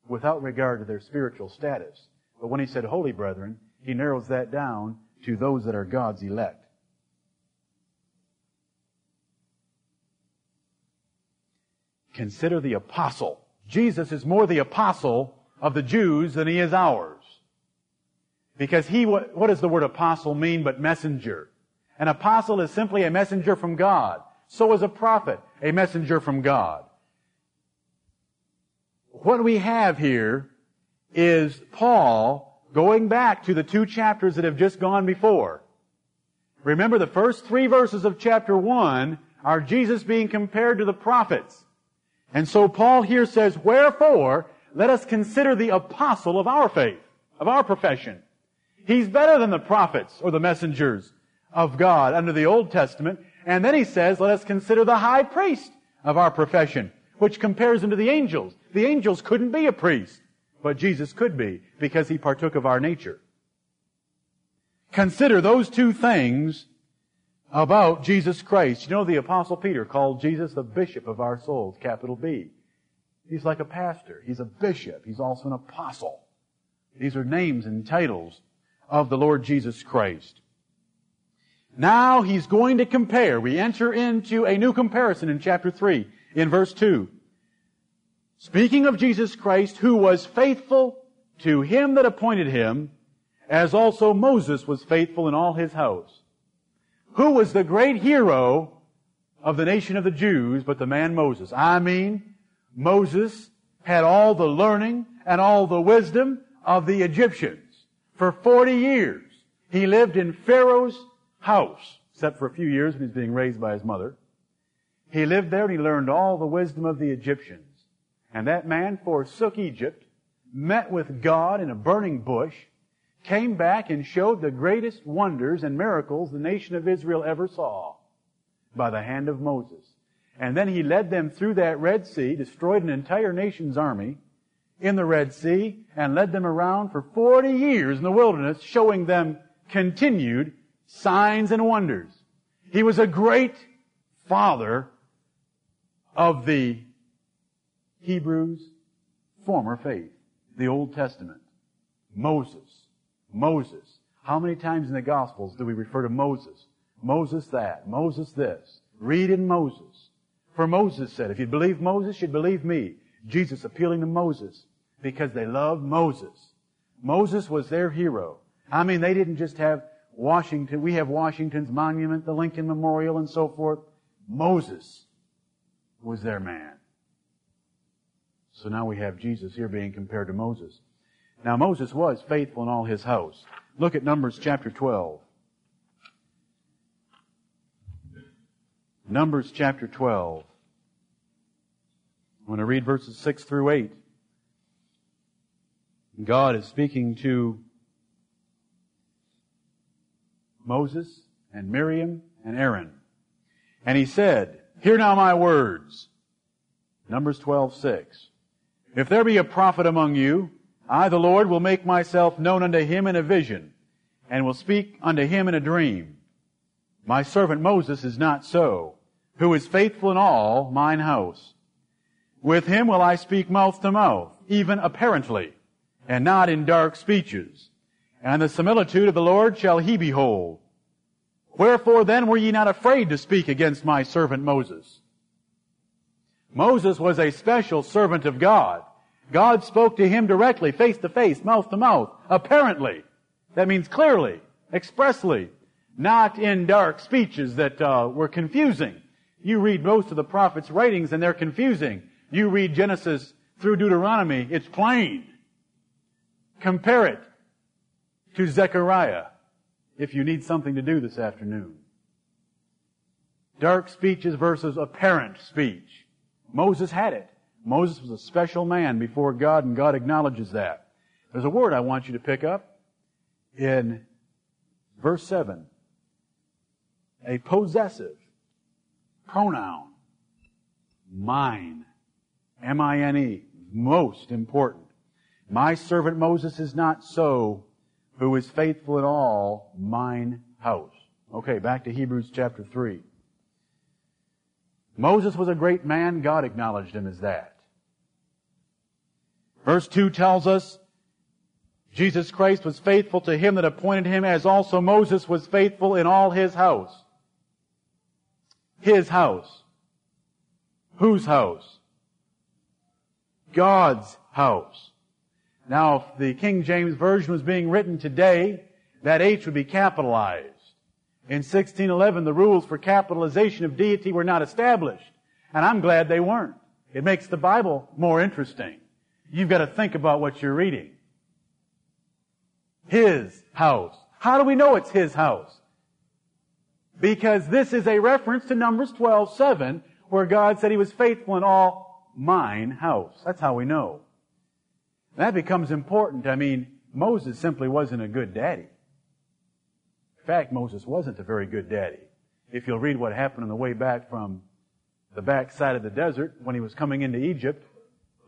without 0.07 0.43
regard 0.43 0.79
to 0.79 0.85
their 0.85 0.99
spiritual 0.99 1.49
status. 1.49 2.07
But 2.39 2.47
when 2.47 2.59
he 2.59 2.65
said 2.65 2.83
holy 2.83 3.11
brethren, 3.11 3.57
he 3.81 3.93
narrows 3.93 4.27
that 4.27 4.51
down 4.51 4.97
to 5.25 5.35
those 5.35 5.65
that 5.65 5.75
are 5.75 5.85
God's 5.85 6.21
elect. 6.21 6.65
Consider 12.13 12.59
the 12.59 12.73
apostle. 12.73 13.45
Jesus 13.67 14.11
is 14.11 14.25
more 14.25 14.45
the 14.45 14.57
apostle 14.57 15.35
of 15.61 15.73
the 15.73 15.81
Jews 15.81 16.33
than 16.33 16.47
he 16.47 16.59
is 16.59 16.73
ours. 16.73 17.23
Because 18.57 18.87
he, 18.87 19.05
what 19.05 19.47
does 19.47 19.61
the 19.61 19.69
word 19.69 19.83
apostle 19.83 20.35
mean 20.35 20.63
but 20.63 20.81
messenger? 20.81 21.49
An 21.99 22.07
apostle 22.07 22.61
is 22.61 22.71
simply 22.71 23.03
a 23.03 23.11
messenger 23.11 23.55
from 23.55 23.75
God. 23.75 24.21
So 24.47 24.73
is 24.73 24.81
a 24.81 24.89
prophet 24.89 25.39
a 25.61 25.71
messenger 25.71 26.19
from 26.19 26.41
God. 26.41 26.85
What 29.11 29.43
we 29.43 29.57
have 29.57 29.97
here 29.97 30.49
is 31.13 31.61
Paul 31.71 32.63
going 32.73 33.07
back 33.07 33.43
to 33.43 33.53
the 33.53 33.63
two 33.63 33.85
chapters 33.85 34.35
that 34.35 34.45
have 34.45 34.55
just 34.55 34.79
gone 34.79 35.05
before. 35.05 35.61
Remember 36.63 36.97
the 36.97 37.07
first 37.07 37.45
three 37.45 37.67
verses 37.67 38.05
of 38.05 38.19
chapter 38.19 38.57
one 38.57 39.19
are 39.43 39.61
Jesus 39.61 40.03
being 40.03 40.27
compared 40.27 40.77
to 40.77 40.85
the 40.85 40.93
prophets. 40.93 41.65
And 42.33 42.47
so 42.47 42.67
Paul 42.67 43.01
here 43.01 43.25
says, 43.25 43.57
wherefore, 43.57 44.47
let 44.75 44.89
us 44.89 45.05
consider 45.05 45.55
the 45.55 45.69
apostle 45.69 46.39
of 46.39 46.47
our 46.47 46.69
faith, 46.69 46.99
of 47.39 47.47
our 47.47 47.63
profession. 47.63 48.21
He's 48.85 49.07
better 49.07 49.39
than 49.39 49.49
the 49.49 49.59
prophets 49.59 50.19
or 50.21 50.31
the 50.31 50.39
messengers 50.39 51.11
of 51.51 51.77
God 51.77 52.13
under 52.13 52.31
the 52.31 52.45
Old 52.45 52.71
Testament. 52.71 53.19
And 53.45 53.63
then 53.63 53.73
he 53.73 53.83
says, 53.83 54.19
let 54.19 54.31
us 54.31 54.43
consider 54.43 54.85
the 54.85 54.97
high 54.97 55.23
priest 55.23 55.71
of 56.03 56.17
our 56.17 56.31
profession, 56.31 56.91
which 57.17 57.39
compares 57.39 57.83
him 57.83 57.89
to 57.89 57.95
the 57.95 58.09
angels. 58.09 58.53
The 58.73 58.85
angels 58.85 59.21
couldn't 59.21 59.51
be 59.51 59.65
a 59.65 59.71
priest, 59.71 60.21
but 60.61 60.77
Jesus 60.77 61.13
could 61.13 61.37
be 61.37 61.61
because 61.79 62.07
he 62.07 62.17
partook 62.17 62.55
of 62.55 62.65
our 62.65 62.79
nature. 62.79 63.19
Consider 64.91 65.41
those 65.41 65.69
two 65.69 65.93
things 65.93 66.65
about 67.51 68.03
Jesus 68.03 68.41
Christ. 68.41 68.83
You 68.83 68.95
know, 68.95 69.03
the 69.03 69.15
apostle 69.15 69.57
Peter 69.57 69.85
called 69.85 70.21
Jesus 70.21 70.53
the 70.53 70.63
bishop 70.63 71.07
of 71.07 71.19
our 71.19 71.39
souls, 71.39 71.77
capital 71.79 72.15
B. 72.15 72.51
He's 73.27 73.45
like 73.45 73.59
a 73.59 73.65
pastor. 73.65 74.23
He's 74.25 74.39
a 74.39 74.45
bishop. 74.45 75.03
He's 75.05 75.19
also 75.19 75.47
an 75.47 75.53
apostle. 75.53 76.21
These 76.99 77.15
are 77.15 77.23
names 77.23 77.65
and 77.65 77.85
titles 77.85 78.41
of 78.89 79.09
the 79.09 79.17
Lord 79.17 79.43
Jesus 79.43 79.83
Christ. 79.83 80.41
Now 81.77 82.21
he's 82.21 82.47
going 82.47 82.79
to 82.79 82.85
compare. 82.85 83.39
We 83.39 83.57
enter 83.57 83.93
into 83.93 84.45
a 84.45 84.57
new 84.57 84.73
comparison 84.73 85.29
in 85.29 85.39
chapter 85.39 85.71
3 85.71 86.07
in 86.35 86.49
verse 86.49 86.73
2. 86.73 87.07
Speaking 88.37 88.85
of 88.85 88.97
Jesus 88.97 89.35
Christ, 89.35 89.77
who 89.77 89.95
was 89.95 90.25
faithful 90.25 90.97
to 91.39 91.61
him 91.61 91.95
that 91.95 92.05
appointed 92.05 92.47
him, 92.47 92.91
as 93.49 93.73
also 93.73 94.13
Moses 94.13 94.67
was 94.67 94.83
faithful 94.83 95.27
in 95.27 95.33
all 95.33 95.53
his 95.53 95.73
house. 95.73 96.21
Who 97.13 97.31
was 97.31 97.53
the 97.53 97.63
great 97.63 97.97
hero 97.97 98.81
of 99.43 99.57
the 99.57 99.65
nation 99.65 99.97
of 99.97 100.03
the 100.03 100.11
Jews 100.11 100.63
but 100.63 100.77
the 100.77 100.85
man 100.85 101.15
Moses? 101.15 101.51
I 101.51 101.79
mean, 101.79 102.35
Moses 102.75 103.49
had 103.83 104.03
all 104.03 104.35
the 104.35 104.47
learning 104.47 105.05
and 105.25 105.41
all 105.41 105.67
the 105.67 105.81
wisdom 105.81 106.41
of 106.63 106.85
the 106.85 107.01
Egyptians. 107.01 107.87
For 108.15 108.31
40 108.31 108.73
years, 108.73 109.23
he 109.69 109.87
lived 109.87 110.17
in 110.17 110.33
Pharaoh's 110.33 110.97
house, 111.39 111.99
except 112.13 112.37
for 112.37 112.45
a 112.45 112.53
few 112.53 112.67
years 112.67 112.93
when 112.93 113.01
he 113.01 113.07
was 113.07 113.15
being 113.15 113.33
raised 113.33 113.59
by 113.59 113.73
his 113.73 113.83
mother. 113.83 114.15
He 115.11 115.25
lived 115.25 115.49
there 115.49 115.63
and 115.63 115.71
he 115.71 115.77
learned 115.77 116.09
all 116.09 116.37
the 116.37 116.45
wisdom 116.45 116.85
of 116.85 116.99
the 116.99 117.09
Egyptians. 117.09 117.65
And 118.33 118.47
that 118.47 118.67
man 118.67 118.99
forsook 119.03 119.57
Egypt, 119.57 120.03
met 120.53 120.91
with 120.91 121.21
God 121.21 121.61
in 121.61 121.69
a 121.69 121.75
burning 121.75 122.19
bush, 122.19 122.55
came 123.23 123.55
back 123.55 123.89
and 123.89 124.05
showed 124.05 124.41
the 124.41 124.51
greatest 124.51 125.05
wonders 125.05 125.63
and 125.63 125.77
miracles 125.77 126.31
the 126.31 126.39
nation 126.39 126.75
of 126.75 126.87
Israel 126.87 127.23
ever 127.23 127.47
saw 127.47 127.95
by 128.75 128.89
the 128.89 129.01
hand 129.01 129.27
of 129.27 129.41
Moses. 129.41 129.85
And 130.39 130.55
then 130.55 130.67
he 130.67 130.83
led 130.83 131.09
them 131.09 131.29
through 131.29 131.55
that 131.55 131.79
Red 131.79 132.07
Sea, 132.07 132.35
destroyed 132.35 132.83
an 132.83 132.89
entire 132.89 133.33
nation's 133.33 133.77
army 133.77 134.17
in 134.79 134.95
the 134.95 135.05
Red 135.05 135.33
Sea, 135.33 135.85
and 135.95 136.15
led 136.15 136.31
them 136.31 136.45
around 136.45 136.91
for 136.91 137.01
40 137.01 137.51
years 137.51 137.97
in 137.97 138.03
the 138.03 138.11
wilderness, 138.11 138.61
showing 138.61 139.05
them 139.05 139.37
continued 139.67 140.53
signs 140.89 141.51
and 141.51 141.65
wonders. 141.65 142.11
He 142.71 142.83
was 142.83 142.99
a 142.99 143.07
great 143.07 143.55
father 144.27 144.87
of 146.15 146.45
the 146.45 146.79
Hebrews' 148.01 148.61
former 149.45 149.77
faith, 149.77 150.11
the 150.57 150.67
Old 150.67 150.93
Testament. 150.93 151.41
Moses. 152.15 152.87
Moses. 153.31 153.99
How 154.23 154.39
many 154.39 154.55
times 154.55 154.87
in 154.87 154.93
the 154.93 155.01
Gospels 155.01 155.55
do 155.55 155.65
we 155.65 155.73
refer 155.73 156.01
to 156.01 156.09
Moses? 156.09 156.65
Moses 157.01 157.45
that, 157.47 157.87
Moses 157.87 158.31
this. 158.31 158.81
Read 158.99 159.29
in 159.29 159.47
Moses. 159.47 160.09
For 160.55 160.67
Moses 160.67 161.13
said, 161.13 161.31
if 161.31 161.39
you 161.39 161.47
believe 161.47 161.79
Moses, 161.79 162.21
you'd 162.21 162.31
believe 162.31 162.65
me. 162.65 162.95
Jesus 163.27 163.63
appealing 163.63 164.01
to 164.01 164.07
Moses 164.07 164.65
because 165.01 165.31
they 165.33 165.45
loved 165.45 165.83
Moses. 165.83 166.53
Moses 167.01 167.49
was 167.49 167.69
their 167.69 167.91
hero. 167.91 168.37
I 168.71 168.83
mean, 168.83 169.01
they 169.01 169.13
didn't 169.13 169.37
just 169.37 169.57
have 169.57 169.83
Washington. 170.19 170.81
We 170.81 170.93
have 170.93 171.07
Washington's 171.07 171.71
monument, 171.71 172.25
the 172.25 172.33
Lincoln 172.33 172.67
Memorial, 172.67 173.19
and 173.19 173.29
so 173.29 173.47
forth. 173.47 173.79
Moses 174.27 175.05
was 176.01 176.21
their 176.21 176.41
man. 176.41 176.73
So 178.51 178.67
now 178.67 178.85
we 178.85 178.97
have 178.97 179.17
Jesus 179.17 179.55
here 179.55 179.69
being 179.69 179.93
compared 179.93 180.27
to 180.27 180.33
Moses. 180.33 180.81
Now 181.45 181.55
Moses 181.55 181.93
was 181.93 182.21
faithful 182.21 182.63
in 182.63 182.69
all 182.69 182.83
his 182.83 183.01
house. 183.01 183.45
Look 183.77 183.95
at 183.95 184.03
Numbers 184.03 184.37
chapter 184.41 184.69
12. 184.69 185.21
Numbers 189.07 189.51
chapter 189.53 189.87
12. 189.87 190.43
I'm 192.41 192.45
going 192.45 192.59
to 192.59 192.65
read 192.65 192.83
verses 192.83 193.17
6 193.17 193.45
through 193.45 193.69
8. 193.69 193.91
God 196.25 196.57
is 196.57 196.65
speaking 196.65 197.15
to 197.15 197.57
Moses 200.69 201.21
and 201.51 201.71
Miriam 201.71 202.21
and 202.45 202.57
Aaron. 202.57 202.91
And 203.85 203.97
he 203.97 204.05
said, 204.05 204.59
Hear 204.81 204.99
now 204.99 205.15
my 205.15 205.33
words. 205.33 206.09
Numbers 207.09 207.39
12, 207.39 207.75
6. 207.75 208.27
If 208.95 209.09
there 209.09 209.23
be 209.23 209.37
a 209.37 209.43
prophet 209.43 209.87
among 209.87 210.15
you, 210.15 210.51
I, 210.87 211.09
the 211.09 211.19
Lord, 211.19 211.49
will 211.49 211.59
make 211.59 211.87
myself 211.87 212.37
known 212.37 212.61
unto 212.61 212.85
him 212.85 213.07
in 213.07 213.15
a 213.15 213.23
vision, 213.23 213.73
and 214.29 214.45
will 214.45 214.53
speak 214.53 214.97
unto 215.01 215.25
him 215.25 215.47
in 215.47 215.55
a 215.55 215.59
dream. 215.59 216.17
My 217.03 217.23
servant 217.23 217.61
Moses 217.61 218.03
is 218.03 218.19
not 218.19 218.45
so, 218.45 218.95
who 219.37 219.55
is 219.55 219.67
faithful 219.67 220.11
in 220.11 220.17
all 220.17 220.69
mine 220.69 220.99
house. 220.99 221.55
With 222.43 222.67
him 222.67 222.87
will 222.87 223.01
I 223.01 223.15
speak 223.15 223.49
mouth 223.49 223.81
to 223.81 223.91
mouth, 223.91 224.37
even 224.47 224.77
apparently, 224.77 225.53
and 226.07 226.23
not 226.23 226.47
in 226.47 226.65
dark 226.65 226.95
speeches. 226.95 227.69
And 228.21 228.41
the 228.41 228.49
similitude 228.49 229.07
of 229.07 229.13
the 229.13 229.21
Lord 229.21 229.57
shall 229.57 229.79
he 229.79 229.97
behold. 229.97 230.59
Wherefore 231.57 232.03
then 232.03 232.27
were 232.27 232.37
ye 232.37 232.51
not 232.51 232.67
afraid 232.67 233.09
to 233.09 233.17
speak 233.17 233.47
against 233.47 233.85
my 233.85 234.03
servant 234.03 234.43
Moses? 234.43 235.01
Moses 236.53 236.99
was 236.99 237.19
a 237.19 237.31
special 237.31 237.83
servant 237.83 238.25
of 238.25 238.39
God. 238.39 238.83
God 239.31 239.63
spoke 239.63 239.97
to 239.97 240.09
him 240.09 240.25
directly, 240.27 240.71
face 240.71 240.97
to 240.97 241.09
face, 241.09 241.43
mouth 241.43 241.69
to 241.69 241.77
mouth, 241.77 242.11
apparently. 242.29 243.03
That 243.55 243.67
means 243.67 243.87
clearly, 243.87 244.41
expressly, 244.73 245.49
not 245.97 246.39
in 246.39 246.65
dark 246.65 246.99
speeches 246.99 247.55
that 247.55 247.81
uh, 247.81 248.09
were 248.11 248.27
confusing. 248.27 249.01
You 249.41 249.59
read 249.59 249.83
most 249.83 250.09
of 250.09 250.15
the 250.15 250.23
prophets' 250.23 250.71
writings 250.71 251.13
and 251.13 251.21
they're 251.21 251.33
confusing. 251.33 252.03
You 252.31 252.49
read 252.49 252.73
Genesis 252.73 253.33
through 253.59 253.77
Deuteronomy, 253.77 254.47
it's 254.49 254.67
plain. 254.67 255.25
Compare 256.59 257.07
it 257.07 257.19
to 258.39 258.47
Zechariah 258.47 259.25
if 259.97 260.13
you 260.13 260.23
need 260.23 260.45
something 260.45 260.75
to 260.75 260.81
do 260.81 261.01
this 261.01 261.17
afternoon. 261.17 261.73
Dark 263.59 263.89
speeches 263.89 264.35
versus 264.35 264.77
apparent 264.77 265.37
speech. 265.41 266.07
Moses 266.53 266.89
had 266.89 267.11
it. 267.11 267.29
Moses 267.65 268.01
was 268.01 268.11
a 268.11 268.17
special 268.17 268.63
man 268.63 268.97
before 268.97 269.33
God, 269.33 269.65
and 269.65 269.75
God 269.75 269.93
acknowledges 269.93 270.53
that. 270.53 270.87
There's 271.33 271.43
a 271.43 271.49
word 271.49 271.73
I 271.73 271.81
want 271.81 272.07
you 272.07 272.13
to 272.13 272.19
pick 272.19 272.45
up 272.45 272.79
in 273.57 274.05
verse 275.03 275.27
7. 275.27 275.65
A 277.27 277.39
possessive 277.39 278.15
pronoun. 279.27 279.89
Mine. 281.11 281.83
M-I-N-E. 282.63 283.43
Most 283.73 284.31
important. 284.31 284.85
My 285.49 285.73
servant 285.73 286.15
Moses 286.15 286.57
is 286.61 286.73
not 286.73 287.03
so, 287.03 287.65
who 288.19 288.35
is 288.35 288.49
faithful 288.49 288.99
in 288.99 289.05
all 289.05 289.73
mine 289.77 290.43
house. 290.59 290.93
Okay, 291.33 291.59
back 291.59 291.85
to 291.85 291.91
Hebrews 291.91 292.31
chapter 292.33 292.63
3. 292.63 292.99
Moses 294.97 295.35
was 295.35 295.47
a 295.47 295.55
great 295.55 295.85
man. 295.85 296.21
God 296.21 296.43
acknowledged 296.43 296.93
him 296.93 297.07
as 297.07 297.21
that. 297.21 297.55
Verse 299.65 299.87
2 299.87 300.09
tells 300.09 300.47
us 300.47 300.79
Jesus 301.93 302.31
Christ 302.31 302.65
was 302.65 302.77
faithful 302.79 303.21
to 303.21 303.37
him 303.37 303.55
that 303.55 303.65
appointed 303.65 304.05
him 304.05 304.25
as 304.25 304.45
also 304.45 304.81
Moses 304.81 305.27
was 305.27 305.47
faithful 305.47 305.95
in 305.95 306.05
all 306.05 306.31
his 306.31 306.53
house. 306.53 307.03
His 308.81 309.07
house. 309.07 309.63
Whose 310.97 311.25
house? 311.25 311.79
God's 313.53 314.17
house. 314.31 314.91
Now, 315.69 315.97
if 315.97 316.17
the 316.17 316.33
King 316.33 316.63
James 316.63 316.95
Version 316.95 317.31
was 317.31 317.43
being 317.43 317.69
written 317.69 317.99
today, 317.99 318.63
that 319.03 319.21
H 319.21 319.45
would 319.45 319.53
be 319.53 319.63
capitalized. 319.63 320.47
In 321.29 321.37
1611, 321.37 322.23
the 322.23 322.33
rules 322.33 322.65
for 322.65 322.79
capitalization 322.79 323.65
of 323.65 323.77
deity 323.77 324.11
were 324.11 324.23
not 324.23 324.41
established. 324.41 325.05
And 325.53 325.63
I'm 325.63 325.79
glad 325.79 326.09
they 326.09 326.19
weren't. 326.19 326.55
It 326.91 327.03
makes 327.03 327.27
the 327.27 327.37
Bible 327.37 327.87
more 327.95 328.19
interesting. 328.19 328.79
You've 329.31 329.49
got 329.49 329.59
to 329.59 329.67
think 329.67 329.93
about 329.93 330.21
what 330.21 330.41
you're 330.41 330.55
reading. 330.55 330.89
His 332.87 333.43
house. 333.53 333.95
How 334.17 334.39
do 334.39 334.43
we 334.43 334.55
know 334.55 334.75
it's 334.75 334.89
His 334.89 335.13
house? 335.13 335.55
Because 336.99 337.47
this 337.47 337.73
is 337.73 337.85
a 337.85 337.99
reference 337.99 338.45
to 338.45 338.55
Numbers 338.55 338.91
12, 338.93 339.35
7, 339.35 339.83
where 340.09 340.25
God 340.25 340.59
said 340.59 340.71
He 340.71 340.77
was 340.77 340.91
faithful 340.91 341.37
in 341.37 341.43
all 341.43 342.09
mine 342.17 342.71
house. 342.71 343.21
That's 343.23 343.39
how 343.39 343.53
we 343.53 343.65
know. 343.65 344.01
That 345.19 345.33
becomes 345.33 345.69
important. 345.69 346.27
I 346.27 346.37
mean, 346.37 346.67
Moses 346.93 347.37
simply 347.37 347.67
wasn't 347.67 348.01
a 348.01 348.07
good 348.07 348.33
daddy. 348.33 348.61
In 348.61 350.25
fact, 350.25 350.53
Moses 350.53 350.85
wasn't 350.85 351.19
a 351.19 351.23
very 351.23 351.45
good 351.45 351.69
daddy. 351.69 351.99
If 352.53 352.67
you'll 352.67 352.79
read 352.79 352.95
what 352.95 353.11
happened 353.11 353.43
on 353.43 353.49
the 353.49 353.55
way 353.55 353.73
back 353.73 354.09
from 354.09 354.41
the 355.13 355.21
backside 355.21 355.75
of 355.75 355.83
the 355.83 355.89
desert 355.89 356.35
when 356.41 356.55
he 356.55 356.61
was 356.61 356.73
coming 356.73 357.01
into 357.01 357.19
Egypt, 357.19 357.61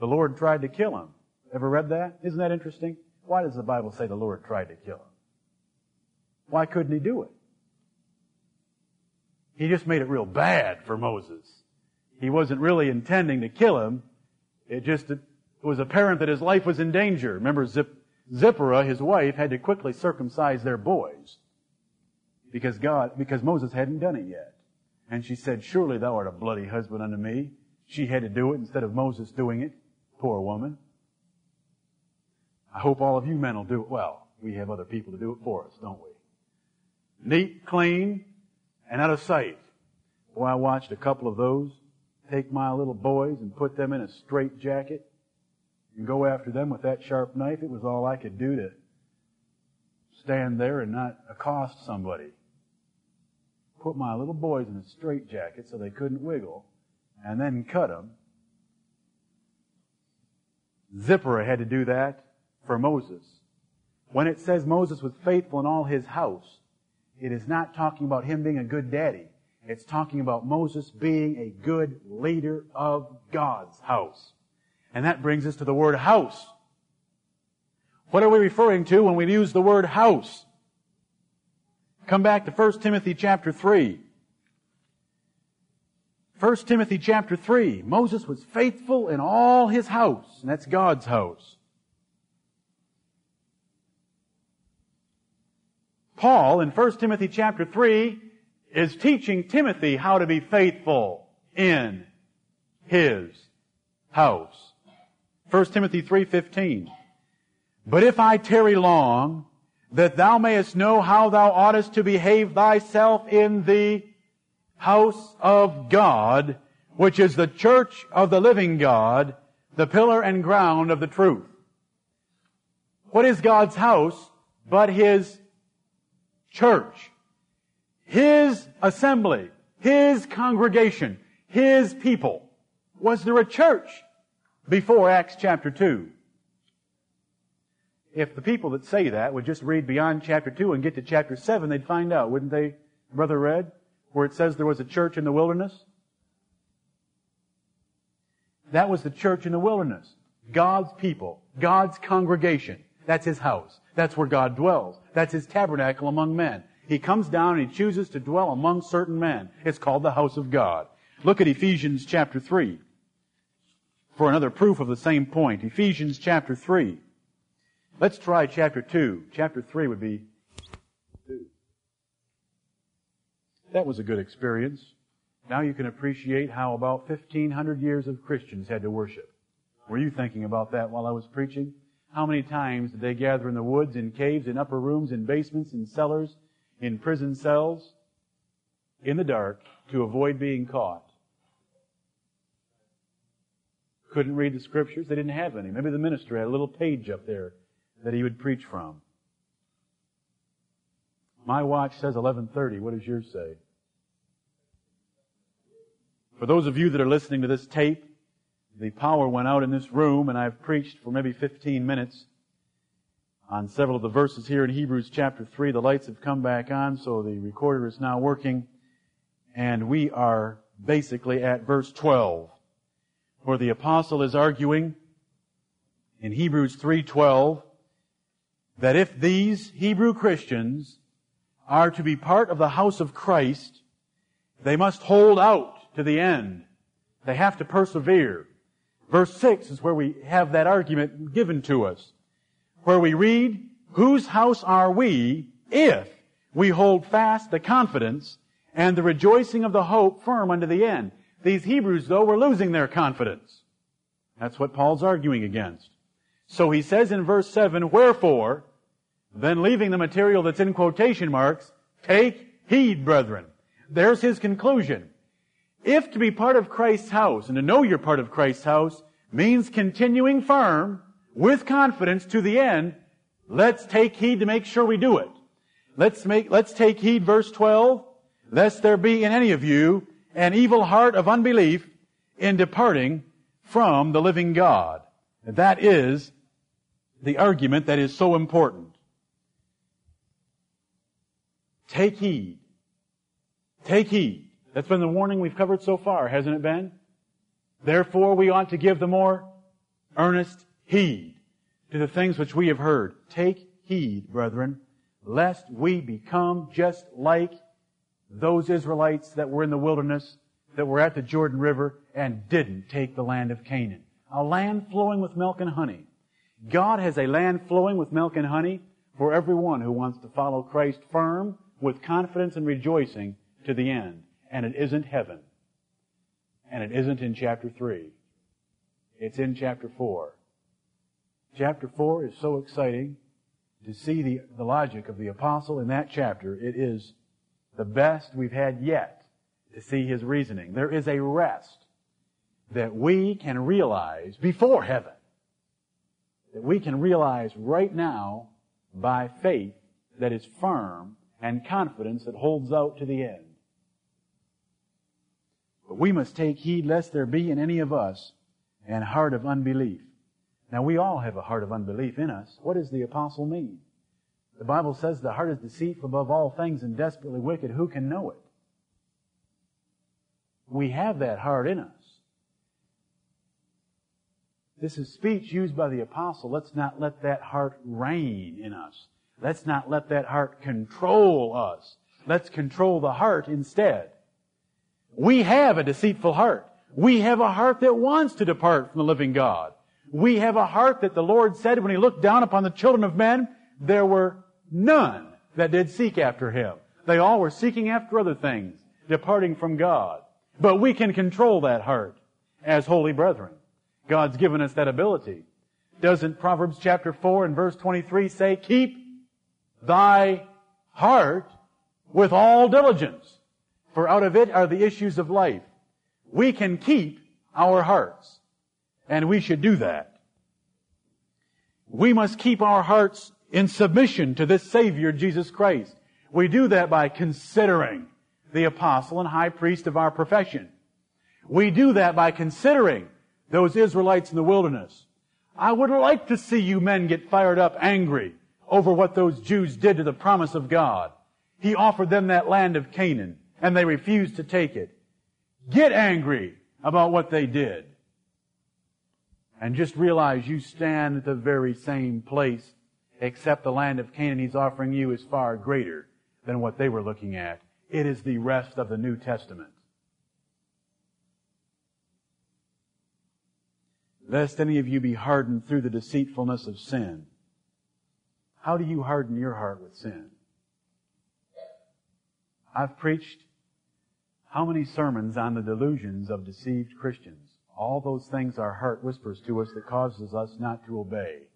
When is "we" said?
34.41-34.55, 35.99-36.09, 78.29-78.39, 79.15-79.31, 219.87-220.09, 239.93-240.15, 242.99-243.13, 244.91-245.49, 246.53-246.69, 274.85-274.97, 298.35-298.49, 302.55-302.67, 305.71-305.99, 342.93-343.33, 346.61-346.79, 355.97-356.11, 360.83-360.97, 370.69-370.91, 385.15-385.41, 386.93-387.21, 390.11-390.37, 400.77-400.93, 416.31-416.53, 419.27-419.39, 421.89-422.13, 426.31-426.47, 431.47-431.69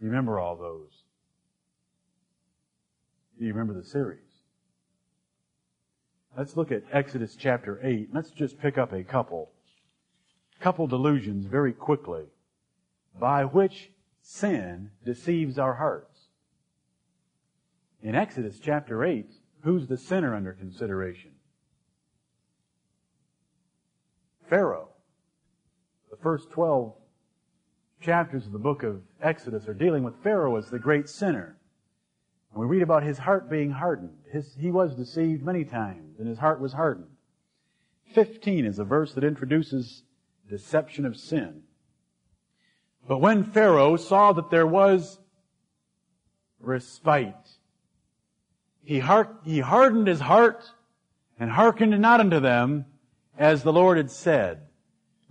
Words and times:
You 0.00 0.08
remember 0.08 0.38
all 0.38 0.56
those? 0.56 1.02
Do 3.38 3.44
you 3.44 3.52
remember 3.52 3.74
the 3.74 3.86
series? 3.86 4.20
Let's 6.36 6.56
look 6.56 6.70
at 6.70 6.84
Exodus 6.92 7.36
chapter 7.36 7.80
8. 7.82 8.10
Let's 8.12 8.30
just 8.30 8.60
pick 8.60 8.78
up 8.78 8.92
a 8.92 9.02
couple 9.02 9.50
couple 10.60 10.88
delusions 10.88 11.46
very 11.46 11.72
quickly 11.72 12.24
by 13.18 13.44
which 13.44 13.92
sin 14.20 14.90
deceives 15.04 15.56
our 15.56 15.74
hearts. 15.74 16.26
In 18.02 18.16
Exodus 18.16 18.58
chapter 18.60 19.04
8, 19.04 19.30
who's 19.62 19.86
the 19.86 19.96
sinner 19.96 20.34
under 20.34 20.52
consideration? 20.52 21.30
Pharaoh. 24.48 24.88
The 26.10 26.16
first 26.16 26.50
12 26.50 26.94
chapters 28.00 28.46
of 28.46 28.52
the 28.52 28.58
book 28.58 28.82
of 28.82 29.02
Exodus 29.20 29.68
are 29.68 29.74
dealing 29.74 30.04
with 30.04 30.22
Pharaoh 30.22 30.56
as 30.56 30.70
the 30.70 30.78
great 30.78 31.08
sinner. 31.08 31.56
And 32.52 32.60
we 32.60 32.66
read 32.66 32.82
about 32.82 33.02
his 33.02 33.18
heart 33.18 33.50
being 33.50 33.70
hardened. 33.70 34.16
His, 34.30 34.54
he 34.58 34.70
was 34.70 34.94
deceived 34.94 35.42
many 35.42 35.64
times, 35.64 36.18
and 36.18 36.28
his 36.28 36.38
heart 36.38 36.60
was 36.60 36.72
hardened. 36.72 37.08
15 38.14 38.64
is 38.64 38.78
a 38.78 38.84
verse 38.84 39.12
that 39.14 39.24
introduces 39.24 40.02
deception 40.48 41.04
of 41.04 41.16
sin. 41.16 41.62
But 43.06 43.18
when 43.18 43.44
Pharaoh 43.44 43.96
saw 43.96 44.32
that 44.32 44.50
there 44.50 44.66
was 44.66 45.18
respite, 46.60 47.34
he, 48.82 49.00
heart, 49.00 49.34
he 49.44 49.60
hardened 49.60 50.06
his 50.06 50.20
heart 50.20 50.64
and 51.38 51.50
hearkened 51.50 51.98
not 52.00 52.20
unto 52.20 52.40
them 52.40 52.86
as 53.36 53.62
the 53.62 53.72
Lord 53.72 53.98
had 53.98 54.10
said. 54.10 54.62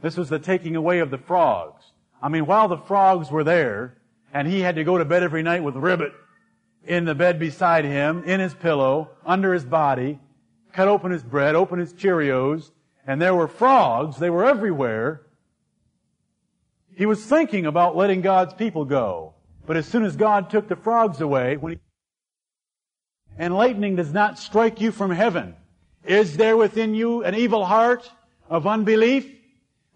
This 0.01 0.17
was 0.17 0.29
the 0.29 0.39
taking 0.39 0.75
away 0.75 0.99
of 0.99 1.09
the 1.09 1.17
frogs. 1.17 1.91
I 2.21 2.29
mean, 2.29 2.45
while 2.45 2.67
the 2.67 2.77
frogs 2.77 3.29
were 3.29 3.43
there, 3.43 3.97
and 4.33 4.47
he 4.47 4.61
had 4.61 4.75
to 4.75 4.83
go 4.83 4.97
to 4.97 5.05
bed 5.05 5.23
every 5.23 5.43
night 5.43 5.63
with 5.63 5.75
ribbit 5.75 6.13
in 6.85 7.05
the 7.05 7.15
bed 7.15 7.39
beside 7.39 7.85
him, 7.85 8.23
in 8.23 8.39
his 8.39 8.53
pillow, 8.53 9.09
under 9.25 9.53
his 9.53 9.65
body, 9.65 10.19
cut 10.71 10.87
open 10.87 11.11
his 11.11 11.23
bread, 11.23 11.53
open 11.55 11.79
his 11.79 11.93
Cheerios, 11.93 12.71
and 13.05 13.21
there 13.21 13.35
were 13.35 13.47
frogs, 13.47 14.17
they 14.17 14.29
were 14.29 14.45
everywhere. 14.45 15.21
He 16.95 17.05
was 17.05 17.25
thinking 17.25 17.65
about 17.65 17.95
letting 17.95 18.21
God's 18.21 18.53
people 18.53 18.85
go. 18.85 19.33
But 19.65 19.77
as 19.77 19.85
soon 19.85 20.03
as 20.03 20.15
God 20.15 20.49
took 20.49 20.67
the 20.67 20.75
frogs 20.75 21.19
away, 21.19 21.57
when 21.57 21.73
he, 21.73 21.79
and 23.37 23.55
lightning 23.55 23.95
does 23.95 24.13
not 24.13 24.39
strike 24.39 24.79
you 24.81 24.91
from 24.91 25.11
heaven, 25.11 25.55
is 26.05 26.37
there 26.37 26.55
within 26.55 26.95
you 26.95 27.23
an 27.23 27.35
evil 27.35 27.65
heart 27.65 28.09
of 28.49 28.65
unbelief 28.65 29.29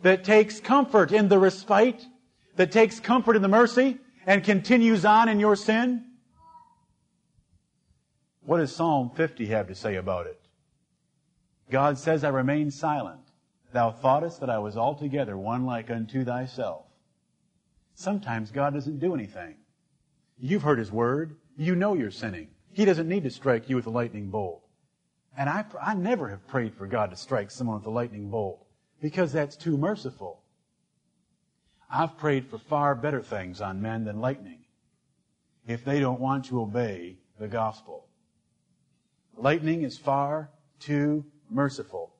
that 0.01 0.23
takes 0.23 0.59
comfort 0.59 1.11
in 1.11 1.29
the 1.29 1.39
respite, 1.39 2.05
that 2.55 2.71
takes 2.71 2.99
comfort 2.99 3.35
in 3.35 3.41
the 3.41 3.47
mercy, 3.47 3.97
and 4.25 4.43
continues 4.43 5.05
on 5.05 5.29
in 5.29 5.39
your 5.39 5.55
sin? 5.55 6.05
What 8.41 8.57
does 8.57 8.75
Psalm 8.75 9.11
50 9.15 9.45
have 9.47 9.67
to 9.67 9.75
say 9.75 9.95
about 9.95 10.27
it? 10.27 10.39
God 11.69 11.97
says, 11.97 12.23
I 12.23 12.29
remained 12.29 12.73
silent. 12.73 13.21
Thou 13.71 13.91
thoughtest 13.91 14.41
that 14.41 14.49
I 14.49 14.59
was 14.59 14.75
altogether 14.75 15.37
one 15.37 15.65
like 15.65 15.89
unto 15.89 16.25
thyself. 16.25 16.85
Sometimes 17.95 18.51
God 18.51 18.73
doesn't 18.73 18.99
do 18.99 19.13
anything. 19.13 19.55
You've 20.37 20.63
heard 20.63 20.79
His 20.79 20.91
word. 20.91 21.37
You 21.55 21.75
know 21.75 21.93
you're 21.93 22.11
sinning. 22.11 22.49
He 22.73 22.83
doesn't 22.83 23.07
need 23.07 23.23
to 23.23 23.29
strike 23.29 23.69
you 23.69 23.75
with 23.75 23.85
a 23.85 23.91
lightning 23.91 24.29
bolt. 24.29 24.63
And 25.37 25.49
I, 25.49 25.65
I 25.81 25.93
never 25.93 26.27
have 26.29 26.47
prayed 26.47 26.73
for 26.73 26.87
God 26.87 27.11
to 27.11 27.15
strike 27.15 27.51
someone 27.51 27.77
with 27.77 27.85
a 27.85 27.91
lightning 27.91 28.29
bolt 28.29 28.65
because 29.01 29.31
that's 29.31 29.55
too 29.55 29.77
merciful. 29.77 30.40
I've 31.93 32.17
prayed 32.17 32.47
for 32.47 32.57
far 32.57 32.95
better 32.95 33.21
things 33.21 33.59
on 33.59 33.81
men 33.81 34.05
than 34.05 34.21
lightning 34.21 34.59
if 35.67 35.83
they 35.83 35.99
don't 35.99 36.21
want 36.21 36.45
to 36.45 36.61
obey 36.61 37.17
the 37.37 37.49
gospel. 37.49 38.07
Lightning 39.37 39.83
is 39.83 39.97
far 39.97 40.51
too 40.79 41.25
merciful. 41.49 42.13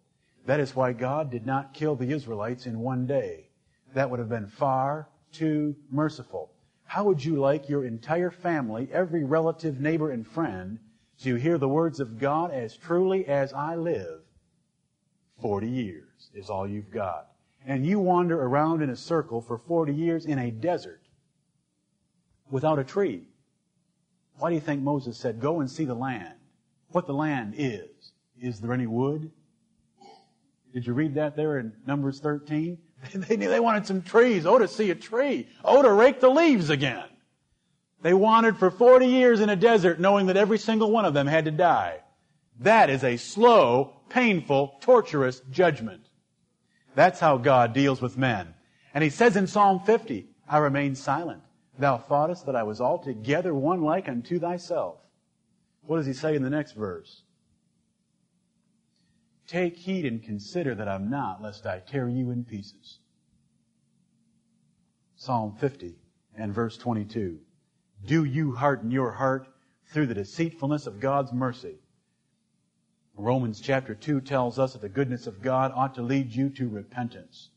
That 0.45 0.59
is 0.59 0.75
why 0.75 0.91
God 0.91 1.31
did 1.31 1.45
not 1.45 1.73
kill 1.73 1.95
the 1.95 2.11
Israelites 2.11 2.65
in 2.65 2.79
one 2.79 3.05
day. 3.05 3.49
That 3.93 4.09
would 4.09 4.19
have 4.19 4.29
been 4.29 4.47
far 4.47 5.07
too 5.31 5.75
merciful. 5.89 6.51
How 6.83 7.05
would 7.05 7.23
you 7.23 7.37
like 7.37 7.69
your 7.69 7.85
entire 7.85 8.31
family, 8.31 8.89
every 8.91 9.23
relative, 9.23 9.79
neighbor, 9.79 10.11
and 10.11 10.27
friend, 10.27 10.79
to 11.21 11.35
hear 11.35 11.57
the 11.57 11.69
words 11.69 12.01
of 12.01 12.19
God 12.19 12.51
as 12.51 12.75
truly 12.75 13.25
as 13.25 13.53
I 13.53 13.75
live? 13.75 14.21
Forty 15.41 15.69
years 15.69 16.29
is 16.33 16.49
all 16.49 16.67
you've 16.67 16.91
got. 16.91 17.30
And 17.65 17.85
you 17.85 17.99
wander 17.99 18.41
around 18.41 18.81
in 18.81 18.89
a 18.89 18.95
circle 18.95 19.41
for 19.41 19.57
40 19.57 19.93
years 19.93 20.25
in 20.25 20.39
a 20.39 20.51
desert 20.51 21.01
without 22.49 22.79
a 22.79 22.83
tree. 22.83 23.27
Why 24.37 24.49
do 24.49 24.55
you 24.55 24.61
think 24.61 24.81
Moses 24.81 25.17
said, 25.17 25.39
Go 25.39 25.59
and 25.59 25.69
see 25.69 25.85
the 25.85 25.93
land? 25.93 26.35
What 26.89 27.07
the 27.07 27.13
land 27.13 27.53
is. 27.57 27.89
Is 28.39 28.59
there 28.59 28.73
any 28.73 28.87
wood? 28.87 29.31
Did 30.73 30.87
you 30.87 30.93
read 30.93 31.15
that 31.15 31.35
there 31.35 31.59
in 31.59 31.73
Numbers 31.85 32.19
13? 32.19 32.77
they, 33.13 33.35
they 33.35 33.59
wanted 33.59 33.85
some 33.85 34.01
trees. 34.01 34.45
Oh, 34.45 34.57
to 34.57 34.67
see 34.67 34.89
a 34.89 34.95
tree. 34.95 35.47
Oh, 35.63 35.81
to 35.81 35.91
rake 35.91 36.19
the 36.19 36.29
leaves 36.29 36.69
again. 36.69 37.05
They 38.01 38.13
wandered 38.13 38.57
for 38.57 38.71
40 38.71 39.05
years 39.05 39.41
in 39.41 39.49
a 39.49 39.55
desert 39.55 39.99
knowing 39.99 40.25
that 40.27 40.37
every 40.37 40.57
single 40.57 40.91
one 40.91 41.05
of 41.05 41.13
them 41.13 41.27
had 41.27 41.45
to 41.45 41.51
die. 41.51 41.99
That 42.59 42.89
is 42.89 43.03
a 43.03 43.17
slow, 43.17 44.01
painful, 44.09 44.77
torturous 44.81 45.41
judgment. 45.51 46.07
That's 46.95 47.19
how 47.19 47.37
God 47.37 47.73
deals 47.73 48.01
with 48.01 48.17
men. 48.17 48.53
And 48.93 49.03
he 49.03 49.09
says 49.09 49.35
in 49.35 49.47
Psalm 49.47 49.79
50, 49.85 50.27
I 50.47 50.57
remained 50.57 50.97
silent. 50.97 51.41
Thou 51.79 51.97
thoughtest 51.97 52.45
that 52.45 52.55
I 52.55 52.63
was 52.63 52.81
altogether 52.81 53.53
one 53.53 53.81
like 53.81 54.09
unto 54.09 54.39
thyself. 54.39 54.97
What 55.83 55.97
does 55.97 56.05
he 56.05 56.13
say 56.13 56.35
in 56.35 56.43
the 56.43 56.49
next 56.49 56.73
verse? 56.73 57.23
Take 59.47 59.75
heed 59.75 60.05
and 60.05 60.23
consider 60.23 60.75
that 60.75 60.87
I'm 60.87 61.09
not, 61.09 61.41
lest 61.41 61.65
I 61.65 61.79
tear 61.79 62.07
you 62.07 62.31
in 62.31 62.45
pieces. 62.45 62.99
Psalm 65.15 65.55
50 65.59 65.95
and 66.37 66.53
verse 66.53 66.77
22. 66.77 67.39
Do 68.05 68.23
you 68.23 68.53
harden 68.53 68.91
your 68.91 69.11
heart 69.11 69.47
through 69.87 70.07
the 70.07 70.13
deceitfulness 70.13 70.87
of 70.87 70.99
God's 70.99 71.33
mercy? 71.33 71.80
Romans 73.21 73.61
chapter 73.61 73.93
2 73.93 74.21
tells 74.21 74.57
us 74.57 74.73
that 74.73 74.81
the 74.81 74.89
goodness 74.89 75.27
of 75.27 75.41
God 75.41 75.71
ought 75.75 75.93
to 75.95 76.01
lead 76.01 76.33
you 76.33 76.49
to 76.49 76.67
repentance. 76.67 77.49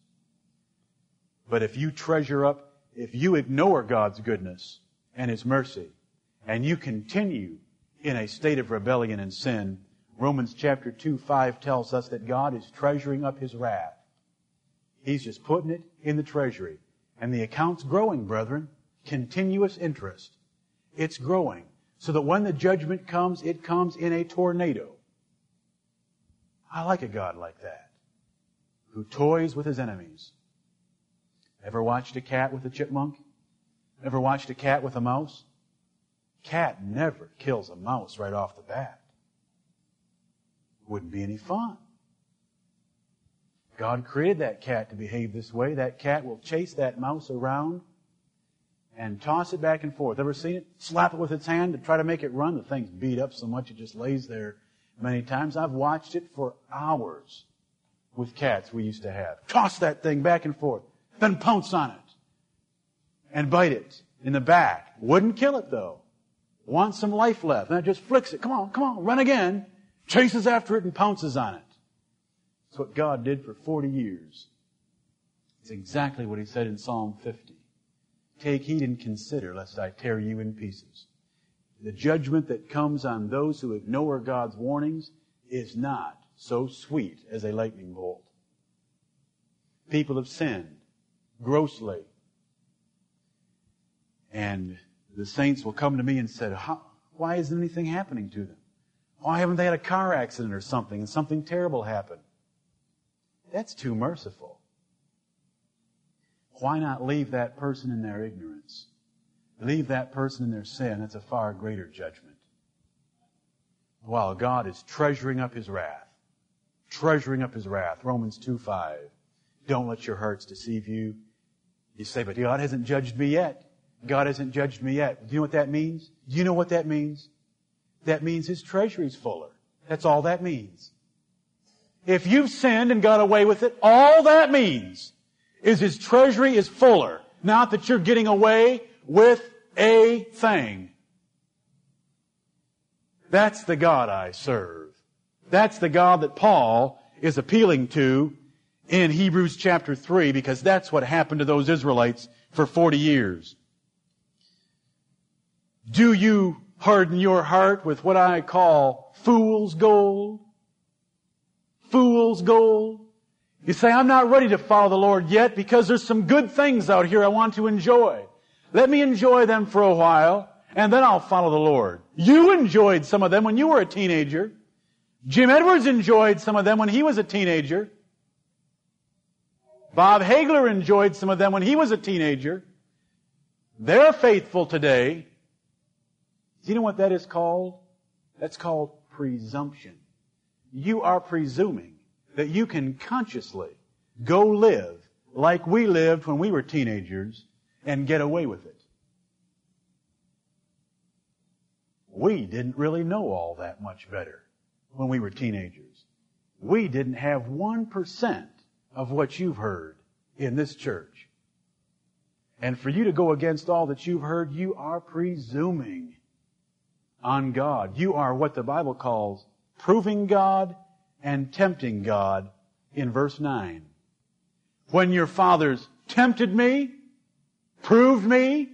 But 1.48 1.62
if 1.62 1.76
you 1.76 1.90
treasure 1.90 2.44
up, 2.44 2.72
if 2.94 3.14
you 3.14 3.34
ignore 3.34 3.82
God's 3.82 4.20
goodness 4.20 4.80
and 5.16 5.30
His 5.30 5.44
mercy, 5.44 5.88
and 6.46 6.66
you 6.66 6.76
continue 6.76 7.56
in 8.02 8.16
a 8.16 8.28
state 8.28 8.58
of 8.58 8.70
rebellion 8.70 9.20
and 9.20 9.32
sin, 9.32 9.78
Romans 10.18 10.54
chapter 10.54 10.92
2, 10.92 11.16
5 11.16 11.60
tells 11.60 11.94
us 11.94 12.08
that 12.08 12.26
God 12.26 12.54
is 12.54 12.70
treasuring 12.70 13.24
up 13.24 13.38
his 13.38 13.54
wrath. 13.54 13.94
He's 15.02 15.24
just 15.24 15.42
putting 15.42 15.70
it 15.70 15.82
in 16.02 16.16
the 16.16 16.22
treasury. 16.22 16.78
And 17.20 17.32
the 17.32 17.42
account's 17.42 17.82
growing, 17.82 18.26
brethren. 18.26 18.68
Continuous 19.06 19.76
interest. 19.78 20.36
It's 20.96 21.18
growing. 21.18 21.64
So 21.98 22.12
that 22.12 22.20
when 22.20 22.44
the 22.44 22.52
judgment 22.52 23.06
comes, 23.06 23.42
it 23.42 23.62
comes 23.62 23.96
in 23.96 24.12
a 24.12 24.24
tornado. 24.24 24.93
I 26.74 26.82
like 26.82 27.02
a 27.02 27.08
God 27.08 27.36
like 27.36 27.62
that. 27.62 27.90
Who 28.90 29.04
toys 29.04 29.54
with 29.54 29.64
his 29.64 29.78
enemies. 29.78 30.32
Ever 31.64 31.80
watched 31.80 32.16
a 32.16 32.20
cat 32.20 32.52
with 32.52 32.64
a 32.64 32.70
chipmunk? 32.70 33.14
Ever 34.04 34.20
watched 34.20 34.50
a 34.50 34.54
cat 34.54 34.82
with 34.82 34.96
a 34.96 35.00
mouse? 35.00 35.44
Cat 36.42 36.84
never 36.84 37.30
kills 37.38 37.70
a 37.70 37.76
mouse 37.76 38.18
right 38.18 38.32
off 38.32 38.56
the 38.56 38.62
bat. 38.62 38.98
Wouldn't 40.88 41.12
be 41.12 41.22
any 41.22 41.36
fun. 41.36 41.78
God 43.78 44.04
created 44.04 44.38
that 44.40 44.60
cat 44.60 44.90
to 44.90 44.96
behave 44.96 45.32
this 45.32 45.54
way. 45.54 45.74
That 45.74 46.00
cat 46.00 46.24
will 46.24 46.38
chase 46.38 46.74
that 46.74 47.00
mouse 47.00 47.30
around 47.30 47.82
and 48.96 49.22
toss 49.22 49.52
it 49.52 49.60
back 49.60 49.84
and 49.84 49.94
forth. 49.94 50.18
Ever 50.18 50.34
seen 50.34 50.56
it? 50.56 50.66
Slap 50.78 51.14
it 51.14 51.20
with 51.20 51.32
its 51.32 51.46
hand 51.46 51.72
to 51.72 51.78
try 51.78 51.96
to 51.96 52.04
make 52.04 52.24
it 52.24 52.32
run. 52.32 52.56
The 52.56 52.64
thing's 52.64 52.90
beat 52.90 53.20
up 53.20 53.32
so 53.32 53.46
much 53.46 53.70
it 53.70 53.76
just 53.76 53.94
lays 53.94 54.26
there 54.26 54.56
many 55.00 55.22
times. 55.22 55.56
I've 55.56 55.72
watched 55.72 56.14
it 56.14 56.24
for 56.34 56.54
hours 56.72 57.44
with 58.16 58.34
cats 58.34 58.72
we 58.72 58.84
used 58.84 59.02
to 59.02 59.12
have. 59.12 59.46
Toss 59.48 59.78
that 59.78 60.02
thing 60.02 60.22
back 60.22 60.44
and 60.44 60.56
forth, 60.56 60.82
then 61.18 61.36
pounce 61.36 61.74
on 61.74 61.90
it 61.90 61.96
and 63.32 63.50
bite 63.50 63.72
it 63.72 64.02
in 64.22 64.32
the 64.32 64.40
back. 64.40 64.94
Wouldn't 65.00 65.36
kill 65.36 65.56
it 65.56 65.70
though. 65.70 66.00
Wants 66.66 66.98
some 66.98 67.12
life 67.12 67.44
left. 67.44 67.70
And 67.70 67.78
it 67.78 67.84
just 67.84 68.00
flicks 68.00 68.32
it. 68.32 68.40
Come 68.40 68.52
on, 68.52 68.70
come 68.70 68.84
on, 68.84 69.04
run 69.04 69.18
again 69.18 69.66
chases 70.06 70.46
after 70.46 70.76
it 70.76 70.84
and 70.84 70.94
pounces 70.94 71.36
on 71.36 71.54
it. 71.54 71.62
That's 72.70 72.78
what 72.78 72.94
God 72.94 73.24
did 73.24 73.44
for 73.44 73.54
40 73.54 73.88
years. 73.88 74.46
It's 75.60 75.70
exactly 75.70 76.26
what 76.26 76.38
he 76.38 76.44
said 76.44 76.66
in 76.66 76.76
Psalm 76.76 77.16
50. 77.22 77.54
Take 78.40 78.62
heed 78.62 78.82
and 78.82 78.98
consider 78.98 79.54
lest 79.54 79.78
I 79.78 79.90
tear 79.90 80.18
you 80.18 80.40
in 80.40 80.52
pieces. 80.52 81.06
The 81.84 81.92
judgment 81.92 82.48
that 82.48 82.70
comes 82.70 83.04
on 83.04 83.28
those 83.28 83.60
who 83.60 83.74
ignore 83.74 84.18
God's 84.18 84.56
warnings 84.56 85.10
is 85.50 85.76
not 85.76 86.18
so 86.34 86.66
sweet 86.66 87.18
as 87.30 87.44
a 87.44 87.52
lightning 87.52 87.92
bolt. 87.92 88.24
People 89.90 90.16
have 90.16 90.26
sinned 90.26 90.78
grossly. 91.42 92.00
And 94.32 94.78
the 95.14 95.26
saints 95.26 95.62
will 95.62 95.74
come 95.74 95.98
to 95.98 96.02
me 96.02 96.18
and 96.18 96.28
say, 96.28 96.56
why 97.16 97.36
isn't 97.36 97.56
anything 97.56 97.84
happening 97.84 98.30
to 98.30 98.46
them? 98.46 98.56
Why 99.18 99.38
haven't 99.38 99.56
they 99.56 99.66
had 99.66 99.74
a 99.74 99.78
car 99.78 100.14
accident 100.14 100.54
or 100.54 100.62
something 100.62 101.00
and 101.00 101.08
something 101.08 101.44
terrible 101.44 101.82
happened? 101.82 102.22
That's 103.52 103.74
too 103.74 103.94
merciful. 103.94 104.58
Why 106.60 106.78
not 106.78 107.04
leave 107.04 107.30
that 107.32 107.58
person 107.58 107.90
in 107.90 108.00
their 108.00 108.24
ignorance? 108.24 108.86
Leave 109.60 109.88
that 109.88 110.12
person 110.12 110.44
in 110.44 110.50
their 110.50 110.64
sin. 110.64 111.00
That's 111.00 111.14
a 111.14 111.20
far 111.20 111.52
greater 111.52 111.86
judgment. 111.86 112.36
While 114.02 114.34
God 114.34 114.66
is 114.66 114.82
treasuring 114.82 115.40
up 115.40 115.54
his 115.54 115.68
wrath. 115.68 116.06
Treasuring 116.90 117.42
up 117.42 117.54
his 117.54 117.66
wrath. 117.66 118.04
Romans 118.04 118.38
2 118.38 118.58
5. 118.58 118.98
Don't 119.66 119.88
let 119.88 120.06
your 120.06 120.16
hearts 120.16 120.44
deceive 120.44 120.86
you. 120.86 121.14
You 121.96 122.04
say, 122.04 122.22
but 122.22 122.36
God 122.36 122.60
hasn't 122.60 122.84
judged 122.84 123.16
me 123.16 123.28
yet. 123.28 123.70
God 124.06 124.26
hasn't 124.26 124.52
judged 124.52 124.82
me 124.82 124.94
yet. 124.94 125.26
Do 125.26 125.32
you 125.32 125.38
know 125.38 125.42
what 125.42 125.52
that 125.52 125.70
means? 125.70 126.10
Do 126.28 126.36
you 126.36 126.44
know 126.44 126.52
what 126.52 126.68
that 126.68 126.86
means? 126.86 127.30
That 128.04 128.22
means 128.22 128.46
his 128.46 128.62
treasury's 128.62 129.16
fuller. 129.16 129.50
That's 129.88 130.04
all 130.04 130.22
that 130.22 130.42
means. 130.42 130.90
If 132.06 132.26
you've 132.26 132.50
sinned 132.50 132.90
and 132.90 133.00
got 133.00 133.20
away 133.20 133.44
with 133.46 133.62
it, 133.62 133.78
all 133.82 134.24
that 134.24 134.52
means 134.52 135.12
is 135.62 135.80
his 135.80 135.96
treasury 135.96 136.56
is 136.56 136.68
fuller. 136.68 137.22
Not 137.42 137.70
that 137.70 137.88
you're 137.88 137.98
getting 137.98 138.26
away 138.26 138.82
with 139.06 139.42
a 139.76 140.24
thing. 140.34 140.90
That's 143.30 143.64
the 143.64 143.76
God 143.76 144.08
I 144.08 144.30
serve. 144.30 144.94
That's 145.50 145.78
the 145.78 145.88
God 145.88 146.20
that 146.22 146.36
Paul 146.36 147.02
is 147.20 147.38
appealing 147.38 147.88
to 147.88 148.36
in 148.88 149.10
Hebrews 149.10 149.56
chapter 149.56 149.94
3 149.94 150.32
because 150.32 150.62
that's 150.62 150.92
what 150.92 151.02
happened 151.04 151.40
to 151.40 151.44
those 151.44 151.68
Israelites 151.68 152.28
for 152.52 152.66
40 152.66 152.98
years. 152.98 153.56
Do 155.90 156.12
you 156.12 156.64
harden 156.84 157.18
your 157.18 157.42
heart 157.42 157.82
with 157.86 158.04
what 158.04 158.14
I 158.14 158.42
call 158.42 159.14
fool's 159.22 159.74
gold. 159.74 160.40
Fool's 161.90 162.42
gold. 162.42 163.00
You 163.66 163.72
say, 163.72 163.90
I'm 163.90 164.06
not 164.06 164.28
ready 164.28 164.48
to 164.48 164.58
follow 164.58 164.90
the 164.90 164.98
Lord 164.98 165.30
yet 165.30 165.56
because 165.56 165.88
there's 165.88 166.02
some 166.02 166.26
good 166.26 166.50
things 166.50 166.90
out 166.90 167.06
here 167.06 167.24
I 167.24 167.28
want 167.28 167.54
to 167.54 167.66
enjoy. 167.66 168.26
Let 168.74 168.90
me 168.90 169.02
enjoy 169.02 169.46
them 169.46 169.66
for 169.66 169.82
a 169.82 169.94
while 169.94 170.50
and 170.74 170.92
then 170.92 171.04
I'll 171.04 171.20
follow 171.20 171.50
the 171.50 171.58
Lord. 171.58 172.02
You 172.16 172.52
enjoyed 172.52 173.06
some 173.06 173.22
of 173.22 173.30
them 173.30 173.44
when 173.44 173.56
you 173.56 173.68
were 173.68 173.80
a 173.80 173.86
teenager. 173.86 174.52
Jim 175.28 175.48
Edwards 175.48 175.86
enjoyed 175.86 176.40
some 176.40 176.56
of 176.56 176.64
them 176.64 176.78
when 176.78 176.88
he 176.88 177.04
was 177.04 177.16
a 177.16 177.22
teenager. 177.22 177.92
Bob 179.94 180.22
Hagler 180.22 180.68
enjoyed 180.68 181.14
some 181.14 181.30
of 181.30 181.38
them 181.38 181.52
when 181.52 181.62
he 181.62 181.76
was 181.76 181.92
a 181.92 181.96
teenager. 181.96 182.64
They're 183.78 184.12
faithful 184.12 184.66
today. 184.66 185.28
Do 186.64 186.68
you 186.68 186.74
know 186.74 186.82
what 186.82 186.96
that 186.96 187.12
is 187.12 187.26
called? 187.26 187.78
That's 188.40 188.56
called 188.56 188.90
presumption. 189.10 189.94
You 190.72 191.02
are 191.02 191.20
presuming 191.20 191.94
that 192.34 192.48
you 192.48 192.66
can 192.66 192.94
consciously 192.94 193.70
go 194.24 194.44
live 194.48 195.00
like 195.32 195.64
we 195.64 195.86
lived 195.86 196.26
when 196.26 196.38
we 196.38 196.50
were 196.50 196.62
teenagers 196.62 197.46
and 197.86 198.06
get 198.06 198.20
away 198.20 198.46
with 198.46 198.64
it. 198.66 198.80
We 202.10 202.46
didn't 202.46 202.76
really 202.76 203.02
know 203.02 203.32
all 203.32 203.56
that 203.56 203.82
much 203.82 204.10
better 204.10 204.42
when 204.92 205.08
we 205.08 205.18
were 205.18 205.30
teenagers. 205.30 206.04
We 206.60 206.88
didn't 206.88 207.14
have 207.14 207.42
1% 207.42 208.46
of 208.94 209.10
what 209.10 209.38
you've 209.38 209.56
heard 209.56 209.96
in 210.36 210.54
this 210.54 210.74
church. 210.74 211.28
And 212.60 212.78
for 212.78 212.88
you 212.88 213.04
to 213.04 213.12
go 213.12 213.32
against 213.32 213.68
all 213.68 213.86
that 213.86 214.06
you've 214.06 214.22
heard, 214.22 214.52
you 214.52 214.74
are 214.74 215.00
presuming 215.00 216.14
on 217.22 217.52
God. 217.52 217.98
You 217.98 218.14
are 218.14 218.34
what 218.34 218.54
the 218.54 218.62
Bible 218.62 218.94
calls 218.94 219.44
proving 219.78 220.26
God 220.26 220.76
and 221.22 221.52
tempting 221.52 222.02
God 222.02 222.48
in 222.94 223.10
verse 223.10 223.40
9. 223.40 223.84
When 224.90 225.10
your 225.10 225.26
fathers 225.26 225.88
tempted 226.06 226.54
me, 226.54 226.92
proved 227.84 228.26
me, 228.26 228.70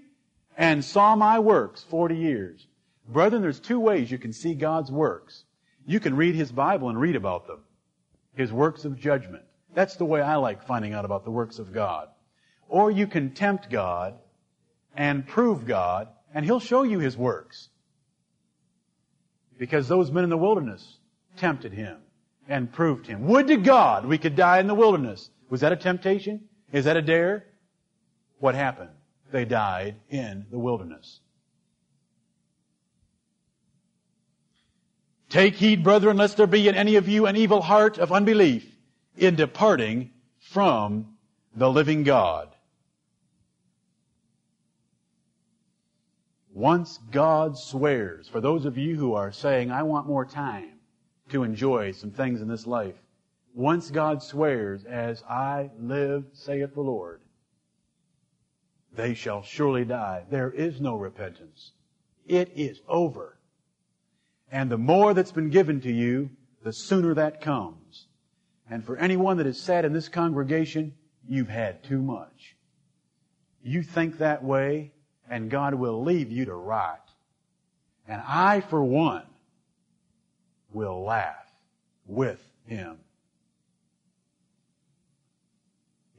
and 0.57 0.85
saw 0.85 1.17
my 1.17 1.39
works 1.39 1.83
40 1.91 2.17
years. 2.17 2.67
Brethren, 3.09 3.43
there's 3.43 3.61
two 3.61 3.81
ways 3.81 4.11
you 4.11 4.19
can 4.19 4.33
see 4.33 4.55
God's 4.55 4.91
works. 4.91 5.45
You 5.87 6.01
can 6.01 6.17
read 6.17 6.35
His 6.35 6.53
Bible 6.53 6.89
and 6.89 7.01
read 7.01 7.17
about 7.17 7.47
them. 7.47 7.61
His 8.35 8.53
works 8.53 8.85
of 8.85 8.99
judgment. 8.99 9.43
That's 9.75 9.97
the 9.97 10.05
way 10.05 10.21
I 10.21 10.37
like 10.37 10.67
finding 10.67 10.93
out 10.93 11.05
about 11.05 11.25
the 11.25 11.31
works 11.31 11.59
of 11.59 11.73
God. 11.73 12.09
Or 12.69 12.91
you 12.91 13.07
can 13.07 13.31
tempt 13.31 13.71
God 13.71 14.15
and 14.95 15.27
prove 15.27 15.67
God, 15.67 16.09
and 16.35 16.45
He'll 16.45 16.61
show 16.61 16.83
you 16.83 16.99
His 16.99 17.17
works. 17.17 17.69
Because 19.59 19.89
those 19.89 20.11
men 20.11 20.25
in 20.25 20.31
the 20.31 20.37
wilderness 20.37 20.99
tempted 21.37 21.73
Him 21.73 21.97
and 22.49 22.73
proved 22.73 23.07
Him. 23.07 23.27
Would 23.27 23.49
to 23.49 23.57
God 23.57 24.07
we 24.07 24.19
could 24.19 24.37
die 24.37 24.61
in 24.61 24.67
the 24.67 24.75
wilderness. 24.75 25.31
Was 25.49 25.63
that 25.63 25.73
a 25.73 25.77
temptation? 25.77 26.43
Is 26.73 26.85
that 26.85 26.97
a 26.97 27.03
dare? 27.03 27.47
What 28.39 28.55
happened? 28.55 28.91
They 29.31 29.45
died 29.45 29.97
in 30.09 30.47
the 30.51 30.59
wilderness. 30.59 31.21
Take 35.29 35.55
heed, 35.55 35.85
brethren, 35.85 36.17
lest 36.17 36.37
there 36.37 36.49
be 36.49 36.67
in 36.67 36.75
any 36.75 36.97
of 36.97 37.09
you 37.09 37.27
an 37.27 37.37
evil 37.37 37.63
heart 37.63 37.99
of 37.99 38.11
unbelief 38.11 38.77
in 39.17 39.37
departing 39.37 40.11
from 40.41 41.17
the 41.55 41.71
living 41.71 42.03
God. 42.03 42.49
Once 46.53 46.99
God 47.13 47.57
swears, 47.57 48.29
for 48.29 48.41
those 48.41 48.65
of 48.65 48.77
you 48.77 48.97
who 48.97 49.15
are 49.15 49.31
saying, 49.31 49.71
I 49.71 49.85
want 49.85 50.09
more 50.09 50.27
time 50.27 50.81
to 51.29 51.45
enjoy 51.45 51.93
some 51.93 52.11
things 52.11 52.43
in 52.43 52.49
this 52.49 52.67
life, 52.67 52.97
once 53.55 53.91
God 53.91 54.23
swears, 54.23 54.85
as 54.85 55.23
I 55.29 55.71
live, 55.79 56.25
saith 56.33 56.75
the 56.75 56.81
Lord, 56.81 57.21
they 58.95 59.15
shall 59.15 59.43
surely 59.43 59.85
die. 59.85 60.25
There 60.31 60.51
is 60.51 60.81
no 60.81 60.97
repentance. 60.97 61.73
It 62.27 62.53
is 62.55 62.81
over. 62.89 63.39
And 64.53 64.71
the 64.71 64.79
more 64.79 65.15
that's 65.15 65.33
been 65.33 65.51
given 65.51 65.81
to 65.83 65.93
you, 65.93 66.31
the 66.63 66.73
sooner 66.73 67.15
that 67.15 67.41
comes. 67.41 68.07
And 68.69 68.85
for 68.85 68.97
anyone 68.97 69.37
that 69.39 69.47
has 69.47 69.61
sat 69.61 69.85
in 69.85 69.93
this 69.93 70.09
congregation, 70.09 70.95
you've 71.29 71.49
had 71.49 71.83
too 71.85 72.03
much. 72.03 72.57
You 73.63 73.83
think 73.83 74.19
that 74.19 74.43
way, 74.43 74.93
and 75.29 75.51
God 75.51 75.75
will 75.75 76.03
leave 76.03 76.31
you 76.31 76.45
to 76.47 76.55
rot. 76.55 77.09
And 78.09 78.23
I, 78.27 78.61
for 78.61 78.83
one, 78.83 79.27
will 80.73 81.05
laugh 81.05 81.47
with 82.07 82.41
him. 82.67 82.99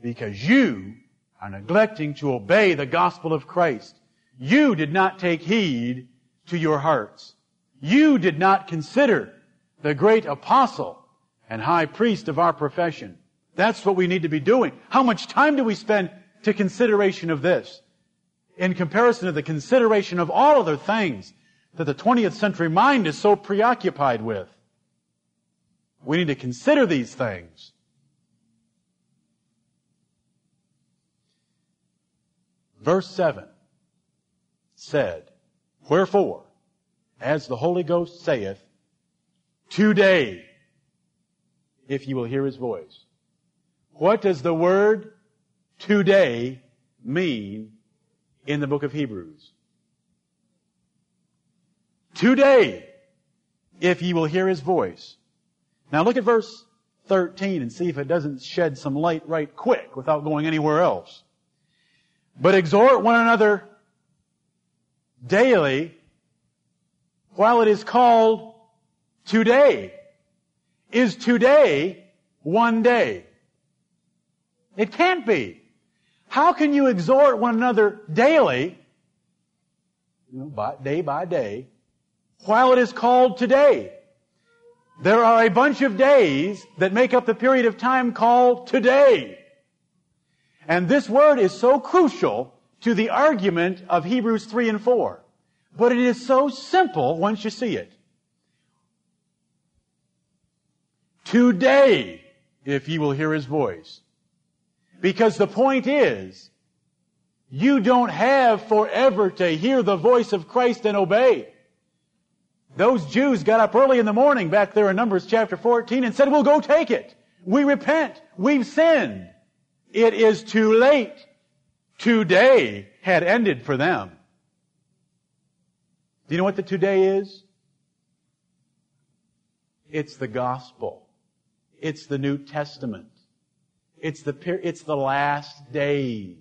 Because 0.02 0.48
you 0.48 0.96
are 1.42 1.50
neglecting 1.50 2.14
to 2.14 2.34
obey 2.34 2.74
the 2.76 2.86
gospel 2.86 3.34
of 3.34 3.48
Christ. 3.48 4.00
You 4.40 4.76
did 4.76 4.94
not 4.94 5.20
take 5.20 5.42
heed 5.42 6.08
to 6.48 6.58
your 6.58 6.80
hearts. 6.80 7.36
You 7.82 8.20
did 8.20 8.38
not 8.38 8.68
consider 8.68 9.34
the 9.82 9.96
great 9.96 10.26
apostle 10.26 11.04
and 11.50 11.62
high 11.62 11.88
priest 11.88 12.28
of 12.28 12.38
our 12.38 12.54
profession. 12.54 13.18
That's 13.56 13.86
what 13.86 13.96
we 13.96 14.08
need 14.08 14.22
to 14.22 14.30
be 14.30 14.40
doing. 14.40 14.72
How 14.90 15.04
much 15.04 15.28
time 15.28 15.56
do 15.56 15.64
we 15.64 15.76
spend 15.76 16.12
to 16.44 16.54
consideration 16.54 17.32
of 17.32 17.42
this? 17.42 17.82
In 18.58 18.76
comparison 18.76 19.26
to 19.26 19.32
the 19.32 19.44
consideration 19.44 20.20
of 20.20 20.30
all 20.30 20.60
other 20.60 20.78
things 20.78 21.34
that 21.76 21.86
the 21.86 21.96
20th 21.96 22.34
century 22.34 22.70
mind 22.70 23.08
is 23.08 23.18
so 23.18 23.36
preoccupied 23.36 24.22
with. 24.22 24.48
We 26.04 26.18
need 26.18 26.28
to 26.28 26.36
consider 26.36 26.86
these 26.86 27.16
things. 27.16 27.74
Verse 32.82 33.10
7 33.10 33.46
said, 34.76 35.30
Wherefore, 35.88 36.44
as 37.20 37.48
the 37.48 37.56
Holy 37.56 37.84
Ghost 37.84 38.24
saith, 38.26 38.60
today 39.70 40.46
if 41.88 42.08
you 42.08 42.16
will 42.16 42.24
hear 42.24 42.46
his 42.46 42.56
voice. 42.56 43.06
What 43.94 44.22
does 44.22 44.42
the 44.42 44.54
word 44.54 45.14
today 45.78 46.62
mean 47.04 47.74
in 48.48 48.62
the 48.62 48.68
book 48.68 48.84
of 48.84 48.94
Hebrews? 48.94 49.52
Today, 52.16 52.88
if 53.80 54.02
ye 54.02 54.14
will 54.14 54.26
hear 54.26 54.48
his 54.48 54.62
voice. 54.62 55.18
Now 55.92 56.04
look 56.04 56.18
at 56.18 56.24
verse 56.24 56.66
13 57.08 57.62
and 57.62 57.72
see 57.72 57.90
if 57.90 57.98
it 57.98 58.08
doesn't 58.08 58.42
shed 58.42 58.78
some 58.78 58.96
light 58.96 59.28
right 59.28 59.54
quick 59.54 59.96
without 59.96 60.24
going 60.24 60.46
anywhere 60.46 60.82
else. 60.82 61.24
But 62.42 62.56
exhort 62.56 63.04
one 63.04 63.22
another 63.22 63.64
daily 65.26 65.96
while 67.36 67.62
it 67.62 67.68
is 67.68 67.84
called 67.84 68.56
today 69.26 69.94
is 70.92 71.16
today 71.16 72.04
one 72.42 72.82
day? 72.82 73.28
It 74.76 74.92
can't 74.92 75.24
be. 75.24 75.62
How 76.28 76.54
can 76.54 76.74
you 76.74 76.88
exhort 76.88 77.38
one 77.38 77.56
another 77.56 78.02
daily, 78.12 78.80
by, 80.34 80.76
day 80.82 81.02
by 81.02 81.26
day, 81.26 81.68
while 82.46 82.72
it 82.74 82.80
is 82.80 82.92
called 82.92 83.38
today? 83.38 83.94
There 85.04 85.24
are 85.24 85.46
a 85.46 85.50
bunch 85.50 85.84
of 85.84 85.96
days 85.96 86.66
that 86.80 86.92
make 86.92 87.14
up 87.14 87.28
the 87.28 87.36
period 87.36 87.66
of 87.68 87.78
time 87.78 88.14
called 88.14 88.66
today. 88.66 89.41
And 90.68 90.88
this 90.88 91.10
word 91.10 91.40
is 91.40 91.52
so 91.52 91.80
crucial 91.80 92.54
to 92.82 92.94
the 92.94 93.10
argument 93.10 93.84
of 93.90 94.06
Hebrews 94.06 94.46
3 94.46 94.70
and 94.70 94.82
4. 94.82 95.24
But 95.78 95.92
it 95.92 96.00
is 96.00 96.26
so 96.26 96.50
simple 96.50 97.18
once 97.18 97.44
you 97.44 97.50
see 97.50 97.76
it. 97.78 97.94
today 101.32 102.22
if 102.66 102.90
ye 102.90 103.00
will 103.00 103.14
hear 103.14 103.34
his 103.34 103.46
voice. 103.46 104.02
Because 105.00 105.38
the 105.38 105.48
point 105.48 105.88
is, 105.88 106.50
you 107.50 107.80
don't 107.80 108.10
have 108.10 108.68
forever 108.68 109.32
to 109.32 109.48
hear 109.48 109.82
the 109.82 109.96
voice 109.96 110.34
of 110.34 110.48
Christ 110.48 110.86
and 110.86 110.96
obey. 110.96 111.54
Those 112.76 113.06
Jews 113.06 113.44
got 113.44 113.60
up 113.60 113.76
early 113.76 114.00
in 114.00 114.06
the 114.06 114.14
morning 114.14 114.50
back 114.50 114.74
there 114.74 114.90
in 114.90 114.96
Numbers 114.96 115.26
chapter 115.26 115.58
14 115.58 116.04
and 116.04 116.14
said, 116.14 116.30
we'll 116.32 116.44
go 116.44 116.62
take 116.62 116.92
it. 116.92 117.16
We 117.46 117.64
repent. 117.64 118.22
We've 118.38 118.66
sinned. 118.66 119.30
It 119.94 120.14
is 120.14 120.44
too 120.44 120.74
late. 120.74 121.26
Today 121.98 122.90
had 123.02 123.24
ended 123.24 123.64
for 123.64 123.78
them. 123.78 124.12
Do 126.28 126.36
you 126.36 126.38
know 126.38 126.44
what 126.44 126.56
the 126.56 126.64
today 126.64 127.18
is? 127.18 127.44
It's 129.90 130.16
the 130.16 130.28
gospel. 130.28 131.08
It's 131.80 132.06
the 132.06 132.18
New 132.18 132.38
Testament. 132.38 133.08
It's 134.00 134.24
the, 134.24 134.36
it's 134.64 134.82
the 134.82 134.96
last 134.98 135.72
days. 135.72 136.38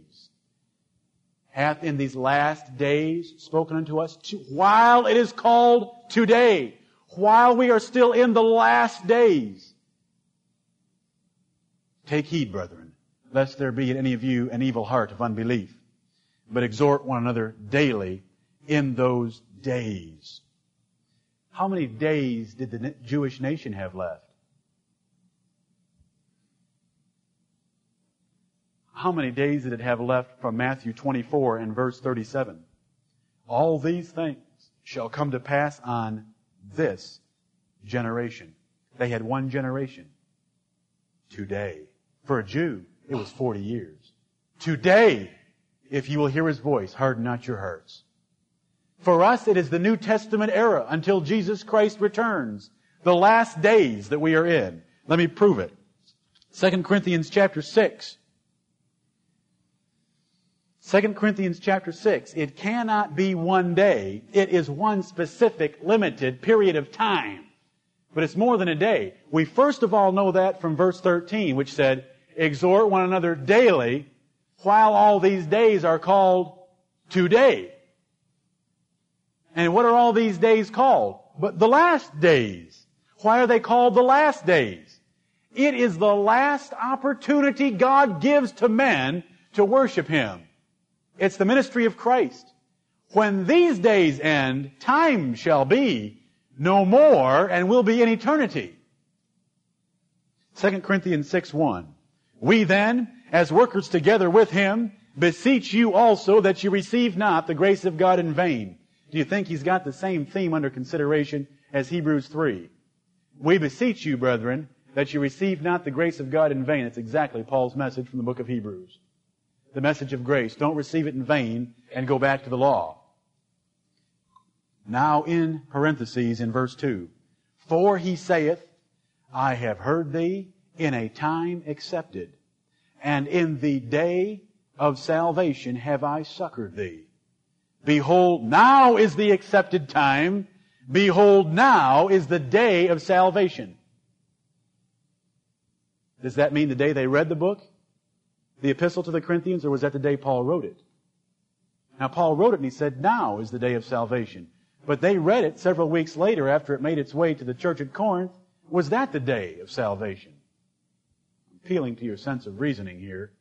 Hath 1.50 1.82
in 1.82 1.98
these 1.98 2.14
last 2.14 2.76
days 2.78 3.34
spoken 3.38 3.76
unto 3.76 3.98
us 3.98 4.16
to, 4.16 4.38
while 4.48 5.06
it 5.06 5.16
is 5.16 5.32
called 5.32 6.08
today, 6.08 6.78
while 7.08 7.56
we 7.56 7.70
are 7.70 7.80
still 7.80 8.12
in 8.12 8.32
the 8.32 8.42
last 8.42 9.06
days. 9.06 9.74
Take 12.06 12.26
heed, 12.26 12.50
brethren, 12.50 12.79
lest 13.32 13.58
there 13.58 13.72
be 13.72 13.90
in 13.90 13.96
any 13.96 14.12
of 14.12 14.24
you 14.24 14.50
an 14.50 14.62
evil 14.62 14.84
heart 14.84 15.12
of 15.12 15.22
unbelief, 15.22 15.74
but 16.50 16.62
exhort 16.62 17.04
one 17.04 17.18
another 17.18 17.54
daily 17.68 18.22
in 18.66 18.94
those 18.94 19.40
days. 19.60 20.40
How 21.50 21.68
many 21.68 21.86
days 21.86 22.54
did 22.54 22.70
the 22.70 22.94
Jewish 23.04 23.40
nation 23.40 23.72
have 23.72 23.94
left? 23.94 24.24
How 28.92 29.12
many 29.12 29.30
days 29.30 29.62
did 29.62 29.72
it 29.72 29.80
have 29.80 30.00
left 30.00 30.40
from 30.40 30.56
Matthew 30.56 30.92
24 30.92 31.58
and 31.58 31.74
verse 31.74 32.00
37? 32.00 32.62
All 33.46 33.78
these 33.78 34.10
things 34.10 34.36
shall 34.84 35.08
come 35.08 35.30
to 35.30 35.40
pass 35.40 35.80
on 35.84 36.26
this 36.74 37.20
generation. 37.84 38.54
They 38.98 39.08
had 39.08 39.22
one 39.22 39.48
generation. 39.48 40.10
Today. 41.30 41.82
For 42.24 42.40
a 42.40 42.44
Jew, 42.44 42.84
it 43.10 43.16
was 43.16 43.30
40 43.30 43.60
years. 43.60 44.12
Today, 44.60 45.30
if 45.90 46.08
you 46.08 46.18
will 46.18 46.28
hear 46.28 46.46
his 46.46 46.60
voice, 46.60 46.94
harden 46.94 47.24
not 47.24 47.46
your 47.46 47.58
hearts. 47.58 48.04
For 49.00 49.24
us, 49.24 49.48
it 49.48 49.56
is 49.56 49.68
the 49.68 49.78
New 49.78 49.96
Testament 49.96 50.52
era 50.54 50.86
until 50.88 51.20
Jesus 51.20 51.64
Christ 51.64 52.00
returns. 52.00 52.70
The 53.02 53.14
last 53.14 53.60
days 53.60 54.10
that 54.10 54.20
we 54.20 54.36
are 54.36 54.46
in. 54.46 54.82
Let 55.08 55.18
me 55.18 55.26
prove 55.26 55.58
it. 55.58 55.74
2 56.56 56.82
Corinthians 56.84 57.30
chapter 57.30 57.62
6. 57.62 58.18
2 60.86 61.14
Corinthians 61.14 61.58
chapter 61.58 61.92
6. 61.92 62.34
It 62.34 62.56
cannot 62.56 63.16
be 63.16 63.34
one 63.34 63.74
day. 63.74 64.22
It 64.32 64.50
is 64.50 64.70
one 64.70 65.02
specific, 65.02 65.78
limited 65.82 66.42
period 66.42 66.76
of 66.76 66.92
time. 66.92 67.46
But 68.14 68.24
it's 68.24 68.36
more 68.36 68.56
than 68.56 68.68
a 68.68 68.74
day. 68.74 69.14
We 69.30 69.44
first 69.44 69.82
of 69.82 69.94
all 69.94 70.12
know 70.12 70.32
that 70.32 70.60
from 70.60 70.76
verse 70.76 71.00
13, 71.00 71.56
which 71.56 71.72
said, 71.72 72.06
exhort 72.40 72.88
one 72.88 73.02
another 73.02 73.34
daily 73.34 74.06
while 74.62 74.94
all 74.94 75.20
these 75.20 75.46
days 75.46 75.84
are 75.84 75.98
called 75.98 76.58
today. 77.10 77.72
And 79.54 79.74
what 79.74 79.84
are 79.84 79.94
all 79.94 80.12
these 80.12 80.38
days 80.38 80.70
called? 80.70 81.20
But 81.38 81.58
the 81.58 81.68
last 81.68 82.18
days. 82.18 82.86
Why 83.18 83.40
are 83.40 83.46
they 83.46 83.60
called 83.60 83.94
the 83.94 84.02
last 84.02 84.46
days? 84.46 84.98
It 85.54 85.74
is 85.74 85.98
the 85.98 86.14
last 86.14 86.72
opportunity 86.72 87.70
God 87.70 88.22
gives 88.22 88.52
to 88.52 88.68
men 88.68 89.22
to 89.54 89.64
worship 89.64 90.08
Him. 90.08 90.40
It's 91.18 91.36
the 91.36 91.44
ministry 91.44 91.84
of 91.84 91.98
Christ. 91.98 92.46
When 93.12 93.46
these 93.46 93.78
days 93.78 94.20
end, 94.20 94.70
time 94.80 95.34
shall 95.34 95.66
be 95.66 96.22
no 96.58 96.86
more 96.86 97.50
and 97.50 97.68
will 97.68 97.82
be 97.82 98.00
in 98.00 98.08
eternity. 98.08 98.76
2 100.56 100.80
Corinthians 100.80 101.28
6 101.28 101.52
1. 101.52 101.94
We 102.40 102.64
then, 102.64 103.08
as 103.30 103.52
workers 103.52 103.88
together 103.88 104.30
with 104.30 104.50
Him, 104.50 104.92
beseech 105.18 105.72
you 105.72 105.92
also 105.92 106.40
that 106.40 106.64
you 106.64 106.70
receive 106.70 107.16
not 107.16 107.46
the 107.46 107.54
grace 107.54 107.84
of 107.84 107.98
God 107.98 108.18
in 108.18 108.32
vain. 108.32 108.78
Do 109.10 109.18
you 109.18 109.24
think 109.24 109.48
he's 109.48 109.62
got 109.62 109.84
the 109.84 109.92
same 109.92 110.24
theme 110.24 110.54
under 110.54 110.70
consideration 110.70 111.46
as 111.72 111.88
Hebrews 111.88 112.28
3? 112.28 112.70
We 113.38 113.58
beseech 113.58 114.06
you, 114.06 114.16
brethren, 114.16 114.68
that 114.94 115.12
you 115.12 115.20
receive 115.20 115.62
not 115.62 115.84
the 115.84 115.90
grace 115.90 116.20
of 116.20 116.30
God 116.30 116.52
in 116.52 116.64
vain. 116.64 116.86
It's 116.86 116.98
exactly 116.98 117.42
Paul's 117.42 117.76
message 117.76 118.08
from 118.08 118.18
the 118.18 118.24
book 118.24 118.38
of 118.38 118.46
Hebrews. 118.46 118.98
The 119.74 119.80
message 119.80 120.12
of 120.12 120.24
grace. 120.24 120.54
Don't 120.54 120.76
receive 120.76 121.06
it 121.06 121.14
in 121.14 121.24
vain 121.24 121.74
and 121.94 122.06
go 122.06 122.18
back 122.18 122.44
to 122.44 122.50
the 122.50 122.56
law. 122.56 123.02
Now 124.86 125.22
in 125.24 125.62
parentheses 125.70 126.40
in 126.40 126.52
verse 126.52 126.74
2. 126.74 127.08
For 127.68 127.98
he 127.98 128.16
saith, 128.16 128.64
I 129.32 129.54
have 129.54 129.78
heard 129.78 130.12
thee 130.12 130.48
in 130.80 130.94
a 130.94 131.10
time 131.10 131.62
accepted, 131.66 132.32
and 133.02 133.28
in 133.28 133.60
the 133.60 133.78
day 133.80 134.40
of 134.78 134.98
salvation 134.98 135.76
have 135.76 136.02
I 136.02 136.22
succored 136.22 136.74
thee. 136.74 137.04
Behold, 137.84 138.44
now 138.44 138.96
is 138.96 139.14
the 139.14 139.30
accepted 139.30 139.90
time. 139.90 140.48
Behold, 140.90 141.52
now 141.52 142.08
is 142.08 142.28
the 142.28 142.38
day 142.38 142.88
of 142.88 143.02
salvation. 143.02 143.76
Does 146.22 146.36
that 146.36 146.54
mean 146.54 146.70
the 146.70 146.74
day 146.74 146.94
they 146.94 147.06
read 147.06 147.28
the 147.28 147.34
book? 147.34 147.60
The 148.62 148.70
epistle 148.70 149.02
to 149.02 149.10
the 149.10 149.20
Corinthians, 149.20 149.66
or 149.66 149.70
was 149.70 149.82
that 149.82 149.92
the 149.92 149.98
day 149.98 150.16
Paul 150.16 150.44
wrote 150.44 150.64
it? 150.64 150.80
Now, 151.98 152.08
Paul 152.08 152.36
wrote 152.36 152.54
it 152.54 152.60
and 152.60 152.64
he 152.64 152.70
said, 152.70 153.02
now 153.02 153.40
is 153.40 153.50
the 153.50 153.58
day 153.58 153.74
of 153.74 153.84
salvation. 153.84 154.48
But 154.86 155.02
they 155.02 155.18
read 155.18 155.44
it 155.44 155.58
several 155.58 155.90
weeks 155.90 156.16
later 156.16 156.48
after 156.48 156.74
it 156.74 156.80
made 156.80 156.98
its 156.98 157.14
way 157.14 157.34
to 157.34 157.44
the 157.44 157.52
church 157.52 157.82
at 157.82 157.92
Corinth. 157.92 158.32
Was 158.70 158.88
that 158.88 159.12
the 159.12 159.20
day 159.20 159.58
of 159.60 159.70
salvation? 159.70 160.32
Appealing 161.64 161.96
to 161.96 162.04
your 162.04 162.16
sense 162.16 162.46
of 162.46 162.60
reasoning 162.60 162.98
here. 162.98 163.32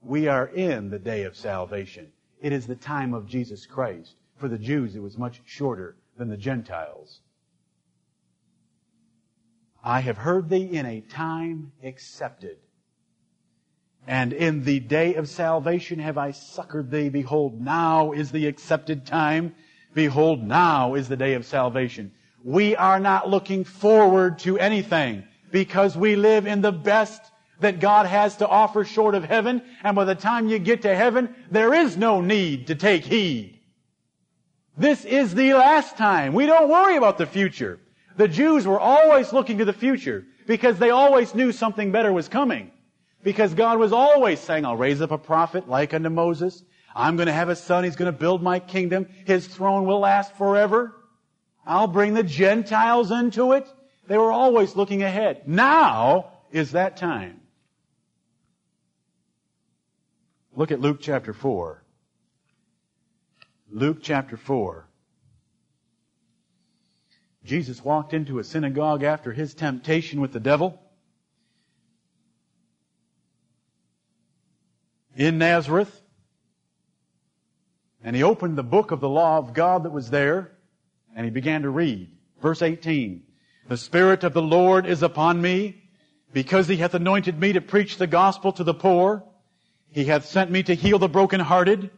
We 0.00 0.28
are 0.28 0.46
in 0.46 0.90
the 0.90 0.98
day 0.98 1.24
of 1.24 1.36
salvation. 1.36 2.12
It 2.40 2.52
is 2.52 2.66
the 2.66 2.76
time 2.76 3.14
of 3.14 3.26
Jesus 3.26 3.66
Christ. 3.66 4.16
For 4.36 4.48
the 4.48 4.58
Jews, 4.58 4.94
it 4.94 5.02
was 5.02 5.18
much 5.18 5.40
shorter 5.44 5.96
than 6.16 6.28
the 6.28 6.36
Gentiles. 6.36 7.20
I 9.82 10.00
have 10.00 10.18
heard 10.18 10.48
thee 10.48 10.76
in 10.76 10.86
a 10.86 11.00
time 11.00 11.72
accepted. 11.82 12.58
And 14.06 14.32
in 14.32 14.64
the 14.64 14.80
day 14.80 15.14
of 15.14 15.28
salvation 15.28 15.98
have 15.98 16.18
I 16.18 16.30
succored 16.30 16.90
thee. 16.90 17.08
Behold, 17.08 17.60
now 17.60 18.12
is 18.12 18.30
the 18.30 18.46
accepted 18.46 19.06
time. 19.06 19.54
Behold, 19.94 20.42
now 20.42 20.94
is 20.94 21.08
the 21.08 21.16
day 21.16 21.34
of 21.34 21.46
salvation. 21.46 22.12
We 22.42 22.76
are 22.76 23.00
not 23.00 23.30
looking 23.30 23.64
forward 23.64 24.38
to 24.40 24.58
anything 24.58 25.24
because 25.54 25.96
we 25.96 26.16
live 26.16 26.48
in 26.48 26.62
the 26.62 26.72
best 26.72 27.22
that 27.60 27.78
God 27.78 28.06
has 28.06 28.38
to 28.38 28.48
offer 28.48 28.84
short 28.84 29.14
of 29.14 29.22
heaven, 29.22 29.62
and 29.84 29.94
by 29.94 30.04
the 30.04 30.16
time 30.16 30.48
you 30.48 30.58
get 30.58 30.82
to 30.82 30.96
heaven, 30.96 31.32
there 31.48 31.72
is 31.72 31.96
no 31.96 32.20
need 32.20 32.66
to 32.66 32.74
take 32.74 33.04
heed. 33.04 33.60
This 34.76 35.04
is 35.04 35.32
the 35.32 35.54
last 35.54 35.96
time. 35.96 36.34
We 36.34 36.46
don't 36.46 36.68
worry 36.68 36.96
about 36.96 37.18
the 37.18 37.26
future. 37.26 37.78
The 38.16 38.26
Jews 38.26 38.66
were 38.66 38.80
always 38.80 39.32
looking 39.32 39.58
to 39.58 39.64
the 39.64 39.72
future 39.72 40.24
because 40.48 40.80
they 40.80 40.90
always 40.90 41.36
knew 41.36 41.52
something 41.52 41.92
better 41.92 42.12
was 42.12 42.26
coming. 42.26 42.72
Because 43.22 43.54
God 43.54 43.78
was 43.78 43.92
always 43.92 44.40
saying, 44.40 44.64
I'll 44.64 44.76
raise 44.76 45.00
up 45.00 45.12
a 45.12 45.18
prophet 45.18 45.68
like 45.68 45.94
unto 45.94 46.10
Moses. 46.10 46.64
I'm 46.96 47.14
going 47.14 47.28
to 47.28 47.32
have 47.32 47.48
a 47.48 47.54
son. 47.54 47.84
He's 47.84 47.94
going 47.94 48.12
to 48.12 48.18
build 48.18 48.42
my 48.42 48.58
kingdom. 48.58 49.06
His 49.24 49.46
throne 49.46 49.86
will 49.86 50.00
last 50.00 50.34
forever. 50.34 50.96
I'll 51.64 51.86
bring 51.86 52.14
the 52.14 52.24
Gentiles 52.24 53.12
into 53.12 53.52
it. 53.52 53.68
They 54.06 54.18
were 54.18 54.32
always 54.32 54.76
looking 54.76 55.02
ahead. 55.02 55.48
Now 55.48 56.32
is 56.50 56.72
that 56.72 56.96
time. 56.96 57.40
Look 60.54 60.70
at 60.70 60.80
Luke 60.80 60.98
chapter 61.00 61.32
4. 61.32 61.82
Luke 63.70 63.98
chapter 64.02 64.36
4. 64.36 64.86
Jesus 67.44 67.84
walked 67.84 68.14
into 68.14 68.38
a 68.38 68.44
synagogue 68.44 69.02
after 69.02 69.32
his 69.32 69.52
temptation 69.54 70.20
with 70.20 70.32
the 70.32 70.40
devil 70.40 70.80
in 75.16 75.38
Nazareth. 75.38 76.00
And 78.02 78.14
he 78.14 78.22
opened 78.22 78.56
the 78.56 78.62
book 78.62 78.90
of 78.90 79.00
the 79.00 79.08
law 79.08 79.38
of 79.38 79.54
God 79.54 79.84
that 79.84 79.92
was 79.92 80.10
there 80.10 80.52
and 81.16 81.24
he 81.24 81.30
began 81.30 81.62
to 81.62 81.70
read. 81.70 82.10
Verse 82.40 82.62
18. 82.62 83.22
The 83.66 83.76
Spirit 83.78 84.24
of 84.24 84.34
the 84.34 84.42
Lord 84.42 84.84
is 84.84 85.02
upon 85.02 85.40
me 85.40 85.82
because 86.34 86.68
he 86.68 86.76
hath 86.76 86.92
anointed 86.92 87.40
me 87.40 87.54
to 87.54 87.62
preach 87.62 87.96
the 87.96 88.06
gospel 88.06 88.52
to 88.52 88.64
the 88.64 88.74
poor. 88.74 89.24
He 89.88 90.04
hath 90.04 90.26
sent 90.26 90.50
me 90.50 90.62
to 90.64 90.74
heal 90.74 90.98
the 90.98 91.08
brokenhearted, 91.08 91.90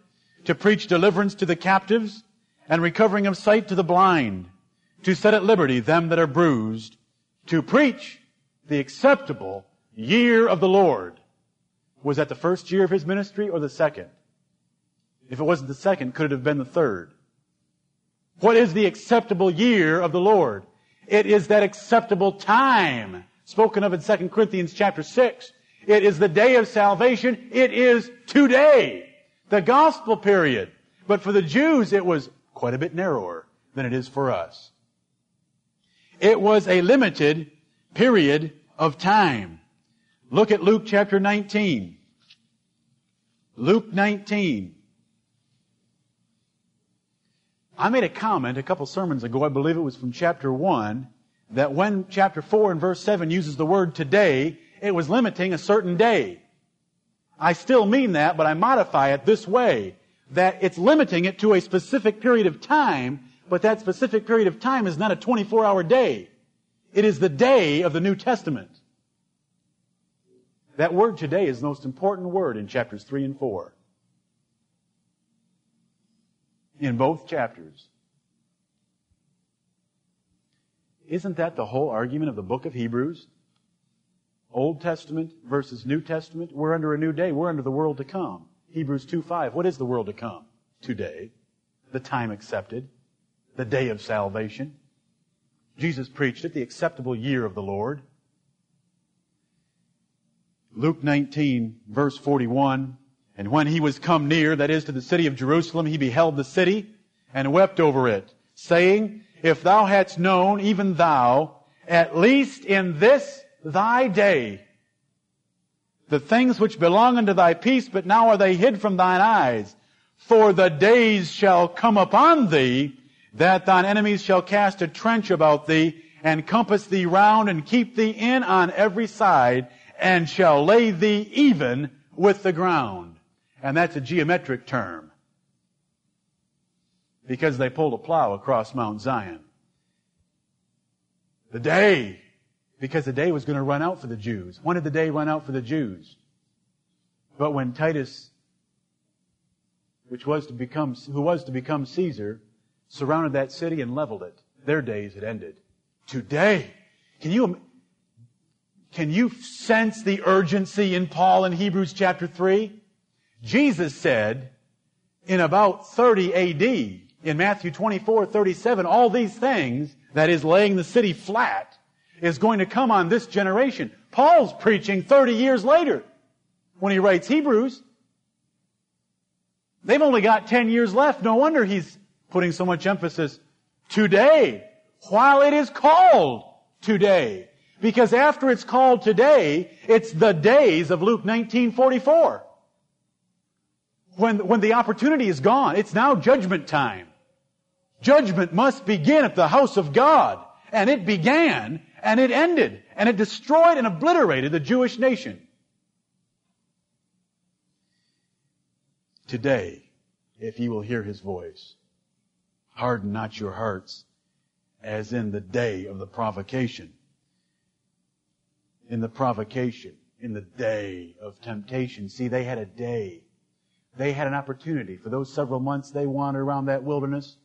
to 0.45 0.55
preach 0.55 0.87
deliverance 0.87 1.35
to 1.37 1.47
the 1.47 1.57
captives, 1.57 2.23
and 2.69 2.81
recovering 2.81 3.27
of 3.27 3.37
sight 3.37 3.67
to 3.69 3.75
the 3.75 3.83
blind, 3.83 4.49
to 5.03 5.15
set 5.15 5.35
at 5.35 5.45
liberty 5.45 5.81
them 5.81 6.09
that 6.11 6.21
are 6.21 6.27
bruised, 6.29 6.97
to 7.47 7.63
preach 7.63 8.21
the 8.69 8.79
acceptable 8.79 9.65
year 9.97 10.47
of 10.47 10.61
the 10.61 10.69
Lord. 10.69 11.19
Was 12.05 12.19
that 12.19 12.29
the 12.29 12.37
first 12.37 12.71
year 12.71 12.85
of 12.85 12.91
his 12.91 13.07
ministry 13.07 13.49
or 13.49 13.59
the 13.59 13.69
second? 13.69 14.07
If 15.29 15.41
it 15.41 15.45
wasn't 15.45 15.69
the 15.69 15.75
second, 15.75 16.15
could 16.15 16.27
it 16.27 16.31
have 16.33 16.45
been 16.45 16.59
the 16.59 16.65
third? 16.65 17.13
What 18.39 18.57
is 18.57 18.73
the 18.73 18.87
acceptable 18.87 19.51
year 19.51 20.01
of 20.01 20.13
the 20.13 20.21
Lord? 20.21 20.65
It 21.07 21.27
is 21.27 21.49
that 21.49 21.63
acceptable 21.63 22.33
time 22.33 23.25
spoken 23.45 23.85
of 23.85 23.93
in 23.93 24.01
2 24.01 24.29
Corinthians 24.29 24.75
chapter 24.75 25.03
6 25.03 25.53
it 25.87 26.03
is 26.03 26.19
the 26.19 26.29
day 26.29 26.57
of 26.57 26.67
salvation. 26.67 27.49
It 27.53 27.73
is 27.73 28.11
today. 28.27 29.15
The 29.49 29.63
gospel 29.63 30.17
period. 30.17 30.73
But 31.07 31.23
for 31.23 31.31
the 31.31 31.43
Jews, 31.43 31.93
it 31.93 32.05
was 32.05 32.29
quite 32.55 32.75
a 32.75 32.79
bit 32.79 32.95
narrower 32.95 33.47
than 33.75 33.87
it 33.87 33.93
is 33.93 34.09
for 34.09 34.33
us. 34.33 34.73
It 36.19 36.41
was 36.41 36.67
a 36.67 36.83
limited 36.83 37.53
period 37.95 38.53
of 38.79 38.99
time. 38.99 39.61
Look 40.31 40.51
at 40.51 40.63
Luke 40.63 40.83
chapter 40.85 41.21
19. 41.21 41.99
Luke 43.57 43.93
19. 43.93 44.75
I 47.79 47.91
made 47.91 48.05
a 48.05 48.09
comment 48.09 48.57
a 48.57 48.63
couple 48.63 48.87
sermons 48.87 49.23
ago, 49.23 49.45
I 49.45 49.49
believe 49.49 49.77
it 49.77 49.81
was 49.81 49.97
from 49.97 50.13
chapter 50.13 50.53
1, 50.53 51.09
that 51.51 51.73
when 51.73 52.07
chapter 52.09 52.41
4 52.41 52.73
and 52.73 52.81
verse 52.81 53.01
7 53.01 53.31
uses 53.31 53.57
the 53.57 53.67
word 53.67 53.95
today, 53.95 54.59
it 54.81 54.95
was 54.95 55.11
limiting 55.11 55.53
a 55.53 55.59
certain 55.59 55.97
day. 55.97 56.41
I 57.39 57.53
still 57.53 57.85
mean 57.85 58.13
that, 58.13 58.37
but 58.37 58.47
I 58.47 58.55
modify 58.55 59.13
it 59.13 59.27
this 59.27 59.47
way. 59.47 59.97
That 60.31 60.59
it's 60.63 60.79
limiting 60.79 61.27
it 61.27 61.39
to 61.41 61.53
a 61.53 61.61
specific 61.61 62.21
period 62.21 62.47
of 62.47 62.61
time, 62.61 63.21
but 63.49 63.63
that 63.63 63.81
specific 63.81 64.27
period 64.27 64.49
of 64.49 64.59
time 64.59 64.87
is 64.87 64.97
not 64.97 65.13
a 65.13 65.17
24 65.17 65.65
hour 65.65 65.83
day. 65.83 66.31
It 66.95 67.05
is 67.05 67.19
the 67.19 67.29
day 67.29 67.83
of 67.83 67.93
the 67.93 68.01
New 68.01 68.17
Testament. 68.17 68.71
That 70.79 70.95
word 70.95 71.19
today 71.19 71.47
is 71.47 71.61
the 71.61 71.67
most 71.67 71.85
important 71.85 72.29
word 72.29 72.57
in 72.57 72.67
chapters 72.67 73.05
3 73.05 73.25
and 73.25 73.39
4. 73.39 73.76
In 76.79 76.97
both 76.97 77.27
chapters. 77.27 77.89
Isn't 81.09 81.37
that 81.37 81.57
the 81.57 81.67
whole 81.67 81.89
argument 81.89 82.29
of 82.29 82.37
the 82.37 82.43
book 82.43 82.67
of 82.67 82.75
Hebrews? 82.75 83.29
Old 84.53 84.81
Testament 84.81 85.33
versus 85.45 85.87
New 85.87 86.01
Testament. 86.01 86.51
We're 86.53 86.75
under 86.75 86.95
a 86.95 86.99
new 86.99 87.13
day. 87.13 87.33
We're 87.33 87.49
under 87.49 87.63
the 87.63 87.71
world 87.71 87.99
to 87.99 88.05
come. 88.05 88.47
Hebrews 88.69 89.07
2 89.07 89.23
5. 89.23 89.55
What 89.55 89.67
is 89.67 89.79
the 89.79 89.85
world 89.85 90.07
to 90.07 90.13
come? 90.13 90.47
Today. 90.81 91.31
The 91.93 92.01
time 92.01 92.31
accepted. 92.31 92.89
The 93.57 93.65
day 93.65 93.89
of 93.89 94.03
salvation. 94.03 94.77
Jesus 95.79 96.09
preached 96.09 96.45
it, 96.45 96.55
the 96.55 96.63
acceptable 96.63 97.15
year 97.15 97.45
of 97.45 97.55
the 97.55 97.63
Lord. 97.63 98.03
Luke 100.75 101.03
19, 101.03 101.77
verse 101.89 102.19
41. 102.19 102.97
And 103.37 103.49
when 103.49 103.67
he 103.67 103.81
was 103.81 103.99
come 103.99 104.29
near, 104.29 104.57
that 104.57 104.71
is 104.71 104.85
to 104.85 104.93
the 104.93 105.03
city 105.03 105.27
of 105.27 105.37
Jerusalem, 105.37 105.87
he 105.87 105.99
beheld 105.99 106.37
the 106.37 106.45
city 106.45 106.87
and 107.35 107.53
wept 107.53 107.81
over 107.81 108.09
it, 108.09 108.33
saying, 108.55 109.23
If 109.43 109.63
thou 109.63 109.85
hadst 109.85 110.19
known, 110.19 110.61
even 110.61 110.95
thou, 110.95 111.57
at 111.87 112.17
least 112.17 112.65
in 112.65 112.99
this 112.99 113.45
thy 113.65 114.09
day, 114.09 114.63
the 116.09 116.21
things 116.21 116.61
which 116.61 116.79
belong 116.79 117.19
unto 117.19 117.35
thy 117.35 117.55
peace, 117.55 117.89
but 117.89 118.07
now 118.07 118.29
are 118.29 118.37
they 118.37 118.55
hid 118.55 118.81
from 118.81 118.97
thine 118.97 119.21
eyes. 119.21 119.75
For 120.17 120.53
the 120.53 120.69
days 120.69 121.31
shall 121.31 121.69
come 121.69 121.99
upon 121.99 122.49
thee 122.49 122.97
that 123.35 123.67
thine 123.67 123.85
enemies 123.85 124.23
shall 124.23 124.41
cast 124.41 124.81
a 124.83 124.89
trench 124.89 125.31
about 125.31 125.67
thee 125.67 126.03
and 126.23 126.47
compass 126.47 126.87
thee 126.87 127.07
round 127.07 127.51
and 127.51 127.67
keep 127.67 127.97
thee 127.97 128.11
in 128.11 128.43
on 128.43 128.71
every 128.71 129.07
side 129.07 129.69
and 129.99 130.29
shall 130.29 130.65
lay 130.65 130.91
thee 130.91 131.29
even 131.33 131.91
with 132.15 132.43
the 132.43 132.53
ground. 132.53 133.16
And 133.67 133.77
that's 133.77 133.97
a 133.97 134.01
geometric 134.01 134.65
term. 134.65 135.11
Because 137.27 137.59
they 137.59 137.69
pulled 137.69 137.95
a 137.95 137.99
plow 137.99 138.33
across 138.33 138.77
Mount 138.77 139.01
Zion. 139.01 139.41
The 141.51 141.59
day, 141.59 142.21
because 142.79 143.07
the 143.07 143.13
day 143.13 143.33
was 143.33 143.45
going 143.45 143.57
to 143.57 143.65
run 143.65 143.83
out 143.83 144.01
for 144.01 144.07
the 144.07 144.17
Jews. 144.17 144.61
When 144.63 144.77
did 144.77 144.85
the 144.85 144.91
day 144.93 145.11
run 145.11 145.29
out 145.29 145.45
for 145.45 145.51
the 145.51 145.61
Jews? 145.61 146.15
But 147.39 147.51
when 147.51 147.73
Titus, 147.73 148.31
which 150.07 150.29
was 150.29 150.47
to 150.47 150.53
become, 150.53 150.95
who 150.95 151.23
was 151.23 151.43
to 151.43 151.51
become 151.51 151.87
Caesar, 151.87 152.41
surrounded 152.87 153.33
that 153.33 153.51
city 153.51 153.81
and 153.81 153.97
leveled 153.97 154.23
it. 154.23 154.43
Their 154.65 154.81
days 154.81 155.15
had 155.15 155.25
ended. 155.25 155.57
Today, 156.07 156.71
can 157.21 157.33
you, 157.33 157.61
can 158.93 159.11
you 159.11 159.29
sense 159.31 160.05
the 160.05 160.23
urgency 160.25 160.95
in 160.95 161.09
Paul 161.09 161.45
in 161.47 161.51
Hebrews 161.51 161.95
chapter 161.95 162.29
3? 162.29 162.76
Jesus 163.47 163.95
said 163.95 164.51
in 165.27 165.41
about 165.41 165.89
30 165.89 166.35
AD, 166.35 166.63
in 167.23 167.37
Matthew 167.37 167.71
24, 167.71 168.27
37, 168.27 168.87
all 168.87 169.09
these 169.09 169.35
things, 169.35 169.95
that 170.15 170.29
is 170.29 170.45
laying 170.45 170.75
the 170.75 170.85
city 170.85 171.13
flat, 171.13 171.79
is 172.21 172.39
going 172.39 172.59
to 172.59 172.67
come 172.67 172.91
on 172.91 173.09
this 173.09 173.27
generation. 173.27 173.93
Paul's 174.11 174.53
preaching 174.53 175.03
30 175.03 175.35
years 175.35 175.65
later 175.65 176.03
when 176.81 176.93
he 176.93 176.99
writes 176.99 177.29
Hebrews. 177.29 177.83
They've 179.85 180.03
only 180.03 180.23
got 180.23 180.49
10 180.49 180.69
years 180.69 180.93
left. 180.93 181.23
No 181.23 181.37
wonder 181.37 181.65
he's 181.65 181.99
putting 182.31 182.51
so 182.51 182.67
much 182.67 182.87
emphasis 182.87 183.39
today, 183.89 184.65
while 185.09 185.43
it 185.43 185.53
is 185.53 185.71
called 185.71 186.43
today. 186.81 187.49
Because 187.81 188.13
after 188.13 188.51
it's 188.51 188.65
called 188.65 189.03
today, 189.03 189.71
it's 189.87 190.11
the 190.11 190.33
days 190.33 190.91
of 190.91 191.03
Luke 191.03 191.25
1944. 191.25 192.46
When, 194.17 194.47
when 194.47 194.61
the 194.61 194.75
opportunity 194.75 195.29
is 195.29 195.41
gone, 195.41 195.77
it's 195.77 195.95
now 195.95 196.15
judgment 196.15 196.67
time. 196.67 197.09
Judgment 198.01 198.53
must 198.53 198.85
begin 198.87 199.25
at 199.25 199.35
the 199.35 199.49
house 199.49 199.77
of 199.77 199.93
God. 199.93 200.43
And 200.73 200.91
it 200.91 201.07
began, 201.07 201.83
and 202.03 202.19
it 202.19 202.31
ended, 202.31 202.83
and 202.97 203.09
it 203.09 203.17
destroyed 203.17 203.79
and 203.79 203.87
obliterated 203.87 204.53
the 204.53 204.61
Jewish 204.61 204.99
nation. 204.99 205.47
Today, 209.27 209.91
if 210.39 210.61
you 210.61 210.71
will 210.71 210.83
hear 210.83 211.03
his 211.03 211.21
voice, 211.21 211.75
Harden 212.71 213.13
not 213.13 213.41
your 213.41 213.53
hearts 213.53 214.05
as 214.83 215.13
in 215.13 215.33
the 215.33 215.41
day 215.41 215.87
of 215.87 215.99
the 215.99 216.07
provocation. 216.07 216.93
In 218.89 219.01
the 219.01 219.09
provocation, 219.09 219.97
in 220.21 220.33
the 220.33 220.43
day 220.43 221.17
of 221.21 221.41
temptation. 221.41 222.09
See, 222.09 222.29
they 222.29 222.45
had 222.45 222.59
a 222.59 222.67
day. 222.67 223.26
They 223.97 224.13
had 224.13 224.27
an 224.27 224.35
opportunity. 224.35 224.97
For 224.97 225.09
those 225.09 225.33
several 225.33 225.61
months 225.61 225.91
they 225.91 226.07
wandered 226.07 226.43
around 226.43 226.67
that 226.67 226.85
wilderness, 226.85 227.39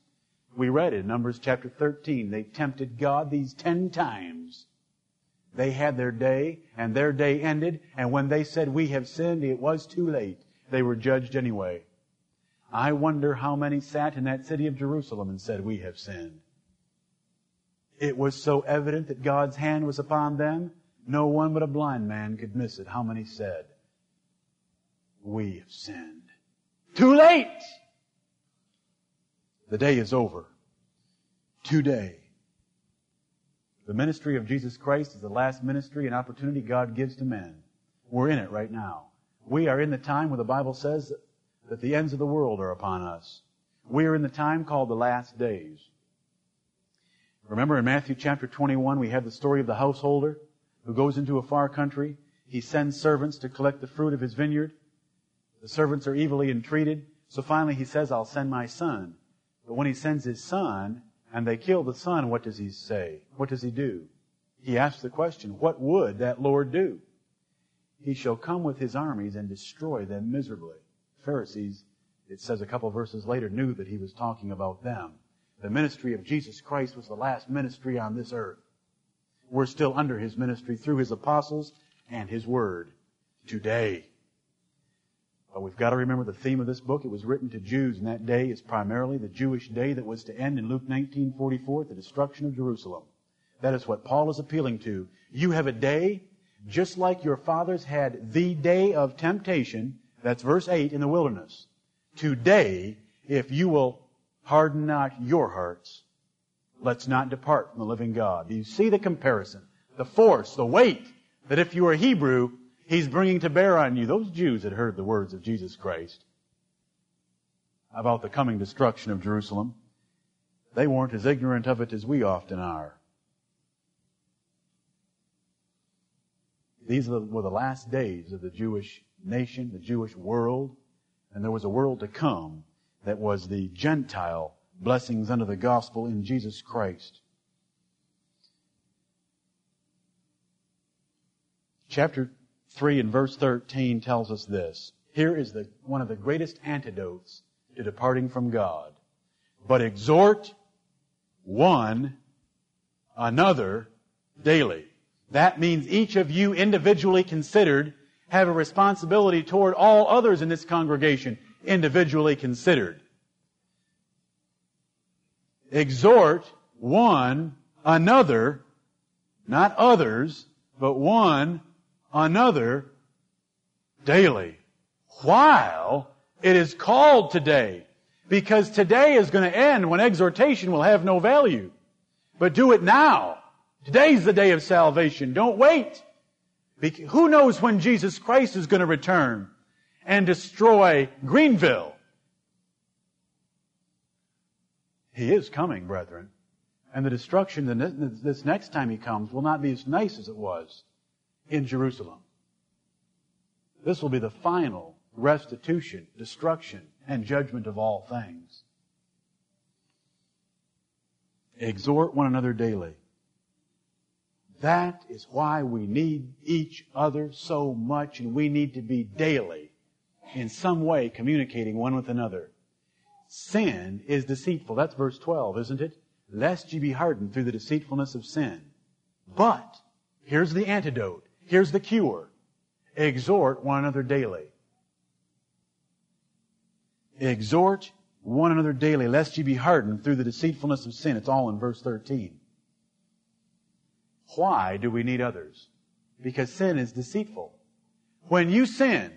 we 0.56 0.70
read 0.70 0.94
in 0.94 1.08
Numbers 1.08 1.40
chapter 1.40 1.70
13, 1.70 2.30
they 2.30 2.44
tempted 2.44 2.98
God 2.98 3.30
these 3.30 3.54
ten 3.54 3.90
times. 3.90 4.68
They 5.54 5.72
had 5.72 5.98
their 5.98 6.12
day, 6.12 6.60
and 6.78 6.94
their 6.94 7.14
day 7.14 7.42
ended, 7.42 7.80
and 7.96 8.12
when 8.12 8.28
they 8.28 8.44
said, 8.44 8.70
we 8.70 8.88
have 8.88 9.08
sinned, 9.08 9.44
it 9.44 9.60
was 9.60 9.86
too 9.86 10.10
late. 10.10 10.42
They 10.70 10.82
were 10.82 10.96
judged 10.96 11.36
anyway. 11.36 11.84
I 12.72 12.94
wonder 12.94 13.36
how 13.36 13.56
many 13.56 13.82
sat 13.82 14.16
in 14.16 14.24
that 14.26 14.46
city 14.46 14.66
of 14.68 14.78
Jerusalem 14.78 15.30
and 15.30 15.42
said, 15.42 15.66
We 15.66 15.80
have 15.80 15.98
sinned. 15.98 16.40
It 18.00 18.18
was 18.18 18.42
so 18.42 18.62
evident 18.62 19.08
that 19.10 19.22
God's 19.22 19.58
hand 19.58 19.86
was 19.86 20.00
upon 20.00 20.38
them, 20.38 20.72
no 21.06 21.28
one 21.28 21.54
but 21.54 21.64
a 21.64 21.68
blind 21.68 22.08
man 22.08 22.38
could 22.38 22.56
miss 22.56 22.80
it. 22.80 22.88
How 22.88 23.04
many 23.04 23.26
said, 23.26 23.66
We 25.22 25.58
have 25.60 25.70
sinned? 25.70 26.31
Too 26.96 27.16
late! 27.16 27.48
The 29.70 29.78
day 29.78 29.98
is 29.98 30.14
over. 30.14 30.46
Today. 31.64 32.18
The 33.88 33.94
ministry 33.94 34.36
of 34.36 34.46
Jesus 34.46 34.78
Christ 34.78 35.16
is 35.16 35.22
the 35.22 35.30
last 35.30 35.64
ministry 35.64 36.06
and 36.06 36.16
opportunity 36.16 36.62
God 36.62 36.96
gives 36.96 37.16
to 37.18 37.26
men. 37.26 37.56
We're 38.10 38.30
in 38.30 38.40
it 38.40 38.52
right 38.52 38.72
now. 38.72 39.08
We 39.46 39.68
are 39.68 39.80
in 39.80 39.90
the 39.90 39.98
time 39.98 40.30
where 40.30 40.38
the 40.38 40.44
Bible 40.44 40.74
says 40.74 41.14
that 41.70 41.82
the 41.82 41.96
ends 41.96 42.14
of 42.14 42.20
the 42.20 42.26
world 42.26 42.60
are 42.60 42.72
upon 42.72 43.02
us. 43.02 43.42
We 43.90 44.06
are 44.06 44.16
in 44.16 44.22
the 44.22 44.30
time 44.30 44.66
called 44.66 44.90
the 44.90 44.96
last 44.96 45.38
days. 45.38 45.80
Remember 47.48 47.78
in 47.78 47.86
Matthew 47.86 48.16
chapter 48.16 48.48
21, 48.48 49.00
we 49.00 49.10
have 49.10 49.24
the 49.24 49.32
story 49.32 49.60
of 49.60 49.68
the 49.68 49.76
householder 49.76 50.38
who 50.86 50.94
goes 50.94 51.18
into 51.18 51.38
a 51.38 51.44
far 51.44 51.68
country. 51.68 52.18
He 52.46 52.62
sends 52.62 53.00
servants 53.00 53.38
to 53.40 53.50
collect 53.50 53.82
the 53.82 53.88
fruit 53.88 54.14
of 54.14 54.22
his 54.22 54.34
vineyard. 54.34 54.74
The 55.62 55.68
servants 55.68 56.08
are 56.08 56.16
evilly 56.16 56.50
entreated. 56.50 57.06
So 57.28 57.42
finally 57.42 57.76
he 57.76 57.86
says, 57.86 58.12
I'll 58.12 58.26
send 58.26 58.50
my 58.50 58.66
son. 58.66 59.16
But 59.68 59.76
when 59.76 59.88
he 59.88 59.94
sends 59.94 60.24
his 60.24 60.44
son 60.44 61.04
and 61.34 61.46
they 61.46 61.58
kill 61.58 61.84
the 61.84 61.94
son, 61.94 62.30
what 62.30 62.44
does 62.44 62.58
he 62.58 62.70
say? 62.70 63.22
What 63.38 63.50
does 63.50 63.62
he 63.62 63.72
do? 63.72 64.06
He 64.62 64.78
asks 64.78 65.02
the 65.02 65.10
question, 65.10 65.60
what 65.60 65.80
would 65.80 66.20
that 66.20 66.42
Lord 66.42 66.72
do? 66.72 67.00
He 68.04 68.14
shall 68.14 68.36
come 68.36 68.64
with 68.64 68.80
his 68.80 68.96
armies 68.96 69.36
and 69.36 69.48
destroy 69.48 70.06
them 70.06 70.32
miserably. 70.32 70.78
Pharisees, 71.24 71.84
it 72.28 72.42
says 72.42 72.62
a 72.62 72.66
couple 72.66 72.90
verses 72.90 73.28
later, 73.28 73.50
knew 73.50 73.74
that 73.76 73.88
he 73.88 73.98
was 73.98 74.14
talking 74.14 74.52
about 74.52 74.84
them. 74.84 75.14
The 75.62 75.70
ministry 75.70 76.14
of 76.14 76.24
Jesus 76.24 76.60
Christ 76.60 76.98
was 76.98 77.08
the 77.08 77.16
last 77.16 77.50
ministry 77.50 78.00
on 78.00 78.16
this 78.16 78.34
earth. 78.34 78.58
We're 79.50 79.68
still 79.68 79.94
under 79.96 80.18
his 80.18 80.38
ministry 80.38 80.76
through 80.76 80.98
his 80.98 81.12
apostles 81.12 81.74
and 82.10 82.30
his 82.30 82.48
word 82.48 82.94
today. 83.46 84.08
But 85.54 85.64
we've 85.64 85.76
got 85.76 85.90
to 85.90 85.98
remember 85.98 86.24
the 86.24 86.34
theme 86.34 86.60
of 86.60 86.68
this 86.68 86.80
book. 86.80 87.04
It 87.04 87.12
was 87.12 87.26
written 87.26 87.50
to 87.50 87.60
Jews, 87.60 87.98
and 87.98 88.08
that 88.08 88.26
day 88.26 88.50
is 88.50 88.62
primarily 88.62 89.18
the 89.18 89.28
Jewish 89.28 89.68
day 89.70 89.94
that 89.94 90.06
was 90.06 90.24
to 90.26 90.38
end 90.38 90.58
in 90.58 90.70
Luke 90.70 90.88
19:44, 90.88 91.90
the 91.90 91.96
destruction 91.96 92.48
of 92.48 92.56
Jerusalem. 92.56 93.04
That 93.62 93.74
is 93.74 93.88
what 93.88 94.06
Paul 94.06 94.30
is 94.30 94.40
appealing 94.40 94.80
to. 94.80 95.08
You 95.32 95.52
have 95.52 95.68
a 95.68 95.72
day 95.72 96.24
just 96.68 96.98
like 96.98 97.24
your 97.24 97.38
fathers 97.38 97.84
had 97.84 98.34
the 98.34 98.56
day 98.56 98.94
of 98.94 99.18
temptation 99.18 100.00
that's 100.24 100.44
verse 100.44 100.68
8 100.68 100.94
in 100.94 101.02
the 101.02 101.08
wilderness. 101.08 101.68
Today, 102.16 102.98
if 103.28 103.52
you 103.52 103.70
will 103.70 104.00
harden 104.44 104.86
not 104.86 105.22
your 105.22 105.50
hearts, 105.50 106.04
let's 106.80 107.08
not 107.08 107.30
depart 107.30 107.72
from 107.72 107.80
the 107.80 107.86
living 107.86 108.14
God. 108.14 108.50
Do 108.50 108.56
you 108.56 108.64
see 108.64 108.90
the 108.90 109.00
comparison? 109.00 109.62
The 109.98 110.06
force, 110.06 110.56
the 110.56 110.66
weight 110.66 111.06
that 111.48 111.60
if 111.60 111.74
you 111.74 111.86
are 111.88 111.94
a 111.94 111.98
Hebrew, 111.98 112.52
He's 112.92 113.08
bringing 113.08 113.40
to 113.40 113.50
bear 113.50 113.78
on 113.78 113.96
you. 113.96 114.06
Those 114.06 114.30
Jews 114.32 114.64
had 114.64 114.74
heard 114.74 114.98
the 114.98 115.04
words 115.06 115.34
of 115.34 115.42
Jesus 115.42 115.78
Christ 115.78 116.26
about 117.96 118.22
the 118.22 118.28
coming 118.28 118.58
destruction 118.58 119.14
of 119.14 119.24
Jerusalem. 119.24 119.76
They 120.76 120.88
weren't 120.88 121.14
as 121.14 121.26
ignorant 121.26 121.68
of 121.68 121.80
it 121.80 121.94
as 121.94 122.06
we 122.06 122.24
often 122.24 122.60
are. 122.60 122.98
These 126.86 127.08
were 127.08 127.42
the 127.42 127.50
last 127.50 127.90
days 127.90 128.34
of 128.34 128.42
the 128.42 128.50
Jewish 128.50 129.02
nation, 129.24 129.70
the 129.72 129.80
Jewish 129.80 130.14
world, 130.18 130.76
and 131.34 131.42
there 131.42 131.50
was 131.50 131.64
a 131.64 131.70
world 131.70 132.02
to 132.02 132.10
come 132.10 132.66
that 133.06 133.18
was 133.18 133.48
the 133.48 133.70
Gentile 133.70 134.56
blessings 134.82 135.30
under 135.32 135.46
the 135.46 135.56
gospel 135.56 136.08
in 136.08 136.26
Jesus 136.26 136.62
Christ. 136.62 137.22
Chapter 141.88 142.32
3 142.74 143.00
and 143.00 143.12
verse 143.12 143.36
13 143.38 144.02
tells 144.02 144.32
us 144.32 144.46
this. 144.46 144.94
Here 145.14 145.36
is 145.36 145.52
the, 145.52 145.68
one 145.86 146.02
of 146.02 146.08
the 146.08 146.16
greatest 146.16 146.60
antidotes 146.64 147.44
to 147.76 147.84
departing 147.84 148.30
from 148.30 148.50
God. 148.50 148.92
But 149.68 149.82
exhort 149.82 150.54
one 151.44 152.18
another 153.18 153.90
daily. 154.44 154.86
That 155.32 155.60
means 155.60 155.88
each 155.88 156.16
of 156.16 156.32
you 156.32 156.54
individually 156.54 157.24
considered 157.24 157.94
have 158.30 158.48
a 158.48 158.54
responsibility 158.54 159.44
toward 159.44 159.74
all 159.74 160.08
others 160.08 160.42
in 160.42 160.50
this 160.50 160.64
congregation 160.64 161.38
individually 161.66 162.36
considered. 162.36 163.02
Exhort 165.70 166.50
one 166.80 167.56
another, 167.84 168.64
not 169.48 169.76
others, 169.78 170.46
but 170.80 170.94
one 170.94 171.62
another 172.14 172.86
daily 174.06 174.58
while 175.22 176.10
it 176.42 176.56
is 176.56 176.74
called 176.74 177.32
today. 177.32 177.86
Because 178.28 178.70
today 178.70 179.16
is 179.16 179.30
going 179.30 179.50
to 179.50 179.58
end 179.58 179.90
when 179.90 180.00
exhortation 180.00 180.72
will 180.72 180.84
have 180.84 181.04
no 181.04 181.20
value. 181.20 181.72
But 182.40 182.54
do 182.54 182.72
it 182.72 182.82
now. 182.82 183.40
Today's 183.84 184.24
the 184.24 184.34
day 184.34 184.52
of 184.52 184.64
salvation. 184.64 185.34
Don't 185.34 185.58
wait. 185.58 186.02
Who 187.10 187.28
knows 187.28 187.62
when 187.62 187.80
Jesus 187.80 188.20
Christ 188.20 188.56
is 188.56 188.68
going 188.68 188.80
to 188.80 188.86
return 188.86 189.50
and 190.06 190.26
destroy 190.26 191.10
Greenville? 191.26 191.94
He 195.14 195.34
is 195.34 195.50
coming, 195.50 195.86
brethren. 195.86 196.30
And 196.94 197.06
the 197.06 197.10
destruction 197.10 197.68
this 198.24 198.46
next 198.46 198.72
time 198.72 198.90
he 198.90 198.98
comes 198.98 199.32
will 199.32 199.42
not 199.42 199.62
be 199.62 199.72
as 199.72 199.86
nice 199.86 200.18
as 200.18 200.30
it 200.30 200.36
was 200.36 200.84
in 201.52 201.68
Jerusalem. 201.68 202.20
This 203.86 204.02
will 204.02 204.10
be 204.10 204.20
the 204.20 204.30
final 204.30 204.96
restitution, 205.16 206.08
destruction, 206.18 206.88
and 207.08 207.26
judgment 207.26 207.68
of 207.68 207.78
all 207.78 208.08
things. 208.10 208.64
Exhort 211.60 212.16
one 212.16 212.26
another 212.26 212.54
daily. 212.54 212.94
That 214.62 215.04
is 215.10 215.28
why 215.30 215.64
we 215.64 215.86
need 215.86 216.34
each 216.44 216.86
other 216.96 217.32
so 217.34 217.74
much 217.74 218.20
and 218.20 218.34
we 218.34 218.48
need 218.48 218.74
to 218.76 218.82
be 218.82 219.04
daily 219.04 219.72
in 220.34 220.48
some 220.48 220.86
way 220.86 221.10
communicating 221.10 221.76
one 221.76 221.96
with 221.96 222.08
another. 222.08 222.52
Sin 223.28 224.04
is 224.08 224.26
deceitful. 224.26 224.76
That's 224.76 224.96
verse 224.96 225.18
12, 225.18 225.58
isn't 225.58 225.82
it? 225.82 225.98
Lest 226.32 226.72
ye 226.72 226.80
be 226.80 226.92
hardened 226.92 227.34
through 227.34 227.46
the 227.46 227.52
deceitfulness 227.52 228.16
of 228.16 228.26
sin. 228.26 228.62
But, 229.36 229.78
here's 230.24 230.54
the 230.54 230.68
antidote. 230.68 231.26
Here's 231.52 231.74
the 231.74 231.82
cure. 231.82 232.30
Exhort 232.96 233.62
one 233.62 233.80
another 233.80 234.04
daily. 234.04 234.46
Exhort 237.20 237.92
one 238.22 238.54
another 238.54 238.72
daily, 238.72 239.10
lest 239.10 239.38
ye 239.38 239.44
be 239.44 239.56
hardened 239.56 240.02
through 240.02 240.16
the 240.16 240.24
deceitfulness 240.24 240.86
of 240.86 240.94
sin. 240.94 241.18
It's 241.18 241.28
all 241.28 241.50
in 241.50 241.60
verse 241.60 241.82
13. 241.82 242.40
Why 244.38 244.78
do 244.78 244.90
we 244.90 245.04
need 245.04 245.20
others? 245.20 245.68
Because 246.22 246.50
sin 246.54 246.78
is 246.78 246.94
deceitful. 246.94 247.54
When 248.30 248.50
you 248.50 248.66
sin, 248.66 249.12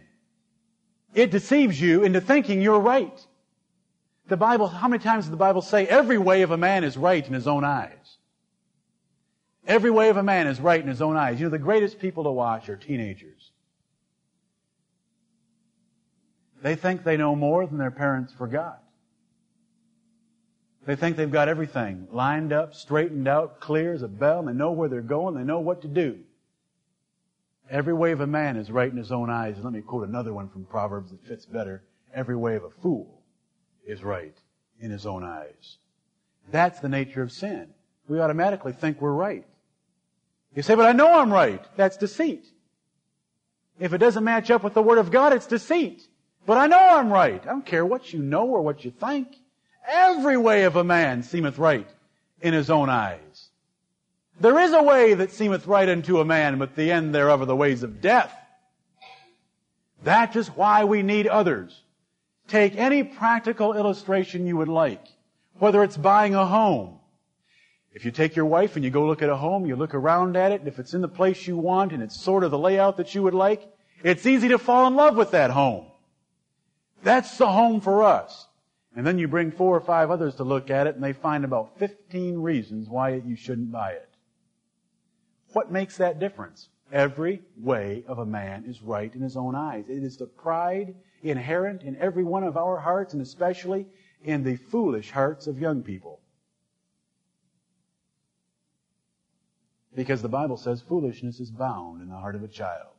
it 1.14 1.30
deceives 1.30 1.80
you 1.80 2.02
into 2.02 2.20
thinking 2.20 2.60
you're 2.60 2.80
right. 2.80 3.24
The 4.26 4.36
Bible, 4.36 4.66
how 4.66 4.88
many 4.88 5.00
times 5.00 5.26
does 5.26 5.30
the 5.30 5.36
Bible 5.36 5.62
say 5.62 5.86
every 5.86 6.18
way 6.18 6.42
of 6.42 6.50
a 6.50 6.56
man 6.56 6.82
is 6.82 6.96
right 6.96 7.24
in 7.24 7.32
his 7.32 7.46
own 7.46 7.62
eyes? 7.62 8.18
Every 9.66 9.90
way 9.90 10.10
of 10.10 10.16
a 10.16 10.22
man 10.22 10.46
is 10.46 10.60
right 10.60 10.80
in 10.80 10.88
his 10.88 11.00
own 11.00 11.16
eyes. 11.16 11.40
You 11.40 11.46
know, 11.46 11.50
the 11.50 11.58
greatest 11.58 11.98
people 11.98 12.24
to 12.24 12.30
watch 12.30 12.68
are 12.68 12.76
teenagers. 12.76 13.52
They 16.62 16.76
think 16.76 17.04
they 17.04 17.16
know 17.16 17.34
more 17.36 17.66
than 17.66 17.78
their 17.78 17.90
parents 17.90 18.32
forgot. 18.32 18.82
They 20.86 20.96
think 20.96 21.16
they've 21.16 21.30
got 21.30 21.48
everything 21.48 22.08
lined 22.12 22.52
up, 22.52 22.74
straightened 22.74 23.26
out, 23.26 23.60
clear 23.60 23.92
as 23.92 24.02
a 24.02 24.08
bell, 24.08 24.40
and 24.40 24.48
they 24.48 24.52
know 24.52 24.72
where 24.72 24.88
they're 24.88 25.00
going, 25.00 25.34
they 25.34 25.44
know 25.44 25.60
what 25.60 25.82
to 25.82 25.88
do. 25.88 26.20
Every 27.70 27.94
way 27.94 28.12
of 28.12 28.20
a 28.20 28.26
man 28.26 28.56
is 28.56 28.70
right 28.70 28.90
in 28.90 28.98
his 28.98 29.12
own 29.12 29.30
eyes. 29.30 29.56
Let 29.62 29.72
me 29.72 29.80
quote 29.80 30.06
another 30.06 30.34
one 30.34 30.50
from 30.50 30.66
Proverbs 30.66 31.10
that 31.10 31.26
fits 31.26 31.46
better. 31.46 31.82
Every 32.12 32.36
way 32.36 32.56
of 32.56 32.64
a 32.64 32.70
fool 32.70 33.22
is 33.86 34.04
right 34.04 34.36
in 34.80 34.90
his 34.90 35.06
own 35.06 35.24
eyes. 35.24 35.78
That's 36.50 36.80
the 36.80 36.90
nature 36.90 37.22
of 37.22 37.32
sin. 37.32 37.68
We 38.06 38.20
automatically 38.20 38.72
think 38.72 39.00
we're 39.00 39.12
right. 39.12 39.46
You 40.54 40.62
say, 40.62 40.74
but 40.74 40.86
I 40.86 40.92
know 40.92 41.18
I'm 41.20 41.32
right. 41.32 41.64
That's 41.76 41.96
deceit. 41.96 42.46
If 43.80 43.92
it 43.92 43.98
doesn't 43.98 44.22
match 44.22 44.50
up 44.50 44.62
with 44.62 44.74
the 44.74 44.82
Word 44.82 44.98
of 44.98 45.10
God, 45.10 45.32
it's 45.32 45.46
deceit. 45.46 46.06
But 46.46 46.58
I 46.58 46.66
know 46.66 46.78
I'm 46.78 47.12
right. 47.12 47.42
I 47.42 47.50
don't 47.50 47.66
care 47.66 47.84
what 47.84 48.12
you 48.12 48.20
know 48.20 48.46
or 48.46 48.62
what 48.62 48.84
you 48.84 48.90
think. 48.90 49.28
Every 49.88 50.36
way 50.36 50.64
of 50.64 50.76
a 50.76 50.84
man 50.84 51.22
seemeth 51.22 51.58
right 51.58 51.88
in 52.40 52.54
his 52.54 52.70
own 52.70 52.88
eyes. 52.88 53.48
There 54.40 54.58
is 54.58 54.72
a 54.72 54.82
way 54.82 55.14
that 55.14 55.32
seemeth 55.32 55.66
right 55.66 55.88
unto 55.88 56.20
a 56.20 56.24
man, 56.24 56.58
but 56.58 56.76
the 56.76 56.90
end 56.90 57.14
thereof 57.14 57.42
are 57.42 57.46
the 57.46 57.56
ways 57.56 57.82
of 57.82 58.00
death. 58.00 58.34
That 60.02 60.36
is 60.36 60.48
why 60.48 60.84
we 60.84 61.02
need 61.02 61.26
others. 61.26 61.82
Take 62.46 62.76
any 62.76 63.02
practical 63.02 63.74
illustration 63.74 64.46
you 64.46 64.56
would 64.56 64.68
like, 64.68 65.04
whether 65.58 65.82
it's 65.82 65.96
buying 65.96 66.34
a 66.34 66.46
home. 66.46 66.98
If 67.94 68.04
you 68.04 68.10
take 68.10 68.34
your 68.34 68.46
wife 68.46 68.74
and 68.74 68.84
you 68.84 68.90
go 68.90 69.06
look 69.06 69.22
at 69.22 69.30
a 69.30 69.36
home, 69.36 69.66
you 69.66 69.76
look 69.76 69.94
around 69.94 70.36
at 70.36 70.50
it, 70.50 70.60
and 70.60 70.68
if 70.68 70.80
it's 70.80 70.94
in 70.94 71.00
the 71.00 71.08
place 71.08 71.46
you 71.46 71.56
want 71.56 71.92
and 71.92 72.02
it's 72.02 72.20
sort 72.20 72.42
of 72.42 72.50
the 72.50 72.58
layout 72.58 72.96
that 72.96 73.14
you 73.14 73.22
would 73.22 73.34
like, 73.34 73.72
it's 74.02 74.26
easy 74.26 74.48
to 74.48 74.58
fall 74.58 74.88
in 74.88 74.96
love 74.96 75.16
with 75.16 75.30
that 75.30 75.50
home. 75.50 75.86
That's 77.04 77.38
the 77.38 77.46
home 77.46 77.80
for 77.80 78.02
us. 78.02 78.48
And 78.96 79.06
then 79.06 79.18
you 79.18 79.28
bring 79.28 79.52
four 79.52 79.76
or 79.76 79.80
five 79.80 80.10
others 80.10 80.34
to 80.36 80.44
look 80.44 80.70
at 80.70 80.88
it 80.88 80.96
and 80.96 81.04
they 81.04 81.12
find 81.12 81.44
about 81.44 81.78
15 81.78 82.38
reasons 82.38 82.88
why 82.88 83.14
you 83.14 83.36
shouldn't 83.36 83.70
buy 83.70 83.92
it. 83.92 84.08
What 85.52 85.70
makes 85.70 85.96
that 85.98 86.18
difference? 86.18 86.68
Every 86.92 87.42
way 87.56 88.04
of 88.08 88.18
a 88.18 88.26
man 88.26 88.64
is 88.66 88.82
right 88.82 89.14
in 89.14 89.20
his 89.20 89.36
own 89.36 89.54
eyes. 89.54 89.88
It 89.88 90.02
is 90.02 90.16
the 90.16 90.26
pride 90.26 90.94
inherent 91.22 91.82
in 91.82 91.96
every 91.96 92.24
one 92.24 92.44
of 92.44 92.56
our 92.56 92.78
hearts 92.78 93.14
and 93.14 93.22
especially 93.22 93.86
in 94.24 94.42
the 94.42 94.56
foolish 94.56 95.10
hearts 95.10 95.46
of 95.46 95.60
young 95.60 95.82
people. 95.82 96.20
Because 99.94 100.22
the 100.22 100.28
Bible 100.28 100.56
says 100.56 100.82
foolishness 100.82 101.40
is 101.40 101.50
bound 101.50 102.02
in 102.02 102.08
the 102.08 102.16
heart 102.16 102.34
of 102.34 102.42
a 102.42 102.48
child. 102.48 102.94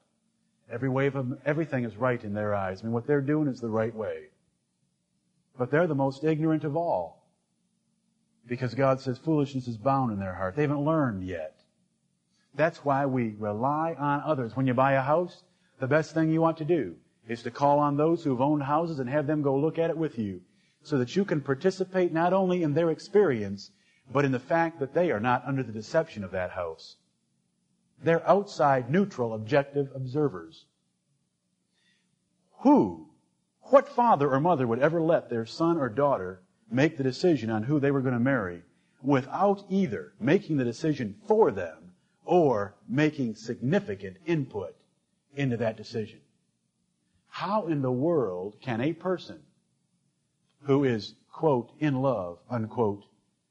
Every 0.71 0.89
way 0.89 1.07
of 1.07 1.37
everything 1.45 1.83
is 1.83 1.97
right 1.97 2.23
in 2.23 2.33
their 2.33 2.55
eyes. 2.55 2.81
I 2.81 2.85
mean, 2.85 2.93
what 2.93 3.05
they're 3.05 3.21
doing 3.21 3.47
is 3.47 3.59
the 3.59 3.69
right 3.69 3.93
way. 3.93 4.29
But 5.57 5.71
they're 5.71 5.87
the 5.87 5.95
most 5.95 6.23
ignorant 6.23 6.63
of 6.63 6.75
all. 6.75 7.23
Because 8.47 8.73
God 8.73 8.99
says 9.01 9.17
foolishness 9.17 9.67
is 9.67 9.77
bound 9.77 10.11
in 10.11 10.19
their 10.19 10.33
heart. 10.33 10.55
They 10.55 10.63
haven't 10.63 10.85
learned 10.85 11.23
yet. 11.27 11.59
That's 12.55 12.85
why 12.85 13.05
we 13.05 13.35
rely 13.37 13.95
on 13.97 14.21
others. 14.25 14.55
When 14.55 14.67
you 14.67 14.73
buy 14.73 14.93
a 14.93 15.01
house, 15.01 15.43
the 15.79 15.87
best 15.87 16.13
thing 16.13 16.31
you 16.31 16.41
want 16.41 16.57
to 16.57 16.65
do 16.65 16.95
is 17.27 17.43
to 17.43 17.51
call 17.51 17.79
on 17.79 17.97
those 17.97 18.23
who've 18.23 18.41
owned 18.41 18.63
houses 18.63 18.99
and 18.99 19.09
have 19.09 19.27
them 19.27 19.41
go 19.41 19.57
look 19.57 19.77
at 19.77 19.89
it 19.89 19.97
with 19.97 20.17
you 20.17 20.41
so 20.83 20.97
that 20.99 21.15
you 21.15 21.25
can 21.25 21.41
participate 21.41 22.13
not 22.13 22.31
only 22.31 22.63
in 22.63 22.73
their 22.73 22.91
experience, 22.91 23.71
but 24.11 24.25
in 24.25 24.31
the 24.31 24.39
fact 24.39 24.79
that 24.79 24.93
they 24.93 25.11
are 25.11 25.19
not 25.19 25.43
under 25.45 25.63
the 25.63 25.71
deception 25.71 26.23
of 26.23 26.31
that 26.31 26.51
house. 26.51 26.97
They're 28.03 28.27
outside, 28.27 28.89
neutral, 28.89 29.33
objective 29.33 29.89
observers. 29.95 30.65
Who 32.59 33.09
what 33.69 33.89
father 33.89 34.31
or 34.31 34.39
mother 34.39 34.67
would 34.67 34.79
ever 34.79 35.01
let 35.01 35.29
their 35.29 35.45
son 35.45 35.77
or 35.77 35.89
daughter 35.89 36.41
make 36.69 36.97
the 36.97 37.03
decision 37.03 37.49
on 37.49 37.63
who 37.63 37.79
they 37.79 37.91
were 37.91 38.01
going 38.01 38.13
to 38.13 38.19
marry 38.19 38.61
without 39.01 39.63
either 39.69 40.13
making 40.19 40.57
the 40.57 40.63
decision 40.63 41.15
for 41.27 41.51
them 41.51 41.91
or 42.25 42.75
making 42.87 43.35
significant 43.35 44.17
input 44.25 44.75
into 45.35 45.57
that 45.57 45.77
decision? 45.77 46.19
How 47.27 47.67
in 47.67 47.81
the 47.81 47.91
world 47.91 48.57
can 48.61 48.81
a 48.81 48.93
person 48.93 49.41
who 50.61 50.83
is, 50.83 51.15
quote, 51.31 51.71
in 51.79 52.01
love, 52.01 52.39
unquote, 52.49 53.03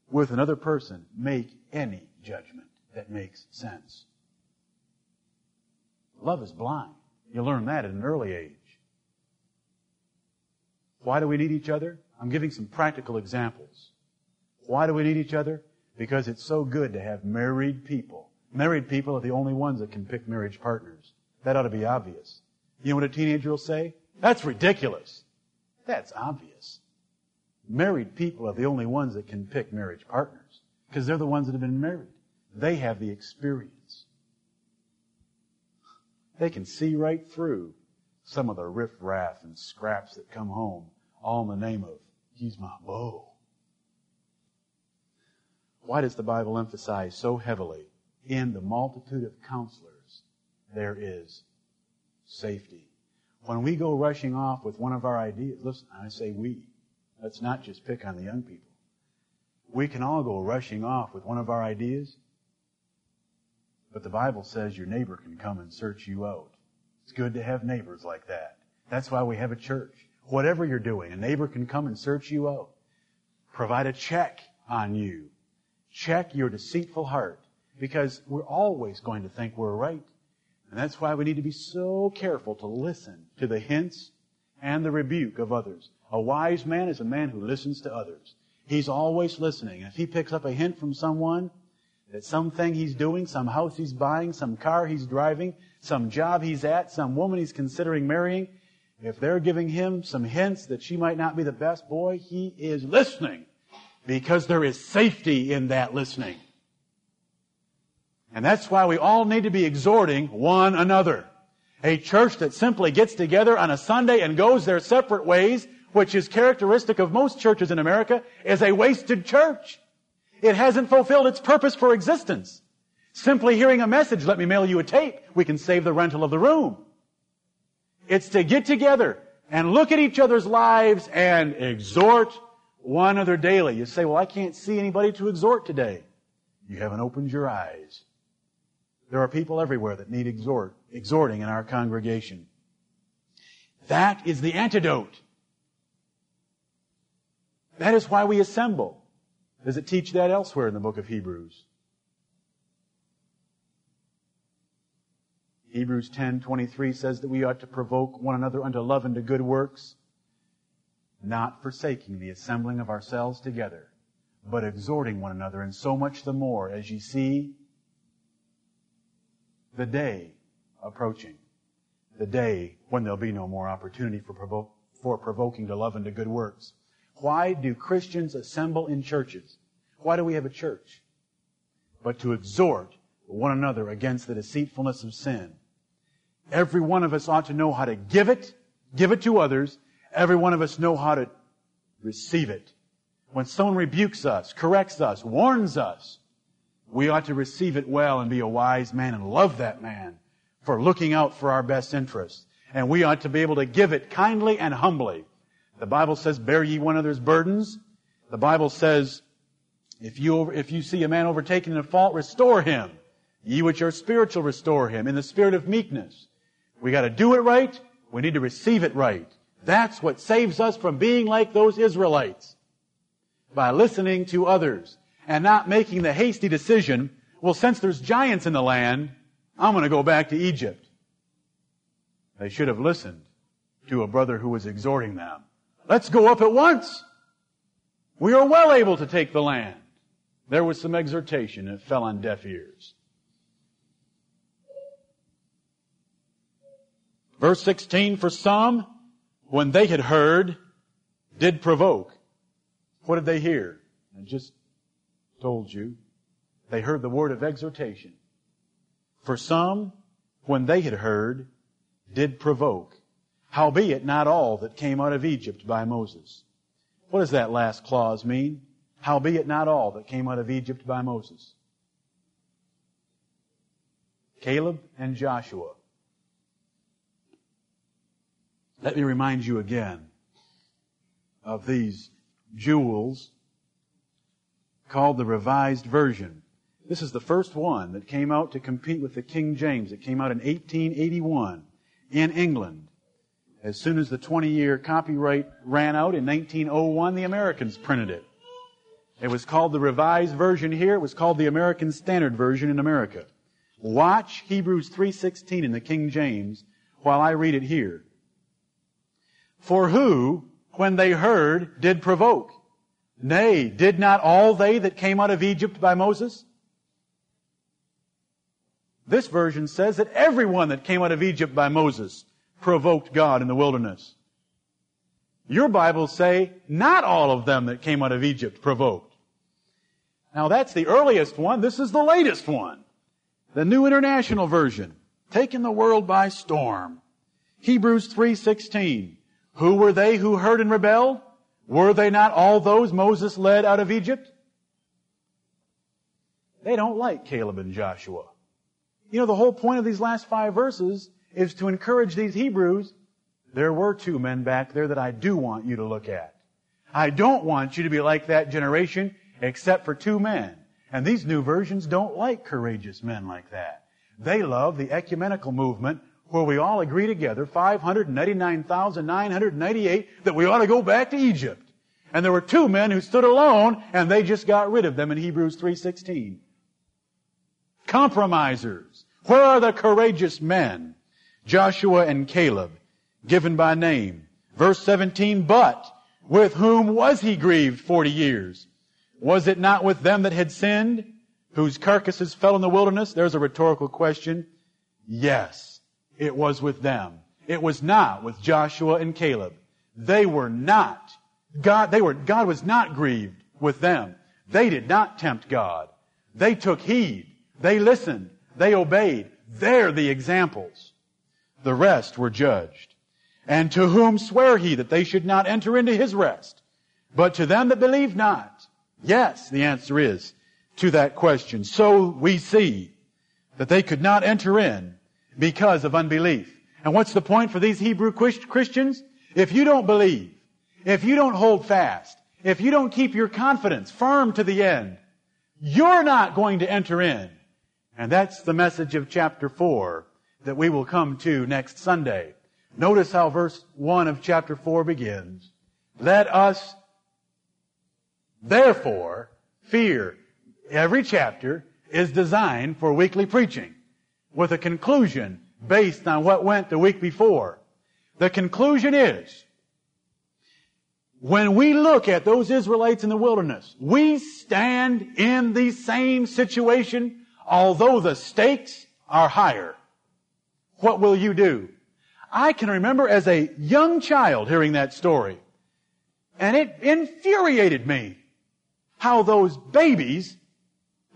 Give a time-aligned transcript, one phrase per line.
[0.09, 4.05] with another person make any judgment that makes sense?
[6.21, 6.93] Love is blind.
[7.33, 8.51] You learn that at an early age.
[11.03, 11.99] Why do we need each other?
[12.19, 13.91] I'm giving some practical examples.
[14.65, 15.61] Why do we need each other?
[15.97, 18.29] Because it's so good to have married people.
[18.53, 21.13] Married people are the only ones that can pick marriage partners.
[21.43, 22.41] That ought to be obvious.
[22.83, 23.93] You know what a teenager will say?
[24.19, 25.23] That's ridiculous.
[25.85, 26.54] That's obvious.
[27.67, 31.47] Married people are the only ones that can pick marriage partners because they're the ones
[31.47, 32.13] that have been married.
[32.55, 34.05] They have the experience.
[36.39, 37.73] They can see right through
[38.23, 40.85] some of the riffraff and scraps that come home,
[41.21, 41.99] all in the name of,
[42.33, 43.29] he's my beau.
[45.81, 47.85] Why does the Bible emphasize so heavily
[48.25, 50.23] in the multitude of counselors
[50.73, 51.43] there is
[52.25, 52.85] safety?
[53.43, 56.63] When we go rushing off with one of our ideas, listen, I say we.
[57.21, 58.69] Let's not just pick on the young people.
[59.71, 62.17] We can all go rushing off with one of our ideas,
[63.91, 66.51] but the Bible says your neighbor can come and search you out.
[67.03, 68.57] It's good to have neighbors like that.
[68.89, 70.07] That's why we have a church.
[70.27, 72.69] Whatever you're doing, a neighbor can come and search you out.
[73.53, 75.29] Provide a check on you.
[75.91, 77.39] Check your deceitful heart
[77.79, 80.03] because we're always going to think we're right.
[80.69, 84.11] And that's why we need to be so careful to listen to the hints
[84.61, 85.89] and the rebuke of others.
[86.15, 88.35] A wise man is a man who listens to others.
[88.67, 89.81] He's always listening.
[89.81, 91.51] If he picks up a hint from someone
[92.09, 96.63] that something he's doing, some house he's buying, some car he's driving, some job he's
[96.63, 98.47] at, some woman he's considering marrying,
[99.01, 102.55] if they're giving him some hints that she might not be the best boy, he
[102.57, 103.45] is listening
[104.07, 106.37] because there is safety in that listening.
[108.33, 111.25] And that's why we all need to be exhorting one another.
[111.83, 116.13] A church that simply gets together on a Sunday and goes their separate ways, which
[116.13, 119.79] is characteristic of most churches in America, is a wasted church.
[120.41, 122.61] It hasn't fulfilled its purpose for existence.
[123.13, 126.25] Simply hearing a message, let me mail you a tape, we can save the rental
[126.25, 126.75] of the room.
[128.09, 129.19] It's to get together
[129.49, 132.37] and look at each other's lives and exhort
[132.81, 133.77] one another daily.
[133.77, 136.03] You say, well, I can't see anybody to exhort today.
[136.67, 138.03] You haven't opened your eyes.
[139.09, 142.47] There are people everywhere that need exhort, exhorting in our congregation.
[143.87, 145.21] That is the antidote.
[147.77, 149.03] That is why we assemble.
[149.65, 151.65] Does it teach that elsewhere in the book of Hebrews?
[155.69, 159.41] Hebrews 10:23 says that we ought to provoke one another unto love and to good
[159.41, 159.97] works,
[161.21, 163.91] not forsaking the assembling of ourselves together,
[164.49, 167.55] but exhorting one another, and so much the more as ye see
[169.75, 170.35] the day
[170.81, 171.37] approaching.
[172.17, 176.05] The day when there'll be no more opportunity for, provo- for provoking to love and
[176.05, 176.71] to good works.
[177.15, 179.57] Why do Christians assemble in churches?
[179.99, 181.01] Why do we have a church?
[182.03, 185.53] But to exhort one another against the deceitfulness of sin.
[186.51, 188.53] Every one of us ought to know how to give it,
[188.95, 189.79] give it to others.
[190.13, 191.29] Every one of us know how to
[192.03, 192.71] receive it.
[193.31, 196.19] When someone rebukes us, corrects us, warns us,
[196.91, 200.19] we ought to receive it well and be a wise man and love that man
[200.61, 202.45] for looking out for our best interests.
[202.73, 205.25] And we ought to be able to give it kindly and humbly.
[205.79, 207.79] The Bible says, bear ye one another's burdens.
[208.31, 209.21] The Bible says,
[210.01, 212.91] if you, if you see a man overtaken in a fault, restore him.
[213.43, 216.27] Ye which are spiritual, restore him in the spirit of meekness.
[216.81, 217.79] We gotta do it right.
[218.11, 219.29] We need to receive it right.
[219.63, 222.55] That's what saves us from being like those Israelites.
[223.53, 224.97] By listening to others
[225.27, 227.09] and not making the hasty decision,
[227.41, 229.11] well, since there's giants in the land,
[229.57, 230.85] I'm going to go back to Egypt.
[232.39, 233.21] They should have listened
[233.87, 235.43] to a brother who was exhorting them.
[235.87, 237.03] Let's go up at once.
[238.17, 239.75] We are well able to take the land.
[240.49, 242.93] There was some exhortation it fell on deaf ears.
[247.39, 248.87] Verse 16, for some,
[249.47, 250.57] when they had heard,
[251.37, 252.13] did provoke.
[253.03, 253.81] What did they hear?
[254.17, 254.53] I just
[255.41, 255.97] told you.
[256.69, 258.13] They heard the word of exhortation.
[259.23, 259.93] For some,
[260.43, 261.47] when they had heard,
[262.11, 262.97] did provoke.
[263.55, 266.43] Howbeit not all that came out of Egypt by Moses.
[267.09, 268.63] What does that last clause mean?
[268.99, 271.53] Howbeit not all that came out of Egypt by Moses.
[274.41, 275.71] Caleb and Joshua.
[278.81, 280.09] Let me remind you again
[281.45, 282.11] of these
[282.55, 283.31] jewels
[284.89, 286.41] called the Revised Version.
[286.89, 289.93] This is the first one that came out to compete with the King James.
[289.93, 291.63] It came out in 1881
[292.11, 292.89] in England.
[293.65, 298.23] As soon as the 20 year copyright ran out in 1901, the Americans printed it.
[299.19, 300.93] It was called the Revised Version here.
[300.93, 303.25] It was called the American Standard Version in America.
[303.79, 306.63] Watch Hebrews 3.16 in the King James
[307.01, 308.03] while I read it here.
[309.57, 312.51] For who, when they heard, did provoke?
[313.19, 316.45] Nay, did not all they that came out of Egypt by Moses?
[319.07, 322.25] This version says that everyone that came out of Egypt by Moses
[322.61, 324.15] provoked God in the wilderness.
[325.47, 329.15] Your Bibles say not all of them that came out of Egypt provoked.
[330.33, 331.61] Now that's the earliest one.
[331.61, 332.83] This is the latest one.
[333.53, 334.95] The New International Version.
[335.31, 337.01] Taking the world by storm.
[337.59, 339.17] Hebrews 3.16.
[339.55, 341.21] Who were they who heard and rebelled?
[341.67, 344.31] Were they not all those Moses led out of Egypt?
[346.63, 348.25] They don't like Caleb and Joshua.
[349.09, 352.93] You know, the whole point of these last five verses is to encourage these Hebrews.
[353.53, 356.35] There were two men back there that I do want you to look at.
[356.93, 360.55] I don't want you to be like that generation except for two men.
[360.91, 363.83] And these new versions don't like courageous men like that.
[364.17, 365.99] They love the ecumenical movement
[366.29, 371.61] where we all agree together, 599,998, that we ought to go back to Egypt.
[372.13, 375.11] And there were two men who stood alone and they just got rid of them
[375.11, 376.37] in Hebrews 3.16.
[377.87, 379.03] Compromisers.
[379.25, 380.94] Where are the courageous men?
[381.45, 382.71] Joshua and Caleb,
[383.25, 384.27] given by name.
[384.57, 385.85] Verse 17, but
[386.27, 388.67] with whom was he grieved 40 years?
[389.19, 391.13] Was it not with them that had sinned,
[391.53, 393.13] whose carcasses fell in the wilderness?
[393.13, 394.47] There's a rhetorical question.
[395.07, 395.81] Yes,
[396.17, 397.19] it was with them.
[397.47, 399.53] It was not with Joshua and Caleb.
[399.95, 401.11] They were not.
[401.61, 404.15] God, they were, God was not grieved with them.
[404.47, 405.89] They did not tempt God.
[406.33, 407.27] They took heed.
[407.59, 408.29] They listened.
[408.57, 409.31] They obeyed.
[409.47, 410.84] They're the examples.
[411.65, 412.93] The rest were judged.
[413.47, 416.61] And to whom swear he that they should not enter into his rest?
[417.15, 418.67] But to them that believe not.
[419.03, 420.33] Yes, the answer is
[420.75, 421.63] to that question.
[421.63, 422.91] So we see
[423.57, 424.93] that they could not enter in
[425.39, 426.55] because of unbelief.
[426.83, 429.01] And what's the point for these Hebrew Christians?
[429.33, 430.35] If you don't believe,
[430.85, 434.99] if you don't hold fast, if you don't keep your confidence firm to the end,
[435.59, 437.31] you're not going to enter in.
[437.97, 440.05] And that's the message of chapter 4
[440.45, 442.33] that we will come to next Sunday.
[442.77, 445.51] Notice how verse 1 of chapter 4 begins.
[445.99, 446.75] Let us
[448.41, 449.31] therefore
[449.63, 450.17] fear.
[450.69, 453.75] Every chapter is designed for weekly preaching
[454.33, 457.59] with a conclusion based on what went the week before.
[458.17, 459.45] The conclusion is,
[461.19, 467.25] when we look at those Israelites in the wilderness, we stand in the same situation,
[467.47, 469.75] although the stakes are higher.
[470.77, 471.69] What will you do?
[472.31, 475.39] I can remember as a young child hearing that story.
[476.37, 478.17] And it infuriated me
[478.97, 480.37] how those babies,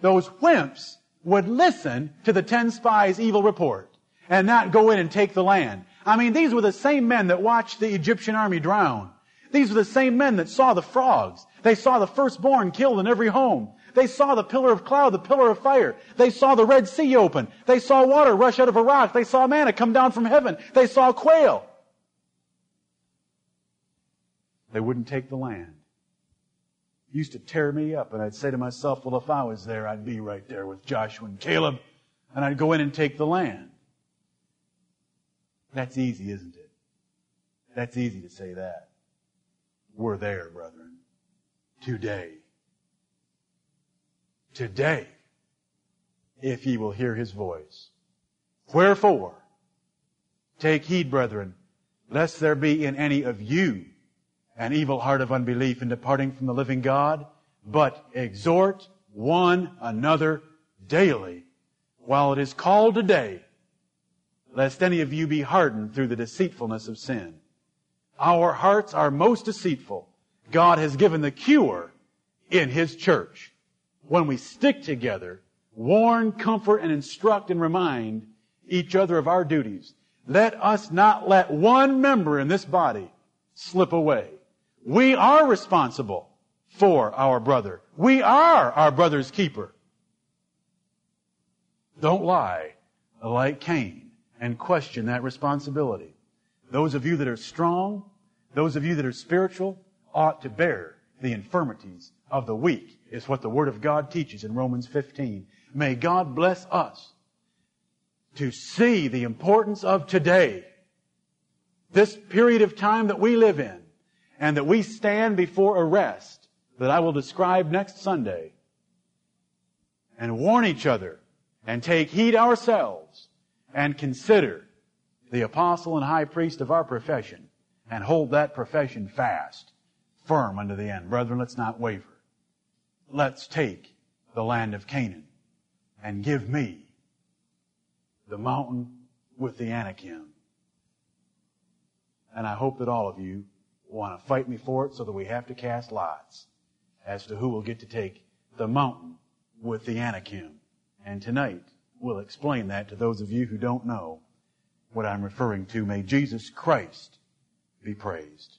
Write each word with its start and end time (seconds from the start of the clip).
those 0.01 0.29
wimps, 0.41 0.95
would 1.23 1.47
listen 1.47 2.13
to 2.23 2.31
the 2.31 2.41
ten 2.41 2.71
spies' 2.71 3.19
evil 3.19 3.43
report 3.43 3.89
and 4.29 4.47
not 4.47 4.71
go 4.71 4.91
in 4.91 4.99
and 4.99 5.11
take 5.11 5.33
the 5.33 5.43
land. 5.43 5.83
I 6.05 6.15
mean, 6.15 6.33
these 6.33 6.53
were 6.53 6.61
the 6.61 6.71
same 6.71 7.07
men 7.07 7.27
that 7.27 7.41
watched 7.41 7.79
the 7.79 7.93
Egyptian 7.93 8.35
army 8.35 8.59
drown. 8.59 9.11
These 9.51 9.69
were 9.69 9.75
the 9.75 9.85
same 9.85 10.17
men 10.17 10.37
that 10.37 10.47
saw 10.47 10.73
the 10.73 10.81
frogs. 10.81 11.45
They 11.63 11.75
saw 11.75 11.99
the 11.99 12.07
firstborn 12.07 12.71
killed 12.71 12.99
in 12.99 13.07
every 13.07 13.27
home. 13.27 13.69
They 13.99 14.07
saw 14.07 14.33
the 14.33 14.45
pillar 14.45 14.71
of 14.71 14.85
cloud, 14.85 15.09
the 15.09 15.19
pillar 15.19 15.49
of 15.49 15.59
fire. 15.59 15.93
They 16.15 16.29
saw 16.29 16.55
the 16.55 16.65
Red 16.65 16.87
Sea 16.87 17.17
open. 17.17 17.49
They 17.65 17.79
saw 17.79 18.05
water 18.05 18.33
rush 18.33 18.57
out 18.57 18.69
of 18.69 18.77
a 18.77 18.81
rock. 18.81 19.11
They 19.11 19.25
saw 19.25 19.45
manna 19.45 19.73
come 19.73 19.91
down 19.91 20.13
from 20.13 20.23
heaven. 20.23 20.55
They 20.73 20.87
saw 20.87 21.11
quail. 21.11 21.65
They 24.71 24.79
wouldn't 24.79 25.09
take 25.09 25.27
the 25.27 25.35
land. 25.35 25.73
It 27.11 27.17
used 27.17 27.33
to 27.33 27.39
tear 27.39 27.73
me 27.73 27.93
up, 27.93 28.13
and 28.13 28.21
I'd 28.21 28.33
say 28.33 28.49
to 28.49 28.57
myself, 28.57 29.03
well, 29.03 29.19
if 29.19 29.29
I 29.29 29.43
was 29.43 29.65
there, 29.65 29.85
I'd 29.85 30.05
be 30.05 30.21
right 30.21 30.47
there 30.47 30.65
with 30.65 30.85
Joshua 30.85 31.27
and 31.27 31.37
Caleb, 31.37 31.79
and 32.33 32.45
I'd 32.45 32.57
go 32.57 32.71
in 32.71 32.79
and 32.79 32.93
take 32.93 33.17
the 33.17 33.27
land. 33.27 33.69
That's 35.73 35.97
easy, 35.97 36.31
isn't 36.31 36.55
it? 36.55 36.71
That's 37.75 37.97
easy 37.97 38.21
to 38.21 38.29
say 38.29 38.53
that. 38.53 38.91
We're 39.93 40.15
there, 40.15 40.51
brethren. 40.51 40.99
Today 41.83 42.38
today, 44.53 45.07
if 46.41 46.65
ye 46.65 46.77
will 46.77 46.91
hear 46.91 47.15
his 47.15 47.31
voice. 47.31 47.89
Wherefore, 48.73 49.35
take 50.59 50.83
heed, 50.85 51.09
brethren, 51.09 51.55
lest 52.09 52.39
there 52.39 52.55
be 52.55 52.85
in 52.85 52.95
any 52.95 53.23
of 53.23 53.41
you 53.41 53.85
an 54.57 54.73
evil 54.73 54.99
heart 54.99 55.21
of 55.21 55.31
unbelief 55.31 55.81
in 55.81 55.87
departing 55.87 56.31
from 56.33 56.45
the 56.45 56.53
living 56.53 56.81
God, 56.81 57.25
but 57.65 58.05
exhort 58.13 58.87
one 59.13 59.71
another 59.79 60.43
daily 60.87 61.45
while 61.99 62.33
it 62.33 62.39
is 62.39 62.53
called 62.53 62.95
today, 62.95 63.41
lest 64.53 64.83
any 64.83 64.99
of 65.01 65.13
you 65.13 65.27
be 65.27 65.41
hardened 65.41 65.93
through 65.93 66.07
the 66.07 66.15
deceitfulness 66.15 66.87
of 66.87 66.97
sin. 66.97 67.35
Our 68.19 68.51
hearts 68.51 68.93
are 68.93 69.11
most 69.11 69.45
deceitful. 69.45 70.09
God 70.51 70.77
has 70.77 70.97
given 70.97 71.21
the 71.21 71.31
cure 71.31 71.93
in 72.49 72.69
His 72.69 72.95
church 72.95 73.53
when 74.09 74.25
we 74.25 74.37
stick 74.37 74.81
together, 74.81 75.39
warn, 75.75 76.31
comfort, 76.31 76.77
and 76.77 76.91
instruct 76.91 77.51
and 77.51 77.61
remind 77.61 78.25
each 78.67 78.95
other 78.95 79.17
of 79.17 79.27
our 79.27 79.45
duties. 79.45 79.93
Let 80.27 80.55
us 80.63 80.91
not 80.91 81.29
let 81.29 81.51
one 81.51 82.01
member 82.01 82.39
in 82.39 82.47
this 82.47 82.65
body 82.65 83.11
slip 83.53 83.93
away. 83.93 84.31
We 84.83 85.13
are 85.13 85.47
responsible 85.47 86.29
for 86.69 87.13
our 87.13 87.39
brother. 87.39 87.81
We 87.97 88.23
are 88.23 88.71
our 88.71 88.91
brother's 88.91 89.29
keeper. 89.29 89.75
Don't 92.01 92.23
lie 92.23 92.73
like 93.23 93.59
Cain 93.59 94.09
and 94.39 94.57
question 94.57 95.05
that 95.05 95.21
responsibility. 95.21 96.15
Those 96.71 96.95
of 96.95 97.05
you 97.05 97.15
that 97.17 97.27
are 97.27 97.37
strong, 97.37 98.05
those 98.55 98.75
of 98.75 98.83
you 98.83 98.95
that 98.95 99.05
are 99.05 99.11
spiritual, 99.11 99.77
ought 100.15 100.41
to 100.41 100.49
bear 100.49 100.95
the 101.21 101.33
infirmities 101.33 102.11
of 102.31 102.47
the 102.47 102.55
weak 102.55 102.98
is 103.11 103.27
what 103.27 103.41
the 103.41 103.49
Word 103.49 103.67
of 103.67 103.81
God 103.81 104.11
teaches 104.11 104.43
in 104.43 104.53
Romans 104.53 104.87
15. 104.87 105.47
May 105.73 105.95
God 105.95 106.35
bless 106.35 106.65
us 106.71 107.13
to 108.35 108.51
see 108.51 109.07
the 109.07 109.23
importance 109.23 109.83
of 109.83 110.07
today, 110.07 110.65
this 111.91 112.15
period 112.29 112.61
of 112.61 112.75
time 112.75 113.07
that 113.07 113.19
we 113.19 113.35
live 113.35 113.59
in, 113.59 113.81
and 114.39 114.55
that 114.57 114.65
we 114.65 114.81
stand 114.81 115.35
before 115.35 115.81
arrest 115.81 116.47
that 116.77 116.91
I 116.91 116.99
will 116.99 117.11
describe 117.11 117.71
next 117.71 118.01
Sunday, 118.01 118.53
and 120.17 120.37
warn 120.37 120.65
each 120.65 120.85
other, 120.85 121.19
and 121.65 121.83
take 121.83 122.09
heed 122.09 122.35
ourselves, 122.35 123.27
and 123.73 123.97
consider 123.97 124.65
the 125.31 125.41
apostle 125.41 125.97
and 125.97 126.05
high 126.05 126.25
priest 126.25 126.61
of 126.61 126.71
our 126.71 126.83
profession, 126.83 127.49
and 127.91 128.03
hold 128.03 128.31
that 128.31 128.53
profession 128.53 129.07
fast, 129.07 129.73
firm 130.25 130.57
unto 130.57 130.75
the 130.75 130.89
end. 130.89 131.09
Brethren, 131.09 131.39
let's 131.39 131.57
not 131.57 131.79
waver 131.79 132.18
let's 133.11 133.47
take 133.47 133.95
the 134.33 134.43
land 134.43 134.73
of 134.73 134.87
Canaan 134.87 135.25
and 136.03 136.23
give 136.23 136.47
me 136.49 136.85
the 138.27 138.37
mountain 138.37 138.87
with 139.37 139.57
the 139.57 139.71
Anakim. 139.71 140.27
And 142.35 142.45
I 142.45 142.53
hope 142.55 142.77
that 142.79 142.87
all 142.87 143.09
of 143.09 143.19
you 143.19 143.45
want 143.89 144.19
to 144.19 144.27
fight 144.27 144.47
me 144.47 144.57
for 144.57 144.85
it 144.85 144.93
so 144.93 145.03
that 145.03 145.11
we 145.11 145.25
have 145.25 145.47
to 145.47 145.55
cast 145.55 145.91
lots 145.91 146.45
as 147.05 147.25
to 147.25 147.35
who 147.35 147.49
will 147.49 147.61
get 147.61 147.79
to 147.79 147.87
take 147.87 148.23
the 148.57 148.67
mountain 148.67 149.15
with 149.61 149.85
the 149.85 149.97
Anakim. 149.97 150.59
And 151.05 151.21
tonight 151.21 151.63
we'll 151.99 152.19
explain 152.19 152.67
that 152.67 152.87
to 152.89 152.95
those 152.95 153.21
of 153.21 153.31
you 153.31 153.45
who 153.47 153.57
don't 153.57 153.85
know 153.85 154.21
what 154.91 155.05
I'm 155.05 155.23
referring 155.23 155.65
to. 155.67 155.85
May 155.85 156.03
Jesus 156.03 156.49
Christ 156.49 157.17
be 157.83 157.95
praised. 157.95 158.58